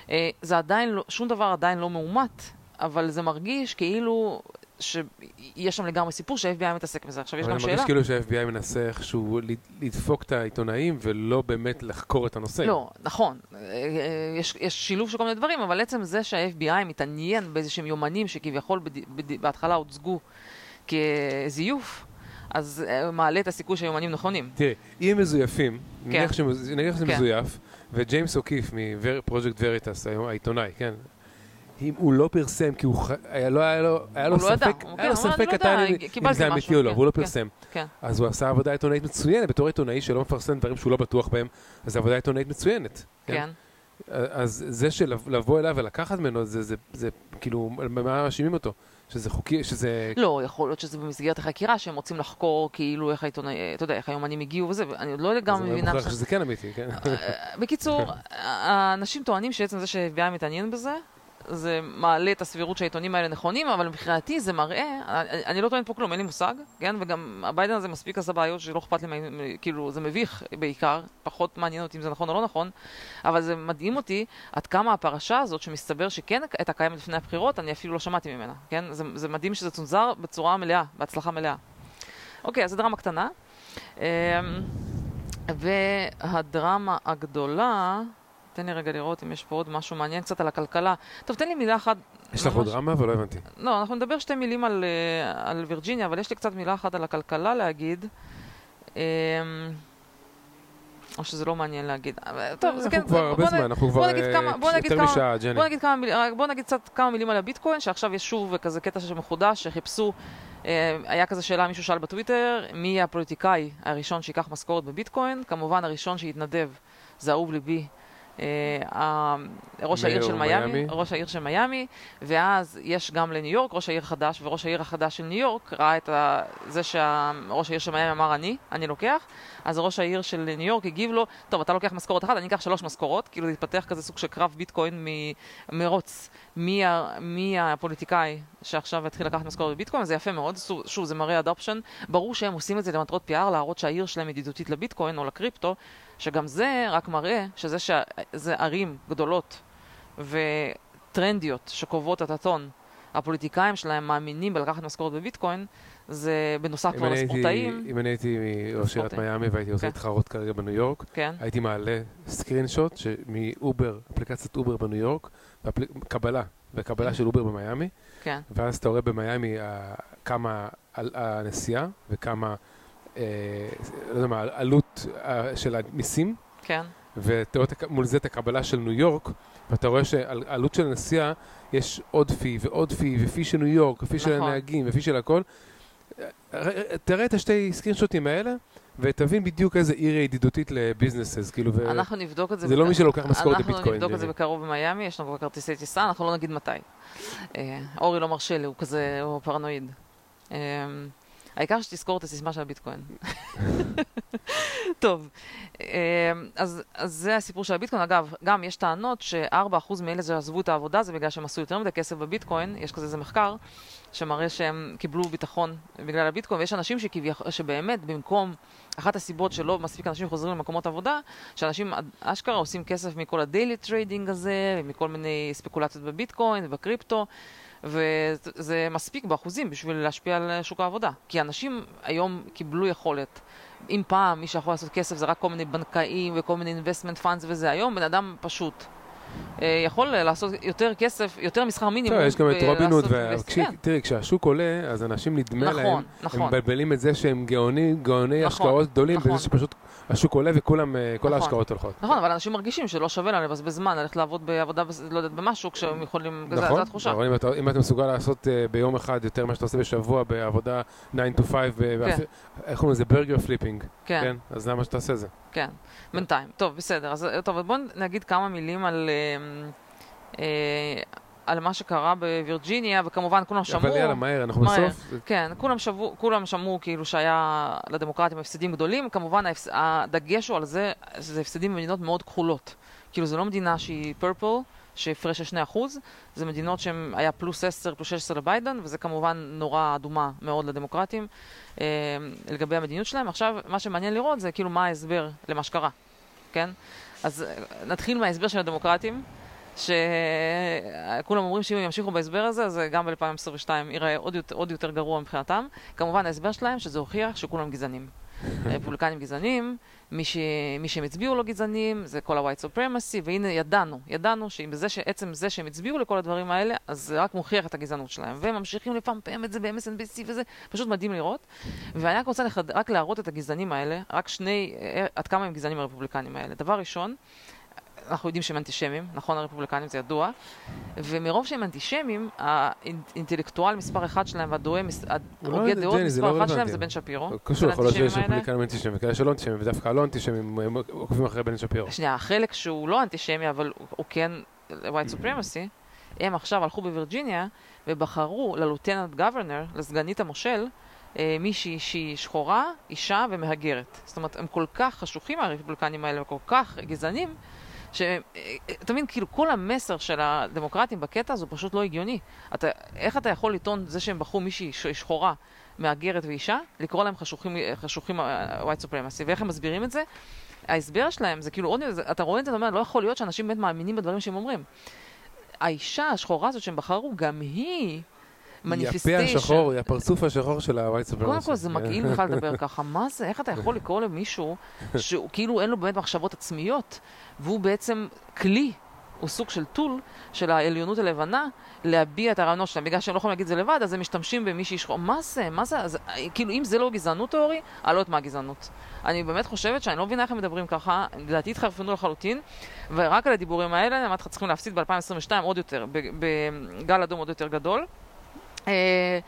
[0.10, 2.42] אה, זה עדיין לא, שום דבר עדיין לא מאומת,
[2.80, 4.42] אבל זה מרגיש כאילו
[4.80, 7.22] שיש שם לגמרי סיפור שה-FBI מתעסק בזה.
[7.22, 7.74] עכשיו יש אבל גם אני שאלה.
[7.74, 9.40] מרגיש כאילו שה-FBI מנסה איכשהו
[9.82, 12.62] לדפוק את העיתונאים ולא באמת לחקור את הנושא.
[12.62, 16.84] לא, נכון, אה, אה, יש, יש שילוב של כל מיני דברים, אבל עצם זה שה-FBI
[16.86, 20.20] מתעניין באיזה שהם יומנים שכביכול בד, בד, בהתחלה הוצגו
[20.88, 22.06] כזיוף,
[22.50, 24.50] אז אה, מעלה את הסיכוי שהיומנים נכונים.
[24.56, 27.14] תראי, אם מזויפים, נניח שמז- נניח שזה כן.
[27.14, 27.60] מזויף,
[27.94, 30.94] וג'יימס אוקיף מפרויקט וריטס, העיתונאי, כן?
[31.82, 34.56] אם הוא לא פרסם, כי הוא ח- היה לו, היה לו, היה לו לא ידע,
[34.58, 35.78] ספק, הוא היה כן, לו אמר, ספק "אני לא קטן
[36.28, 37.22] אם- זה אמיתי משהו", או לא, כן, והוא לא כן.
[37.22, 37.48] פרסם.
[37.72, 37.86] כן.
[38.02, 41.48] אז הוא עשה עבודה עיתונאית מצוינת, בתור עיתונאי שלא מפרסם דברים שהוא לא בטוח בהם,
[41.86, 43.06] אז זו עבודה עיתונאית מצוינת.
[43.26, 43.50] כן.
[44.12, 47.10] אז זה שלבוא אליו ולקחת ממנו, זה, זה, זה
[47.42, 48.74] כאילו, מה מאשימים אותו?
[49.10, 50.14] שזה חוקי, שזה...
[50.18, 54.10] לא, יכול להיות שזה במסגרת החקירה, שהם רוצים לחקור כאילו איך העיתונאי, אתה יודע, איך
[54.10, 55.82] היומנים הגיעו וזה, ואני עוד לא לגמרי מבינה...
[55.86, 56.90] מוכרח עכשיו- שזה כן אמיתי, כן?
[57.06, 57.18] אה,
[57.60, 58.02] בקיצור,
[58.32, 60.94] האנשים טוענים שעצם זה שה-FBI מתעניין בזה,
[61.48, 65.86] זה מעלה את הסבירות שהעיתונים האלה נכונים, אבל מבחינתי זה מראה, אני, אני לא טוענת
[65.86, 66.96] פה כלום, אין לי מושג, כן?
[67.00, 71.84] וגם הביידן הזה מספיק עשה בעיות שלא אכפת לי, כאילו, זה מביך בעיקר, פחות מעניין
[71.84, 72.70] אותי אם זה נכון או לא נכון,
[73.26, 77.72] אבל זה מדהים אותי עד כמה הפרשה הזאת, שמסתבר שכן הייתה קיימת לפני הבחירות, אני
[77.72, 78.86] אפילו לא שמעתי ממנה, כן?
[78.92, 81.56] זה, זה מדהים שזה צונזר בצורה מלאה, בהצלחה מלאה.
[82.44, 83.28] אוקיי, אז זו דרמה קטנה.
[83.98, 84.04] אמ,
[85.48, 88.02] והדרמה הגדולה,
[88.58, 90.94] תן לי רגע לראות אם יש פה עוד משהו מעניין קצת על הכלכלה.
[91.26, 91.98] טוב, תן לי מילה אחת.
[92.34, 93.38] יש לך עוד רמה ולא הבנתי.
[93.58, 96.96] לא, אנחנו נדבר שתי מילים על, אה, על וירג'יניה, אבל יש לי קצת מילה אחת
[96.96, 98.06] על הכלכלה להגיד.
[98.96, 99.02] אמ,
[101.18, 102.20] או שזה לא מעניין להגיד.
[102.60, 104.10] טוב, זה כן, אנחנו כבר הרבה זמן, אנחנו כבר
[104.84, 105.54] יותר משעה, ג'ני.
[105.54, 106.06] בוא נגיד, כמה,
[106.38, 110.14] בוא נגיד קצת כמה מילים על הביטקוין, שעכשיו יש שוב כזה קטע שמחודש, שחיפשו,
[110.66, 115.44] אה, היה כזה שאלה, מישהו שאל בטוויטר, מי יהיה הפוליטיקאי הראשון שייקח משכורת בביטקוין?
[115.48, 116.70] כמובן הראשון שיתנדב
[117.20, 117.86] זה אהוב ליבי, אה,
[119.84, 121.88] ראש העיר של מיאמי, ראש העיר של מיאמי,
[122.22, 125.98] ואז יש גם לניו יורק ראש העיר חדש, וראש העיר החדש של ניו יורק ראה
[125.98, 126.42] את ה...
[126.68, 129.28] זה שראש העיר של מיאמי אמר אני, אני לוקח,
[129.66, 132.62] אז ראש העיר של ניו יורק הגיב לו, טוב, אתה לוקח משכורת אחת, אני אקח
[132.62, 135.08] שלוש משכורות, כאילו להתפתח כזה סוג של קרב ביטקוין
[135.72, 136.30] מרוץ.
[136.56, 136.84] מי,
[137.22, 141.80] מי הפוליטיקאי שעכשיו יתחיל לקחת משכורת בביטקוין, זה יפה מאוד, שוב, זה מראה אדופשן.
[142.10, 145.76] ברור שהם עושים את זה למטרות PR, להראות שהעיר שלהם ידידותית לביטקוין או לקריפטו,
[146.18, 149.62] שגם זה רק מראה שזה שזה ערים גדולות
[150.18, 152.70] וטרנדיות שקובעות את הטון.
[153.14, 155.66] הפוליטיקאים שלהם מאמינים בלקחת משכורת בביטקוין,
[156.08, 157.86] זה בנוסף כבר לספורטאים.
[157.90, 158.38] אם אני הייתי
[158.76, 160.40] ראש עיריית מיאמי והייתי עושה התחרות כן.
[160.40, 161.36] כרגע בניו יורק, כן.
[161.40, 162.94] הייתי מעלה screenshot
[163.28, 165.30] מאובר, אפליקציית אובר בניו יורק,
[166.08, 166.44] קבלה,
[166.74, 167.90] וקבלה של אובר במיאמי,
[168.24, 168.42] כן.
[168.52, 169.56] ואז אתה רואה במיאמי
[170.26, 172.56] כמה הנסיעה וכמה
[174.10, 176.36] לא יודע מה, עלות אה, של המיסים.
[176.62, 176.82] כן.
[177.18, 179.30] ואתה רואה מול זה את הקבלה של ניו יורק,
[179.70, 181.34] ואתה רואה שעל עלות של הנסיעה
[181.74, 184.32] יש עוד fee ועוד fee, ו fee של ניו יורק, ו fee נכון.
[184.32, 185.42] של הנהגים, ו fee של הכל.
[187.04, 188.54] תראה את השתי סקרינשוטים האלה,
[189.00, 191.92] ותבין בדיוק איזה עיר ידידותית לביזנסס, כאילו, ו...
[191.92, 192.68] אנחנו נבדוק את זה.
[192.68, 193.78] זה לא מי שלוקח משכורת בביטקוין.
[193.78, 196.72] אנחנו נבדוק את זה בקרוב במיאמי, יש לנו כבר כרטיסי טיסה, אנחנו לא נגיד מתי.
[197.58, 199.92] אה, אורי לא מרשה לי, הוא כזה, הוא פרנואיד.
[201.58, 203.02] העיקר שתזכור את הסיסמה של הביטקוין.
[205.00, 205.30] טוב,
[205.82, 205.88] אמ,
[206.56, 208.02] אז, אז זה הסיפור של הביטקוין.
[208.02, 211.92] אגב, גם יש טענות ש-4% מאלה שעזבו את העבודה זה בגלל שהם עשו יותר מדי
[211.92, 213.56] כסף בביטקוין, יש כזה איזה מחקר
[214.14, 218.54] שמראה שהם קיבלו ביטחון בגלל הביטקוין, ויש אנשים שכביכול, שבאמת במקום,
[219.00, 221.20] אחת הסיבות שלא מספיק אנשים חוזרים למקומות עבודה,
[221.56, 227.26] שאנשים אשכרה עושים כסף מכל ה daily trading הזה, ומכל מיני ספקולציות בביטקוין ובקריפטו.
[227.84, 231.12] וזה מספיק באחוזים בשביל להשפיע על שוק העבודה.
[231.28, 233.40] כי אנשים היום קיבלו יכולת.
[233.90, 237.46] אם פעם מי שיכול לעשות כסף זה רק כל מיני בנקאים וכל מיני investment funds
[237.48, 238.86] וזה, היום בן אדם פשוט.
[239.62, 242.20] אה, יכול לעשות יותר כסף, יותר משכר מינימום.
[242.22, 242.90] יש גם את רובין
[243.48, 243.72] כן.
[243.82, 246.42] תראי, כשהשוק עולה, אז אנשים נדמה נכון, להם, נכון.
[246.42, 249.76] הם מבלבלים את זה שהם גאונים, גאוני נכון, השקעות גדולים, בזה שפשוט
[250.10, 251.34] השוק עולה וכולם, אה, כל.
[251.34, 251.94] ההשקעות הולכות.
[252.02, 255.72] נכון, אבל אנשים מרגישים שלא שווה להם לבזבז זמן, ללכת לעבוד בעבודה, לא יודעת, במשהו,
[255.72, 257.12] כשהם יכולים, נכון, זו התחושה.
[257.12, 257.28] נכון,
[257.60, 260.82] אם אתה מסוגל לעשות אה, ביום אחד יותר ממה שאתה עושה בשבוע בעבודה
[261.16, 262.24] 9 to 5, כן.
[262.66, 263.06] איך קוראים לזה?
[263.06, 263.84] burger flipping.
[264.06, 264.22] כן.
[264.24, 264.36] כן.
[264.56, 265.28] אז למה שאתה עושה זה?
[265.52, 265.70] כן,
[266.14, 266.50] בינתיים.
[266.58, 267.12] טוב, בסדר.
[267.12, 269.10] אז טוב, בואו נגיד כמה מילים על...
[270.40, 270.46] אה,
[271.48, 273.82] על מה שקרה בווירג'יניה, וכמובן כולם שמעו...
[273.82, 275.14] אבל יאללה, מהר, אנחנו בסוף.
[275.26, 280.92] כן, כולם, שבו, כולם שמעו כאילו שהיה לדמוקרטים הפסדים גדולים, כמובן הדגש הוא על זה,
[281.18, 282.76] זה הפסדים במדינות מאוד כחולות.
[283.12, 284.58] כאילו זו לא מדינה שהיא פרפל,
[284.98, 285.78] שהפרש של 2%,
[286.36, 291.28] זה מדינות שהיה פלוס 10, פלוס 16 לביידן, וזה כמובן נורא אדומה מאוד לדמוקרטים
[291.82, 291.86] אה,
[292.52, 293.28] לגבי המדיניות שלהם.
[293.28, 295.90] עכשיו, מה שמעניין לראות זה כאילו מה ההסבר למה שקרה,
[296.54, 296.70] כן?
[297.24, 299.24] אז אה, נתחיל מההסבר של הדמוקרטים.
[299.78, 304.92] שכולם אומרים שאם הם ימשיכו בהסבר הזה, אז גם ב-2022 ייראה עוד, יותר, עוד יותר
[304.92, 305.68] גרוע מבחינתם.
[305.98, 308.08] כמובן ההסבר שלהם שזה הוכיח שכולם גזענים.
[308.66, 309.78] רפובליקנים גזענים,
[310.12, 310.38] מי, ש...
[310.80, 314.50] מי שהם הצביעו לא גזענים, זה כל ה-white supremacy, והנה ידענו, ידענו
[314.88, 318.36] שעצם זה שהם הצביעו לכל הדברים האלה, אז זה רק מוכיח את הגזענות שלהם.
[318.40, 321.48] והם ממשיכים לפמפם את זה ב-MSNBC וזה פשוט מדהים לראות.
[321.96, 322.72] ואני רק רוצה לחד...
[322.72, 326.56] רק להראות את הגזענים האלה, רק שני, אה, עד כמה הם גזענים הרפובליקנים האלה.
[326.56, 327.16] דבר ראשון,
[328.12, 330.30] אנחנו יודעים שהם אנטישמים, נכון הרפובליקנים זה ידוע,
[330.98, 334.82] ומרוב שהם אנטישמים, האינטלקטואל מספר אחד שלהם וההוגה
[335.42, 337.32] לא דעות מספר לא אחד שלהם זה בן שפירו.
[337.44, 341.44] קשור, יכול להיות שיש רפובליקנים אנטישמים וכאלה שלא אנטישמים, ודווקא לא אנטישמים, הם עוקבים אחרי
[341.44, 341.92] בן שפירו.
[341.92, 344.32] שנייה, החלק שהוא לא אנטישמי, אבל הוא כן
[344.70, 345.70] white supremacy,
[346.20, 347.48] הם עכשיו הלכו בווירג'יניה
[347.88, 350.66] ובחרו ללוטננט גוורנר, לסגנית המושל,
[351.20, 353.98] אה, מישהי שהיא שחורה, אישה ומהגרת.
[354.06, 357.36] זאת אומרת, הם כל כך חשוכים הרפובליקנים האלה וכל כך גזענים,
[357.98, 362.20] שאתה מבין, כאילו כל המסר של הדמוקרטים בקטע הזה הוא פשוט לא הגיוני.
[362.56, 365.34] אתה, איך אתה יכול לטעון זה שהם בחרו מישהי שחורה,
[365.78, 368.24] מהגרת ואישה, לקרוא להם חשוכים, חשוכים uh,
[368.64, 370.04] white supremacy, ואיך הם מסבירים את זה?
[370.68, 373.48] ההסבר שלהם זה כאילו, עוד, אתה רואה את זה, אתה אומר, לא יכול להיות שאנשים
[373.48, 374.64] באמת מאמינים בדברים שהם אומרים.
[375.60, 378.02] האישה השחורה הזאת שהם בחרו, גם היא
[378.66, 379.20] מניפיסטיישן.
[379.20, 381.26] היא הפה השחור, היא הפרצוף השחור של ה-white supremacy.
[381.26, 384.56] קודם כל זה מגעיל בכלל לדבר ככה, מה זה, איך אתה יכול לקרוא למישהו
[384.98, 387.00] שהוא כאילו אין לו באמת מחשבות עצמיות,
[387.40, 388.08] והוא בעצם
[388.38, 388.72] כלי,
[389.20, 390.02] הוא סוג של טול
[390.34, 391.48] של העליונות הלבנה,
[391.84, 392.86] להביע את הרעיונות שלהם.
[392.86, 395.00] בגלל שהם לא יכולים להגיד את זה לבד, אז הם משתמשים במישהי שחור.
[395.00, 395.50] מה זה?
[395.50, 395.80] מה זה?
[395.80, 395.98] אז,
[396.34, 398.70] כאילו, אם זה לא גזענות תיאורי, אני לא יודעת מה הגזענות.
[399.06, 402.42] אני באמת חושבת שאני לא מבינה איך הם מדברים ככה, לדעתי התחרפנו לחלוטין,
[402.96, 405.86] ורק על הדיבורים האלה, אמרתי לך, צריכים להפסיד ב-2022 עוד יותר,
[406.20, 407.86] בגל אדום עוד יותר גדול.
[408.68, 409.20] אה,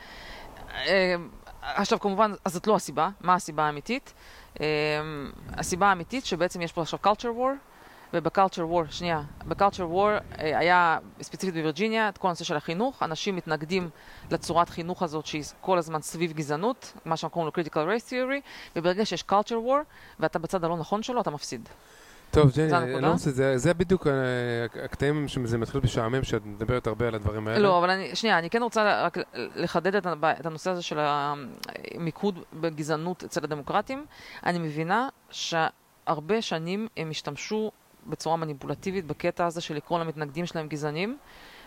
[0.88, 1.16] אה,
[1.62, 4.14] עכשיו כמובן, אז זאת לא הסיבה, מה הסיבה האמיתית?
[4.62, 4.66] אה,
[5.50, 7.70] הסיבה האמיתית שבעצם יש פה עכשיו culture war,
[8.14, 13.90] ובקלצ'ר וור, שנייה, בקלצ'ר וור היה ספציפית בווירג'יניה את כל הנושא של החינוך, אנשים מתנגדים
[14.32, 18.42] לצורת חינוך הזאת שהיא כל הזמן סביב גזענות, מה שאנחנו קוראים לו critical race theory,
[18.76, 19.84] וברגע שיש culture war
[20.20, 21.70] ואתה בצד הלא נכון שלו, אתה מפסיד.
[22.32, 24.08] טוב, ג'ני, אני לא רוצה, זה, זה בדיוק
[24.84, 27.60] הקטעים שזה מתחיל בשעמם, שאת מדברת הרבה על הדברים האלה.
[27.60, 30.08] לא, אבל אני, שנייה, אני כן רוצה רק לחדד את,
[30.40, 34.06] את הנושא הזה של המיקוד בגזענות אצל הדמוקרטים.
[34.46, 37.72] אני מבינה שהרבה שנים הם השתמשו
[38.08, 41.18] בצורה מניפולטיבית בקטע הזה של לקרוא למתנגדים שלהם גזענים,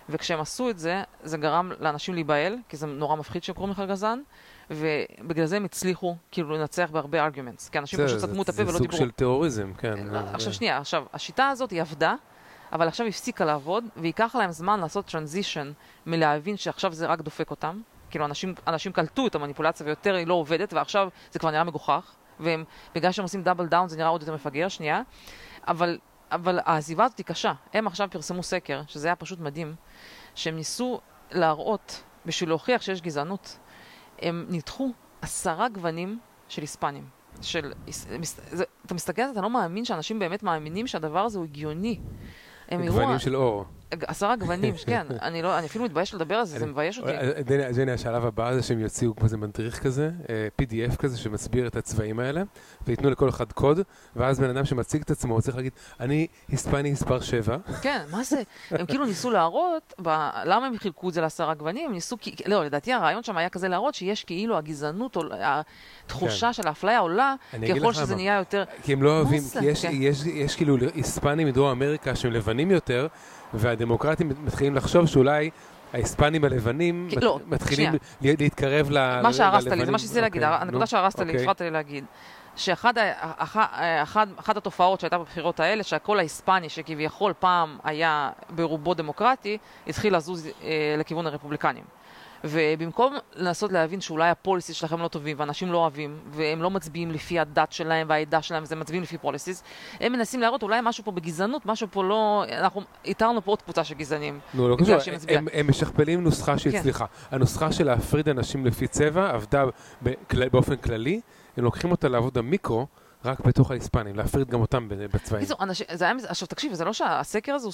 [0.08, 4.22] וכשהם עשו את זה, זה גרם לאנשים להיבהל, כי זה נורא מפחיד שקוראים לך גזען,
[4.74, 8.78] ובגלל זה הם הצליחו כאילו לנצח בהרבה arguments, כי אנשים פשוט סתמו את הפה ולא
[8.78, 8.78] דיברו.
[8.78, 10.06] זה סוג של טרוריזם, כן.
[10.06, 12.14] לא, עכשיו שנייה, עכשיו, השיטה הזאת היא עבדה,
[12.72, 15.72] אבל עכשיו הפסיקה לעבוד, וייקח להם זמן לעשות transition
[16.06, 17.80] מלהבין שעכשיו זה רק דופק אותם.
[18.10, 22.12] כאילו אנשים, אנשים קלטו את המניפולציה ויותר היא לא עובדת, ועכשיו זה כבר נראה מגוחך,
[22.40, 25.02] ובגלל שהם עושים double down זה נראה עוד יותר מפגר, שנייה.
[25.68, 25.98] אבל
[26.32, 27.52] אבל העזיבה הזאת היא קשה.
[27.74, 29.74] הם עכשיו פרסמו סקר, שזה היה פשוט מדהים,
[30.34, 31.00] שהם ניסו
[31.30, 33.58] להראות, בשביל להוכיח שיש גזענות,
[34.22, 34.92] הם ניתחו
[35.22, 36.18] עשרה גוונים
[36.48, 37.04] של היספנים.
[37.42, 37.72] של,
[38.50, 41.98] זה, אתה מסתכל, אתה לא מאמין שאנשים באמת מאמינים שהדבר הזה הוא הגיוני.
[42.68, 42.86] הם.
[42.86, 43.64] גוונים של אור.
[44.06, 47.12] עשרה גוונים, כן, אני, לא, אני אפילו מתבייש לדבר על זה, זה מבייש אותי.
[47.76, 50.10] ג'ני, השלב הבא זה שהם יוציאו כמו איזה מדריך כזה,
[50.60, 52.42] PDF כזה שמסביר את הצבעים האלה,
[52.86, 53.80] וייתנו לכל אחד קוד,
[54.16, 57.56] ואז בן אדם שמציג את עצמו צריך להגיד, אני היספני מספר 7.
[57.82, 58.42] כן, מה זה?
[58.70, 59.94] הם כאילו ניסו להראות,
[60.44, 61.86] למה הם חילקו את זה לעשרה גוונים?
[61.86, 62.16] הם ניסו,
[62.46, 66.52] לא, לדעתי הרעיון שם היה כזה להראות שיש כאילו הגזענות, התחושה כן.
[66.52, 67.34] של האפליה עולה,
[67.76, 68.64] ככל שזה נהיה יותר...
[68.82, 69.42] כי הם לא אוהבים,
[69.90, 73.06] כי יש כאילו היספנים מדרום אמריקה שהם לבנים יותר,
[73.54, 75.50] והדמוקרטים מתחילים לחשוב שאולי
[75.92, 78.36] ההיספנים הלבנים לא, מתחילים שנייה.
[78.38, 79.22] להתקרב ללבנים.
[79.22, 82.04] מה שהרסת לי, זה מה שרציתי להגיד, אוקיי, הנקודה שהרסת לי, הפרעת לי להגיד.
[82.56, 82.96] שאחת
[84.56, 91.26] התופעות שהייתה בבחירות האלה, שהקול ההיספני, שכביכול פעם היה ברובו דמוקרטי, התחיל לזוז אה, לכיוון
[91.26, 91.84] הרפובליקנים.
[92.44, 97.38] ובמקום לנסות להבין שאולי הפוליסיס שלכם לא טובים ואנשים לא אוהבים והם לא מצביעים לפי
[97.38, 99.62] הדת שלהם והעדה שלהם, וזה מצביעים לפי פוליסיס,
[100.00, 102.44] הם מנסים להראות אולי משהו פה בגזענות, משהו פה לא...
[102.58, 104.40] אנחנו איתרנו פה עוד קבוצה של גזענים.
[104.54, 104.96] נו, לא קשור,
[105.28, 107.06] הם, הם משכפלים נוסחה שהצליחה.
[107.06, 107.36] כן.
[107.36, 109.64] הנוסחה של להפריד אנשים לפי צבע עבדה
[110.32, 111.20] באופן כללי,
[111.56, 112.86] הם לוקחים אותה לעבוד המיקרו.
[113.24, 115.44] רק בתוך ההיספנים, להפריד גם אותם בצבעים.
[115.44, 115.58] קיצור,
[116.28, 117.68] עכשיו תקשיב, זה לא שהסקר הזה,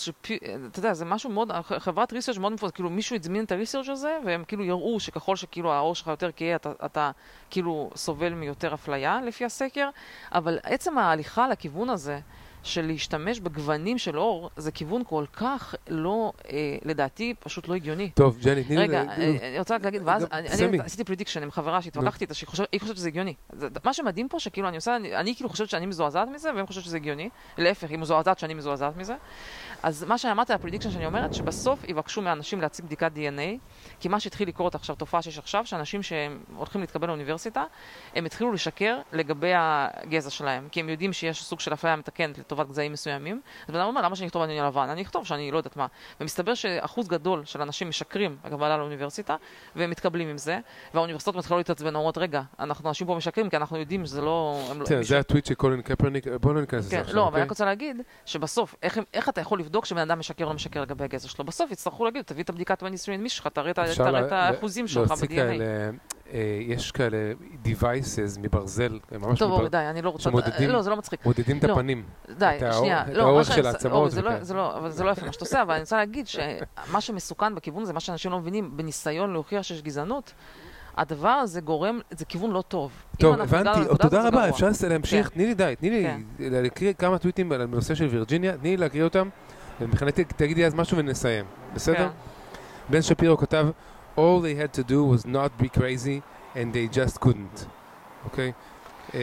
[0.71, 3.89] אתה יודע, זה משהו מאוד, חברת research מאוד מפורסמת, כאילו מישהו הזמין את ה research
[3.89, 7.11] הזה, והם כאילו יראו שככל שכאילו העור שלך יותר כהה, אתה, אתה
[7.51, 9.89] כאילו סובל מיותר אפליה לפי הסקר,
[10.33, 12.21] אבל עצם ההליכה לכיוון הזה,
[12.69, 18.11] של להשתמש בגוונים של עור, זה כיוון כל כך לא, אה, לדעתי, פשוט לא הגיוני.
[18.11, 18.83] טוב, ג'ני, תני לי...
[18.83, 22.35] רגע, אני, אני רוצה רק להגיד, ואז אני, אני עשיתי prediction עם חברה שהתווכחתי איתה,
[22.35, 22.49] שהיא
[22.81, 23.35] חושבת שזה הגיוני.
[23.53, 26.67] זה, מה שמדהים פה, שכאילו אני עושה, אני, אני כאילו חושבת שאני מזועזעת מזה, והם
[26.67, 27.29] חושבים שזה הגיוני.
[27.59, 29.15] להפך, היא מזועזעת שאני מזועזעת מזה.
[29.83, 33.59] אז מה שאמרתי, ה prediction שאני אומרת, שבסוף יבקשו מאנשים להציג בדיקת DNA,
[34.01, 37.65] כי מה שהתחיל לקרות עכשיו, תופעה שיש עכשיו, שאנשים שהולכים להתקבל לאוניברסיטה,
[38.15, 42.58] הם התחילו לשקר לגבי הגזע שלהם, כי הם יודעים שיש סוג של אפליה מתקנת לטובת
[42.67, 43.41] גזעים מסוימים.
[43.69, 44.89] אז בן אדם אומר, למה שאני אכתוב אני לבן?
[44.89, 45.87] אני אכתוב שאני לא יודעת מה.
[46.21, 49.37] ומסתבר שאחוז גדול של אנשים משקרים בקבלה לאוניברסיטה,
[49.77, 50.59] והם מתקבלים עם זה,
[50.95, 54.63] והאוניברסיטאות מתחילות להתעצבן, אומרות, רגע, אנחנו אנשים פה משקרים, כי אנחנו יודעים שזה לא...
[54.77, 57.17] לא זה הטוויט של קולין קפרניק, בואו לא ניכנס לזה כן, עכשיו.
[57.17, 57.51] לא, אבל אני אוקיי?
[57.51, 58.75] רוצה להגיד, שבסוף,
[59.15, 61.45] איך אתה יכול לבדוק שבן אדם משקר או לא משקר לגבי הגזע שלו?
[61.45, 66.18] בסוף יצטרכו להגיד, תביא את הבדיקת 23 שלך, תראה את האחוזים שלך ב-DNA.
[66.33, 67.33] אה, יש כאלה
[67.65, 70.23] devices מברזל, ממש טוב, די, אני לא רוצה...
[70.23, 71.27] שמודדים, לא, זה לא מצחיק.
[71.27, 72.03] מודדים את לא, הפנים.
[72.39, 73.03] די, שנייה.
[73.13, 74.11] את האורך של העצמות.
[74.11, 77.55] זה לא, אבל זה לא יפה מה שאתה עושה, אבל אני רוצה להגיד שמה שמסוכן
[77.55, 80.33] בכיוון הזה, מה שאנשים לא מבינים, בניסיון להוכיח שיש גזענות,
[80.97, 82.93] הדבר הזה גורם, זה כיוון לא טוב.
[83.19, 85.35] טוב, הבנתי, תודה רבה, אפשר להמשיך, כן.
[85.35, 86.21] תני לי די, תני לי כן.
[86.39, 89.29] להקריא כמה טוויטים על הנושא של וירג'יניה, תני לי להקריא אותם,
[89.81, 91.45] ומבחינתי תגידי אז משהו ונסיים,
[91.75, 91.97] בסדר?
[91.97, 92.09] כן.
[92.89, 93.67] בן שפירו כתב,
[94.21, 96.19] all they had to do was not be crazy
[96.59, 97.59] and they just couldn't?
[98.29, 98.51] Okay?
[99.13, 99.15] Uh,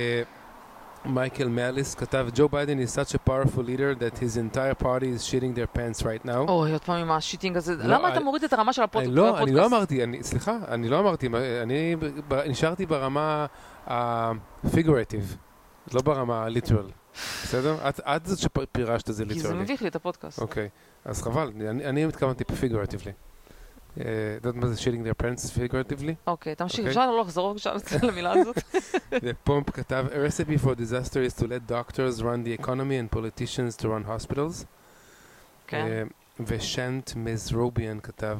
[1.05, 5.21] מייקל מאליס כתב, Joe Biden is such a powerful leader that his entire party is
[5.29, 6.47] shitting their pants right now.
[6.47, 7.75] אוי, עוד פעם עם השיטינג הזה.
[7.75, 9.47] לא, למה אתה מוריד את הרמה של הפוד- אני לא, הפודקאסט?
[9.47, 11.27] אני לא אמרתי, אני, סליחה, אני לא אמרתי,
[11.63, 11.95] אני
[12.47, 13.45] נשארתי ברמה
[13.87, 15.35] ה-figurative,
[15.93, 16.91] לא ברמה ה-literal,
[17.43, 17.89] בסדר?
[17.89, 19.53] את, את זאת שפירשת את זה כי זה.
[19.53, 20.39] מביך לי את הפודקאסט.
[20.39, 20.69] אוקיי,
[21.05, 23.11] אז חבל, אני, התכוונתי figuratively.
[24.00, 24.04] אה,
[24.36, 26.12] את יודעת מה זה shitting their parents figuratively?
[26.26, 26.90] אוקיי, תמשיך, אוקיי.
[26.90, 27.72] אפשר לא לחזור בבקשה
[28.02, 28.58] למילה הזאת?
[29.22, 33.76] ופומפ כתב, A recipe for disaster is to let doctors run the economy and politicians
[33.82, 34.64] to run hospitals.
[35.66, 35.86] כן.
[35.86, 36.02] אה,
[36.46, 38.38] ושנט מזרוביאן כתב,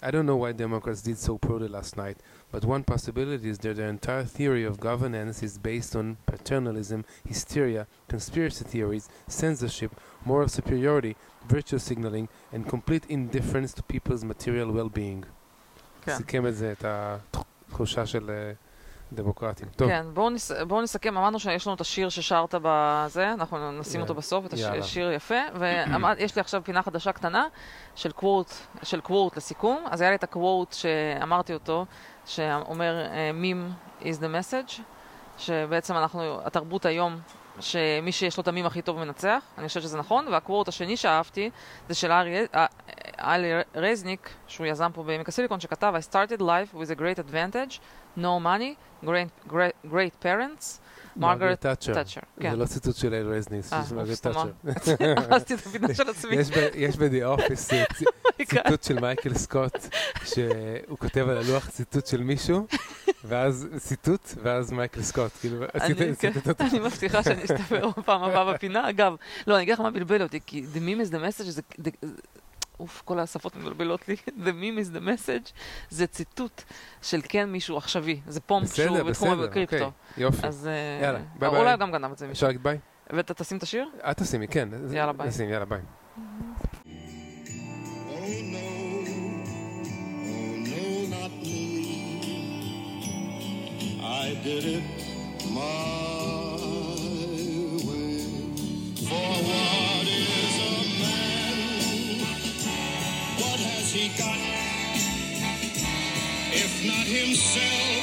[0.00, 2.18] I don't know why Democrats did so poorly last night,
[2.52, 7.88] but one possibility is that their entire theory of governance is based on paternalism, hysteria,
[8.06, 9.90] conspiracy theories, censorship,
[10.24, 11.16] moral superiority,
[11.49, 15.25] virtue signaling, and complete indifference to people's material well-being.
[16.01, 16.15] כן.
[16.17, 18.51] סיכם את זה, את התחושה של אה,
[19.13, 19.67] דמוקרטים.
[19.75, 24.01] טוב, כן, בואו נס, בואו נסכם, אמרנו שיש לנו את השיר ששרת בזה, אנחנו נשים
[24.01, 24.21] אותו יאללה.
[24.21, 24.79] בסוף, את יאללה.
[24.79, 27.47] השיר יפה, ויש לי עכשיו פינה חדשה קטנה
[27.95, 28.53] של קוואט,
[28.83, 31.85] של קוואט לסיכום, אז היה לי את הקוואט שאמרתי אותו,
[32.25, 34.81] שאומר אה, meme is the message,
[35.37, 37.19] שבעצם אנחנו, התרבות היום,
[37.59, 41.49] שמי שיש לו את המים הכי טוב מנצח, אני חושבת שזה נכון, והקוואט השני שאהבתי
[41.89, 42.65] זה של אה,
[43.19, 47.79] אלי רזניק, שהוא יזם פה בעמק הסיליקון, שכתב I started life with a great advantage,
[48.17, 48.75] no money,
[49.05, 50.79] great, great, great parents,
[51.15, 51.93] מרגרט תאצ'ר.
[52.39, 52.51] כן.
[52.51, 54.45] זה לא ציטוט של אל רזניס, אה, זה מרגרט סתומה.
[54.73, 54.95] תאצ'ר.
[55.17, 56.35] הרסתי את הפינה של עצמי.
[56.75, 57.83] יש ב-The Office אה.
[58.45, 59.73] ציטוט של מייקל סקוט,
[60.25, 62.67] שהוא כותב על הלוח ציטוט של מישהו,
[63.25, 66.63] ואז ציטוט, ואז מייקל סקוט, כאילו, ציטט- כן, ציטט אותו.
[66.63, 68.89] אני מבטיחה שאני אשתפר בפעם הבאה בפינה.
[68.89, 69.15] אגב,
[69.47, 71.79] לא, אני אגיד לך מה בלבל אותי, כי the meme is the message,
[72.83, 74.15] אוף, כל השפות מבלבלות לי.
[74.45, 75.51] The meme is the message
[75.89, 76.63] זה ציטוט
[77.01, 78.21] של כן מישהו עכשווי.
[78.27, 79.75] זה פומפ שהוא בסדר, בתחום בסדר, הקריפטו.
[79.75, 80.47] אוקיי, יופי.
[80.47, 81.59] אז אה, יאללה, ביי ביי.
[81.59, 82.37] אולי הוא גם גנב את זה מישהו.
[82.37, 82.77] אפשר להגיד ביי?
[83.09, 83.89] ואתה תשים את השיר?
[84.11, 84.69] את תשימי, כן.
[84.91, 85.27] יאללה, ביי.
[85.27, 85.79] נשים, יאללה, ביי.
[85.79, 86.83] Oh oh.
[94.23, 94.83] I did it
[95.57, 96.55] my
[97.87, 98.17] way.
[99.07, 99.82] For what
[106.85, 108.02] not himself,